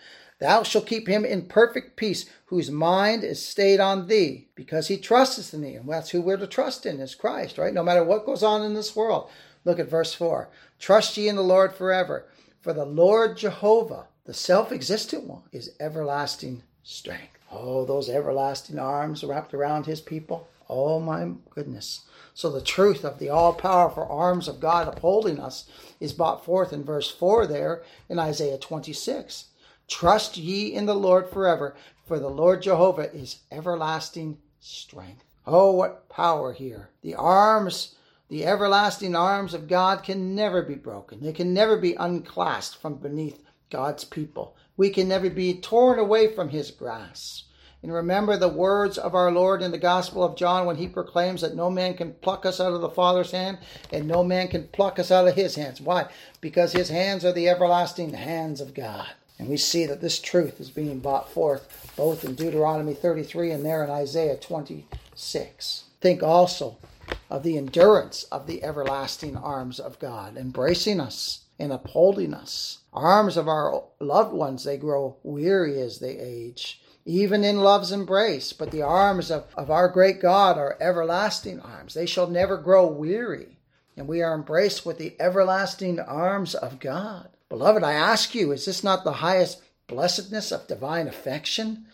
Thou 0.43 0.65
shalt 0.65 0.89
keep 0.89 1.07
him 1.07 1.25
in 1.25 1.47
perfect 1.47 1.95
peace, 1.95 2.29
whose 2.47 2.69
mind 2.69 3.23
is 3.23 3.47
stayed 3.47 3.79
on 3.79 4.09
thee, 4.09 4.49
because 4.57 4.89
he 4.89 4.97
trusteth 4.97 5.55
in 5.55 5.61
thee. 5.63 5.77
And 5.77 5.89
that's 5.89 6.11
who 6.11 6.21
we're 6.21 6.37
to 6.37 6.49
trust 6.49 6.85
in, 6.85 6.99
is 6.99 7.15
Christ, 7.15 7.59
right? 7.59 7.73
No 7.73 7.85
matter 7.85 8.03
what 8.03 8.27
goes 8.27 8.43
on 8.43 8.61
in 8.61 8.75
this 8.75 8.97
world. 8.97 9.31
Look 9.65 9.79
at 9.79 9.89
verse 9.89 10.15
4. 10.15 10.49
Trust 10.81 11.17
ye 11.17 11.29
in 11.29 11.37
the 11.37 11.43
Lord 11.43 11.77
forever, 11.77 12.27
for 12.61 12.73
the 12.73 12.85
Lord 12.85 13.37
Jehovah, 13.37 14.09
the 14.25 14.35
self 14.35 14.73
existent 14.73 15.29
one, 15.29 15.43
is 15.53 15.77
everlasting 15.79 16.65
strength. 16.83 17.39
Oh, 17.53 17.85
those 17.85 18.09
everlasting 18.09 18.81
arms 18.81 19.23
wrapped 19.23 19.55
around 19.55 19.87
his 19.87 20.01
people. 20.01 20.49
Oh, 20.69 20.99
my 20.99 21.35
goodness. 21.51 22.01
So 22.35 22.51
the 22.51 22.61
truth 22.61 23.05
of 23.05 23.21
the 23.21 23.29
all 23.29 23.53
powerful 23.53 24.09
arms 24.11 24.49
of 24.49 24.59
God 24.59 24.89
upholding 24.89 25.39
us 25.39 25.71
is 26.01 26.13
brought 26.13 26.45
forth 26.45 26.73
in 26.73 26.83
verse 26.83 27.13
4 27.13 27.47
there 27.47 27.85
in 28.09 28.19
Isaiah 28.19 28.59
26. 28.59 29.45
Trust 29.89 30.37
ye 30.37 30.73
in 30.73 30.87
the 30.87 30.95
Lord 30.95 31.29
forever, 31.29 31.75
for 32.07 32.19
the 32.19 32.31
Lord 32.31 32.63
Jehovah 32.63 33.13
is 33.13 33.41
everlasting 33.51 34.39
strength. 34.61 35.25
Oh, 35.47 35.73
what 35.73 36.09
power 36.09 36.53
here. 36.53 36.91
The 37.03 37.15
arms, 37.15 37.97
the 38.29 38.45
everlasting 38.45 39.17
arms 39.17 39.55
of 39.55 39.69
God 39.69 40.03
can 40.03 40.35
never 40.35 40.63
be 40.63 40.77
broken. 40.77 41.21
They 41.21 41.33
can 41.33 41.53
never 41.53 41.77
be 41.77 41.95
unclasped 41.95 42.81
from 42.81 42.97
beneath 42.97 43.43
God's 43.71 44.05
people. 44.05 44.57
We 44.77 44.91
can 44.91 45.09
never 45.09 45.31
be 45.31 45.55
torn 45.55 45.99
away 45.99 46.33
from 46.35 46.51
his 46.51 46.71
grasp. 46.71 47.47
And 47.83 47.93
remember 47.93 48.37
the 48.37 48.49
words 48.49 48.97
of 48.97 49.17
our 49.17 49.33
Lord 49.33 49.61
in 49.61 49.73
the 49.73 49.79
Gospel 49.79 50.23
of 50.23 50.37
John 50.37 50.67
when 50.67 50.77
he 50.77 50.87
proclaims 50.87 51.41
that 51.41 51.57
no 51.57 51.69
man 51.69 51.95
can 51.95 52.13
pluck 52.15 52.47
us 52.47 52.61
out 52.61 52.73
of 52.73 52.81
the 52.81 52.89
Father's 52.89 53.33
hand 53.33 53.59
and 53.91 54.07
no 54.07 54.23
man 54.23 54.47
can 54.47 54.69
pluck 54.69 55.01
us 55.01 55.11
out 55.11 55.27
of 55.27 55.35
his 55.35 55.57
hands. 55.57 55.81
Why? 55.81 56.07
Because 56.41 56.73
his 56.73 56.91
hands 56.91 57.25
are 57.25 57.33
the 57.33 57.49
everlasting 57.49 58.13
hands 58.13 58.61
of 58.61 58.75
God. 58.75 59.09
And 59.39 59.49
we 59.49 59.57
see 59.57 59.87
that 59.87 60.01
this 60.01 60.21
truth 60.21 60.61
is 60.61 60.71
being 60.71 61.01
brought 61.01 61.31
forth 61.31 61.93
both 61.97 62.25
in 62.25 62.35
Deuteronomy 62.35 62.95
33 62.95 63.51
and 63.51 63.65
there 63.65 63.83
in 63.83 63.91
Isaiah 63.91 64.37
26. 64.37 65.85
Think 66.01 66.23
also 66.23 66.79
of 67.29 67.43
the 67.43 67.57
endurance 67.57 68.25
of 68.25 68.47
the 68.47 68.63
everlasting 68.63 69.37
arms 69.37 69.81
of 69.81 69.99
God, 69.99 70.37
embracing 70.37 71.01
us 71.01 71.45
and 71.59 71.73
upholding 71.73 72.35
us. 72.35 72.79
Arms 72.93 73.37
of 73.37 73.49
our 73.49 73.85
loved 74.01 74.33
ones, 74.33 74.65
they 74.65 74.77
grow 74.77 75.17
weary 75.23 75.81
as 75.81 75.99
they 75.99 76.19
age 76.19 76.83
even 77.05 77.43
in 77.43 77.59
love's 77.59 77.93
embrace. 77.93 78.53
But 78.53 78.71
the 78.71 78.83
arms 78.83 79.31
of, 79.31 79.47
of 79.57 79.71
our 79.71 79.89
great 79.89 80.21
God 80.21 80.59
are 80.59 80.77
everlasting 80.81 81.61
arms. 81.61 81.95
They 81.95 82.07
shall 82.07 82.27
never 82.27 82.57
grow 82.57 82.87
weary. 82.87 83.59
And 83.97 84.09
we 84.09 84.23
are 84.23 84.35
embraced 84.35 84.87
with 84.87 84.99
the 84.99 85.17
everlasting 85.21 86.01
arms 86.01 86.55
of 86.55 86.81
God. 86.81 87.29
Beloved, 87.53 87.85
I 87.85 87.93
ask 87.93 88.35
you, 88.35 88.51
is 88.51 88.65
this 88.65 88.83
not 88.83 89.05
the 89.05 89.13
highest 89.13 89.61
blessedness 89.87 90.53
of 90.53 90.67
divine 90.67 91.07
affection 91.07 91.85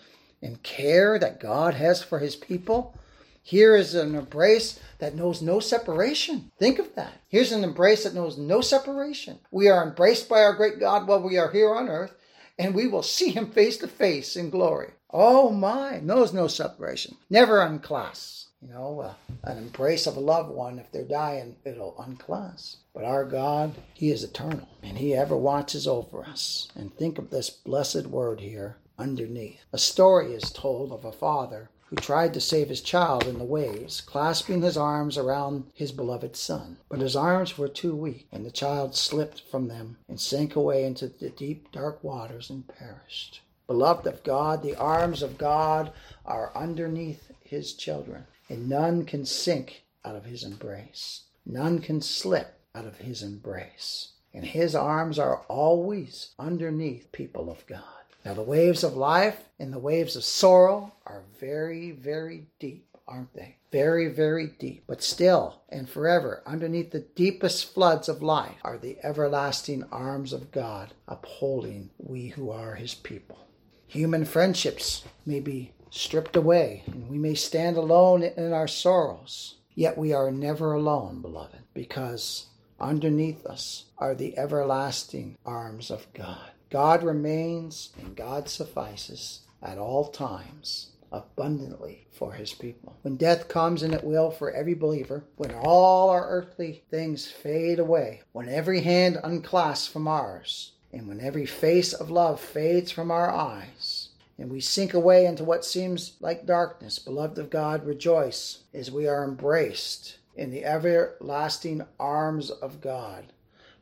and 0.41 0.63
care 0.63 1.19
that 1.19 1.41
God 1.41 1.75
has 1.75 2.01
for 2.01 2.21
his 2.21 2.37
people? 2.37 2.97
Here 3.43 3.75
is 3.75 3.93
an 3.93 4.15
embrace 4.15 4.79
that 5.01 5.17
knows 5.17 5.43
no 5.43 5.59
separation. 5.59 6.53
Think 6.61 6.79
of 6.79 6.95
that. 6.95 7.23
Here's 7.27 7.51
an 7.51 7.65
embrace 7.65 8.05
that 8.05 8.15
knows 8.15 8.39
no 8.39 8.61
separation. 8.61 9.41
We 9.51 9.67
are 9.69 9.83
embraced 9.83 10.29
by 10.29 10.45
our 10.45 10.55
great 10.55 10.79
God 10.79 11.09
while 11.09 11.21
we 11.21 11.39
are 11.39 11.51
here 11.51 11.75
on 11.75 11.89
earth, 11.89 12.15
and 12.57 12.73
we 12.73 12.87
will 12.87 13.03
see 13.03 13.31
him 13.31 13.51
face 13.51 13.79
to 13.79 13.89
face 13.89 14.37
in 14.37 14.51
glory. 14.51 14.93
Oh 15.11 15.51
my, 15.51 15.99
knows 15.99 16.33
no 16.33 16.47
separation. 16.47 17.17
Never 17.29 17.61
unclasp. 17.63 18.48
You 18.61 18.69
know, 18.71 19.01
uh, 19.01 19.15
an 19.45 19.59
embrace 19.59 20.07
of 20.07 20.17
a 20.17 20.21
loved 20.21 20.51
one, 20.51 20.79
if 20.79 20.91
they're 20.91 21.05
dying, 21.05 21.57
it'll 21.65 21.99
unclasp. 22.01 22.81
But 22.93 23.05
our 23.05 23.25
God, 23.25 23.77
He 23.95 24.11
is 24.11 24.25
eternal, 24.25 24.69
and 24.83 24.99
He 24.99 25.15
ever 25.15 25.37
watches 25.37 25.87
over 25.87 26.25
us. 26.25 26.69
And 26.75 26.95
think 26.95 27.19
of 27.19 27.31
this 27.31 27.51
blessed 27.51 28.09
word 28.09 28.41
here 28.41 28.77
underneath. 28.99 29.61
A 29.73 29.79
story 29.79 30.35
is 30.35 30.51
told 30.51 30.91
of 30.91 31.05
a 31.05 31.13
father 31.13 31.71
who 31.87 31.97
tried 31.97 32.35
to 32.35 32.41
save 32.41 32.69
his 32.69 32.83
child 32.83 33.27
in 33.27 33.39
the 33.39 33.45
waves, 33.45 34.03
clasping 34.03 34.61
his 34.61 34.77
arms 34.77 35.17
around 35.17 35.65
his 35.73 35.93
beloved 35.93 36.37
son. 36.37 36.77
But 36.91 37.01
his 37.01 37.17
arms 37.17 37.57
were 37.57 37.69
too 37.69 37.97
weak, 37.97 38.27
and 38.31 38.45
the 38.45 38.51
child 38.51 38.95
slipped 38.95 39.41
from 39.41 39.69
them 39.69 39.97
and 40.07 40.21
sank 40.21 40.55
away 40.55 40.85
into 40.85 41.09
the 41.09 41.31
deep, 41.31 41.73
dark 41.73 42.05
waters 42.05 42.51
and 42.51 42.69
perished. 42.69 43.41
Beloved 43.67 44.07
of 44.07 44.23
God, 44.23 44.63
the 44.63 44.77
arms 44.77 45.23
of 45.23 45.39
God 45.39 45.93
are 46.27 46.53
underneath 46.55 47.31
his 47.43 47.73
children, 47.73 48.27
and 48.49 48.69
none 48.69 49.05
can 49.05 49.25
sink 49.25 49.85
out 50.05 50.17
of 50.17 50.25
his 50.25 50.43
embrace. 50.43 51.25
None 51.45 51.81
can 51.81 52.01
slip 52.01 52.61
out 52.75 52.87
of 52.87 52.99
his 52.99 53.23
embrace. 53.23 54.13
And 54.35 54.45
his 54.45 54.75
arms 54.75 55.19
are 55.19 55.43
always 55.49 56.31
underneath 56.39 57.11
people 57.13 57.51
of 57.51 57.67
God. 57.67 57.83
Now, 58.25 58.35
the 58.35 58.43
waves 58.43 58.85
of 58.85 58.97
life 58.97 59.39
and 59.59 59.73
the 59.73 59.79
waves 59.79 60.17
of 60.17 60.25
sorrow 60.25 60.93
are 61.07 61.25
very, 61.41 61.93
very 61.93 62.47
deep, 62.59 62.87
aren't 63.07 63.33
they? 63.35 63.57
Very, 63.73 64.09
very 64.09 64.49
deep. 64.59 64.85
But 64.87 65.03
still 65.03 65.63
and 65.69 65.89
forever, 65.89 66.43
underneath 66.47 66.91
the 66.91 67.01
deepest 67.01 67.73
floods 67.73 68.09
of 68.09 68.23
life, 68.23 68.57
are 68.63 68.79
the 68.79 68.99
everlasting 69.03 69.85
arms 69.91 70.33
of 70.33 70.53
God 70.53 70.93
upholding 71.07 71.91
we 71.99 72.29
who 72.29 72.51
are 72.51 72.75
his 72.75 72.95
people. 72.95 73.47
Human 73.87 74.27
friendships 74.27 75.05
may 75.25 75.41
be 75.41 75.73
stripped 75.91 76.37
away, 76.37 76.83
and 76.87 77.09
we 77.09 77.19
may 77.19 77.35
stand 77.35 77.77
alone 77.77 78.23
in 78.23 78.53
our 78.53 78.69
sorrows. 78.69 79.57
Yet 79.75 79.97
we 79.97 80.13
are 80.13 80.31
never 80.31 80.73
alone, 80.73 81.21
beloved, 81.23 81.63
because 81.75 82.47
underneath 82.81 83.47
us 83.47 83.85
are 83.99 84.15
the 84.15 84.37
everlasting 84.39 85.37
arms 85.45 85.91
of 85.91 86.13
God. 86.15 86.51
God 86.71 87.03
remains 87.03 87.91
and 87.99 88.17
God 88.17 88.49
suffices 88.49 89.41
at 89.63 89.79
all 89.79 90.09
times 90.11 90.91
abundantly 91.11 92.07
for 92.13 92.33
his 92.33 92.53
people. 92.53 92.97
When 93.03 93.17
death 93.17 93.49
comes, 93.49 93.83
and 93.83 93.95
it 93.95 94.05
will 94.05 94.31
for 94.31 94.51
every 94.51 94.75
believer, 94.75 95.25
when 95.37 95.53
all 95.55 96.11
our 96.11 96.29
earthly 96.29 96.83
things 96.91 97.27
fade 97.27 97.79
away, 97.79 98.23
when 98.33 98.49
every 98.49 98.83
hand 98.83 99.19
unclasps 99.25 99.87
from 99.87 100.07
ours, 100.07 100.73
and 100.93 101.07
when 101.09 101.21
every 101.21 101.47
face 101.47 101.93
of 101.93 102.11
love 102.11 102.41
fades 102.41 102.91
from 102.91 103.11
our 103.11 103.31
eyes, 103.31 103.98
and 104.39 104.51
we 104.51 104.61
sink 104.61 104.95
away 104.95 105.27
into 105.27 105.43
what 105.43 105.65
seems 105.65 106.13
like 106.21 106.47
darkness, 106.47 106.99
beloved 106.99 107.39
of 107.39 107.51
God, 107.51 107.85
rejoice 107.85 108.61
as 108.73 108.91
we 108.91 109.09
are 109.09 109.25
embraced 109.25 110.19
in 110.37 110.53
the 110.53 110.65
everlasting 110.65 111.85
arms 111.99 112.51
of 112.51 112.81
God. 112.81 113.33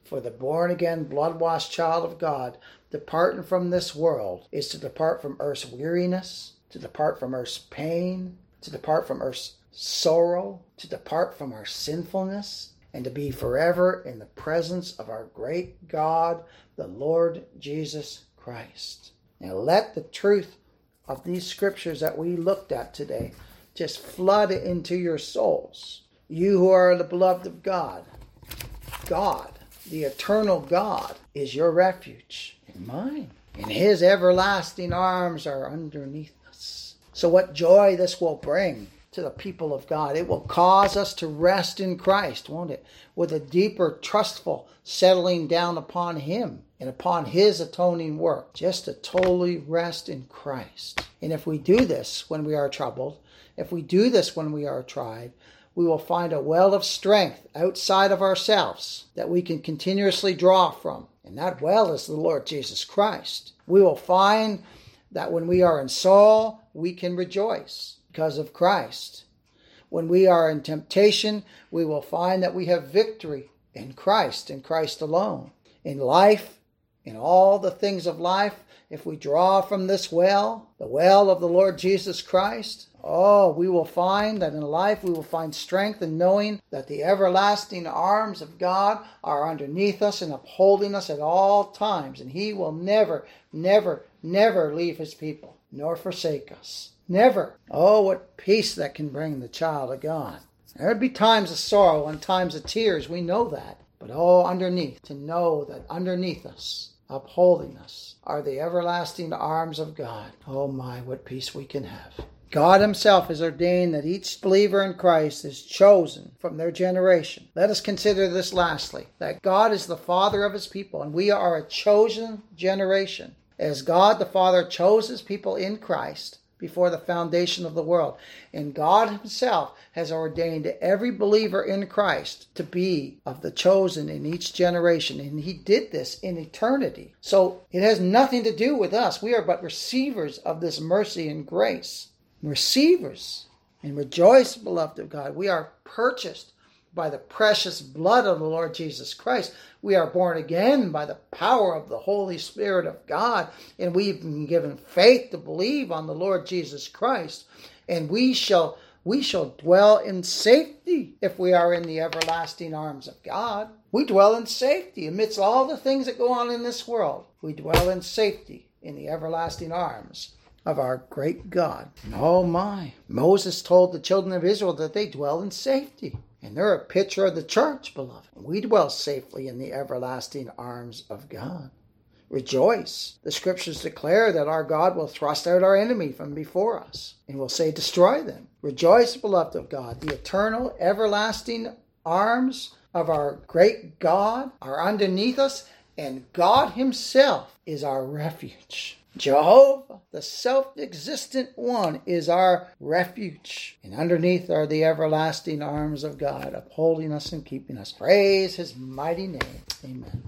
For 0.02 0.20
the 0.20 0.30
born 0.30 0.70
again, 0.70 1.04
blood 1.04 1.38
washed 1.38 1.72
child 1.72 2.04
of 2.04 2.18
God, 2.18 2.57
departing 2.90 3.42
from 3.42 3.68
this 3.68 3.94
world 3.94 4.48
is 4.50 4.68
to 4.68 4.78
depart 4.78 5.20
from 5.20 5.36
earth's 5.40 5.66
weariness, 5.66 6.54
to 6.70 6.78
depart 6.78 7.18
from 7.18 7.34
earth's 7.34 7.59
pain, 7.59 8.38
to 8.62 8.70
depart 8.70 9.07
from 9.07 9.20
earth's 9.20 9.57
sorrow, 9.72 10.62
to 10.78 10.88
depart 10.88 11.36
from 11.36 11.52
our 11.52 11.66
sinfulness, 11.66 12.72
and 12.94 13.04
to 13.04 13.11
be 13.11 13.30
forever 13.30 14.02
in 14.07 14.18
the 14.18 14.24
presence 14.24 14.98
of 14.98 15.11
our 15.11 15.24
great 15.34 15.86
God, 15.86 16.42
the 16.76 16.86
Lord 16.86 17.44
Jesus 17.59 18.24
Christ. 18.36 19.12
Now 19.41 19.55
let 19.55 19.95
the 19.95 20.03
truth 20.03 20.57
of 21.07 21.24
these 21.24 21.47
scriptures 21.47 22.01
that 22.01 22.18
we 22.18 22.37
looked 22.37 22.72
at 22.72 22.95
today 22.95 23.32
just 23.74 24.01
flood 24.01 24.51
into 24.51 24.97
your 24.97 25.18
souls. 25.18 26.03
You 26.28 26.59
who 26.59 26.70
are 26.70 26.97
the 26.97 27.05
beloved 27.05 27.47
of 27.47 27.62
God, 27.62 28.05
God, 29.07 29.53
the 29.89 30.05
eternal 30.05 30.61
God, 30.61 31.14
is 31.34 31.55
your 31.55 31.70
refuge 31.70 32.59
and 32.66 32.87
mine. 32.87 33.30
And 33.55 33.70
his 33.70 34.03
everlasting 34.03 34.93
arms 34.93 35.47
are 35.47 35.70
underneath 35.70 36.34
us. 36.49 36.97
So, 37.12 37.28
what 37.28 37.55
joy 37.55 37.97
this 37.97 38.20
will 38.20 38.37
bring 38.37 38.89
to 39.16 39.22
the 39.22 39.30
people 39.30 39.72
of 39.72 39.87
God. 39.87 40.14
It 40.14 40.28
will 40.28 40.43
cause 40.43 40.95
us 40.95 41.14
to 41.14 41.26
rest 41.26 41.80
in 41.80 41.97
Christ, 41.97 42.51
won't 42.51 42.70
it? 42.70 42.84
With 43.14 43.32
a 43.32 43.41
deeper, 43.41 43.99
trustful 44.03 44.68
settling 44.84 45.49
down 45.49 45.78
upon 45.78 46.16
Him 46.16 46.64
and 46.79 46.89
upon 46.89 47.27
His 47.27 47.61
atoning 47.61 48.18
work, 48.18 48.53
just 48.55 48.85
to 48.85 48.95
totally 48.95 49.59
rest 49.59 50.09
in 50.09 50.24
Christ. 50.29 51.07
And 51.22 51.33
if 51.33 51.47
we 51.47 51.59
do 51.59 51.85
this 51.85 52.29
when 52.29 52.45
we 52.45 52.55
are 52.55 52.68
troubled, 52.68 53.18
if 53.57 53.72
we 53.72 53.83
do 53.83 54.11
this 54.11 54.37
when 54.37 54.53
we 54.53 54.66
are 54.66 54.83
tried, 54.83 55.33
we 55.74 55.87
will 55.87 55.99
find 55.99 56.33
a 56.33 56.41
well 56.41 56.74
of 56.74 56.85
strength 56.85 57.47
outside 57.55 58.11
of 58.11 58.22
ourselves 58.22 59.05
that 59.14 59.29
we 59.29 59.43
can 59.43 59.61
continuously 59.61 60.35
draw 60.35 60.70
from. 60.70 61.07
And 61.24 61.37
that 61.39 61.61
well 61.61 61.93
is 61.93 62.07
the 62.07 62.14
Lord 62.14 62.47
Jesus 62.47 62.85
Christ. 62.85 63.53
We 63.66 63.83
will 63.83 63.97
find 63.97 64.62
that 65.12 65.33
when 65.33 65.47
we 65.47 65.62
are 65.62 65.81
in 65.81 65.89
sorrow, 65.89 66.61
we 66.72 66.93
can 66.93 67.16
rejoice 67.16 67.97
because 68.11 68.39
of 68.39 68.53
Christ. 68.53 69.24
When 69.89 70.09
we 70.09 70.27
are 70.27 70.51
in 70.51 70.62
temptation, 70.62 71.45
we 71.70 71.85
will 71.85 72.03
find 72.03 72.43
that 72.43 72.55
we 72.55 72.66
have 72.66 72.89
victory 72.89 73.51
in 73.74 73.93
Christ, 73.93 74.51
in 74.51 74.62
Christ 74.62 75.01
alone. 75.01 75.53
In 75.85 75.99
life, 75.99 76.55
in 77.07 77.16
all 77.16 77.59
the 77.59 77.70
things 77.70 78.07
of 78.07 78.20
life, 78.20 78.64
if 78.90 79.07
we 79.07 79.16
draw 79.16 79.62
from 79.62 79.86
this 79.86 80.12
well, 80.12 80.68
the 80.78 80.86
well 80.86 81.30
of 81.30 81.40
the 81.40 81.48
Lord 81.48 81.78
Jesus 81.78 82.20
Christ, 82.20 82.88
oh, 83.02 83.52
we 83.52 83.68
will 83.68 83.84
find 83.84 84.42
that 84.42 84.52
in 84.52 84.61
life 84.61 85.02
we 85.02 85.12
will 85.12 85.22
find 85.22 85.54
strength 85.54 86.02
in 86.02 86.18
knowing 86.18 86.61
that 86.70 86.88
the 86.88 87.02
everlasting 87.02 87.86
arms 87.86 88.42
of 88.42 88.59
God 88.59 89.04
are 89.24 89.48
underneath 89.48 90.02
us 90.02 90.20
and 90.20 90.32
upholding 90.32 90.94
us 90.94 91.09
at 91.09 91.20
all 91.20 91.66
times, 91.66 92.20
and 92.20 92.30
He 92.30 92.52
will 92.52 92.72
never, 92.72 93.26
never, 93.52 94.04
never 94.22 94.74
leave 94.74 94.98
His 94.98 95.14
people 95.14 95.57
nor 95.72 95.96
forsake 95.96 96.52
us. 96.52 96.90
Never. 97.09 97.57
Oh, 97.70 98.02
what 98.02 98.36
peace 98.36 98.74
that 98.74 98.94
can 98.94 99.09
bring 99.11 99.40
the 99.40 99.48
child 99.48 99.92
of 99.92 100.00
God. 100.00 100.40
There'd 100.74 101.00
be 101.00 101.09
times 101.09 101.50
of 101.50 101.59
sorrow 101.59 102.09
and 102.09 102.20
times 102.20 102.54
of 102.54 102.66
tears, 102.66 103.09
we 103.09 103.20
know 103.20 103.48
that. 103.48 103.80
But 103.98 104.11
oh, 104.12 104.44
underneath, 104.44 105.02
to 105.02 105.14
know 105.14 105.64
that 105.64 105.86
underneath 105.88 106.44
us, 106.44 106.90
upholding 107.09 107.76
us, 107.78 108.16
are 108.24 108.42
the 108.42 108.61
everlasting 108.61 109.32
arms 109.32 109.78
of 109.78 109.94
God. 109.94 110.32
Oh 110.46 110.68
my, 110.68 111.00
what 111.00 111.24
peace 111.24 111.54
we 111.54 111.64
can 111.64 111.84
have. 111.84 112.12
God 112.50 112.80
Himself 112.80 113.28
has 113.28 113.42
ordained 113.42 113.92
that 113.94 114.04
each 114.04 114.40
believer 114.40 114.82
in 114.82 114.94
Christ 114.94 115.44
is 115.44 115.62
chosen 115.62 116.32
from 116.38 116.57
their 116.57 116.70
generation. 116.70 117.48
Let 117.54 117.70
us 117.70 117.80
consider 117.80 118.28
this 118.28 118.52
lastly 118.52 119.09
that 119.18 119.42
God 119.42 119.72
is 119.72 119.86
the 119.86 119.96
Father 119.96 120.44
of 120.44 120.52
His 120.52 120.66
people, 120.66 121.02
and 121.02 121.12
we 121.12 121.30
are 121.30 121.57
a 121.57 121.66
chosen 121.66 122.42
generation. 122.57 123.34
As 123.59 123.82
God 123.82 124.18
the 124.18 124.26
Father 124.26 124.64
chose 124.64 125.09
His 125.09 125.22
people 125.22 125.57
in 125.57 125.78
Christ, 125.78 126.38
before 126.59 126.90
the 126.90 126.98
foundation 126.98 127.66
of 127.66 127.74
the 127.74 127.82
world. 127.82 128.16
And 128.52 128.74
God 128.74 129.11
Himself 129.11 129.74
has 129.92 130.11
ordained 130.11 130.66
every 130.80 131.11
believer 131.11 131.62
in 131.62 131.86
Christ 131.86 132.54
to 132.54 132.62
be 132.62 133.18
of 133.26 133.42
the 133.42 133.50
chosen 133.50 134.09
in 134.09 134.24
each 134.24 134.54
generation. 134.54 135.20
And 135.20 135.40
He 135.40 135.52
did 135.52 135.92
this 135.92 136.18
in 136.20 136.38
eternity. 136.38 137.14
So 137.20 137.62
it 137.72 137.82
has 137.82 138.00
nothing 138.00 138.44
to 138.44 138.57
do 138.57 138.76
with 138.76 138.94
us. 138.94 139.22
We 139.22 139.34
are 139.34 139.42
but 139.42 139.62
receivers 139.62 140.38
of 140.38 140.61
this 140.61 140.80
mercy 140.80 141.28
and 141.28 141.46
grace. 141.46 142.09
Receivers. 142.42 143.46
And 143.82 143.96
rejoice, 143.96 144.57
beloved 144.57 144.98
of 144.98 145.11
God. 145.11 145.36
We 145.36 145.48
are 145.48 145.72
purchased 145.84 146.52
by 146.97 147.11
the 147.11 147.18
precious 147.18 147.80
blood 147.80 148.26
of 148.26 148.40
the 148.40 148.44
Lord 148.44 148.74
Jesus 148.74 149.14
Christ. 149.14 149.55
We 149.82 149.94
are 149.94 150.09
born 150.09 150.38
again 150.38 150.90
by 150.90 151.05
the 151.05 151.18
power 151.30 151.76
of 151.76 151.88
the 151.88 151.99
Holy 151.99 152.38
Spirit 152.38 152.86
of 152.86 153.07
God, 153.07 153.49
and 153.78 153.94
we've 153.94 154.20
been 154.20 154.47
given 154.47 154.78
faith 154.78 155.30
to 155.30 155.38
believe 155.38 155.92
on 155.92 156.09
the 156.09 156.14
Lord 156.14 156.47
Jesus 156.47 156.88
Christ, 156.88 157.44
and 157.88 158.09
we 158.09 158.34
shall 158.34 158.78
we 159.05 159.22
shall 159.22 159.51
dwell 159.51 159.99
in 159.99 160.24
safety 160.24 161.14
if 161.22 161.38
we 161.38 161.53
are 161.53 161.72
in 161.72 161.84
the 161.84 162.01
everlasting 162.01 162.74
arms 162.74 163.07
of 163.07 163.22
God. 163.22 163.68
We 163.92 164.05
dwell 164.05 164.34
in 164.34 164.47
safety 164.47 165.07
amidst 165.07 165.38
all 165.38 165.68
the 165.68 165.76
things 165.76 166.07
that 166.07 166.18
go 166.18 166.32
on 166.32 166.51
in 166.51 166.64
this 166.64 166.88
world. 166.88 167.26
We 167.40 167.53
dwell 167.53 167.88
in 167.88 168.03
safety 168.03 168.66
in 168.82 168.97
the 168.97 169.09
everlasting 169.09 169.70
arms 169.70 170.34
of 170.64 170.80
our 170.80 171.05
great 171.09 171.51
God. 171.51 171.90
oh 172.14 172.42
my, 172.42 172.94
Moses 173.07 173.62
told 173.62 173.92
the 173.92 174.01
children 174.01 174.32
of 174.32 174.44
Israel 174.44 174.72
that 174.72 174.92
they 174.92 175.07
dwell 175.07 175.40
in 175.40 175.53
safety. 175.53 176.16
And 176.47 176.57
they're 176.57 176.74
a 176.74 176.84
picture 176.84 177.26
of 177.26 177.34
the 177.34 177.42
church, 177.42 177.92
beloved. 177.92 178.28
We 178.36 178.61
dwell 178.61 178.88
safely 178.88 179.49
in 179.49 179.59
the 179.59 179.72
everlasting 179.72 180.49
arms 180.57 181.03
of 181.11 181.28
God. 181.28 181.72
Rejoice. 182.30 183.18
The 183.24 183.32
scriptures 183.32 183.82
declare 183.82 184.30
that 184.30 184.47
our 184.47 184.62
God 184.62 184.94
will 184.94 185.09
thrust 185.09 185.49
out 185.49 185.64
our 185.64 185.74
enemy 185.74 186.12
from 186.12 186.34
before 186.34 186.78
us 186.80 187.14
and 187.26 187.36
will 187.36 187.49
say, 187.49 187.72
Destroy 187.72 188.22
them. 188.22 188.47
Rejoice, 188.62 189.16
beloved 189.16 189.57
of 189.57 189.68
God. 189.68 190.01
The 190.01 190.14
eternal, 190.14 190.76
everlasting 190.78 191.74
arms 192.05 192.76
of 192.94 193.11
our 193.11 193.40
great 193.49 193.99
God 193.99 194.53
are 194.62 194.86
underneath 194.86 195.40
us, 195.40 195.68
and 195.99 196.32
God 196.32 196.74
Himself 196.74 197.59
is 197.66 197.82
our 197.82 198.07
refuge. 198.07 199.01
Jehovah, 199.17 200.01
the 200.12 200.21
self 200.23 200.77
existent 200.79 201.51
one, 201.57 202.03
is 202.07 202.29
our 202.29 202.69
refuge. 202.81 203.79
And 203.83 203.95
underneath 203.95 204.51
are 204.51 204.67
the 204.67 204.85
everlasting 204.85 205.62
arms 205.62 206.05
of 206.05 206.19
God, 206.19 206.53
upholding 206.55 207.12
us 207.12 207.33
and 207.33 207.45
keeping 207.45 207.79
us. 207.79 207.93
Praise 207.93 208.57
his 208.57 208.77
mighty 208.77 209.27
name. 209.27 209.62
Amen. 209.85 210.23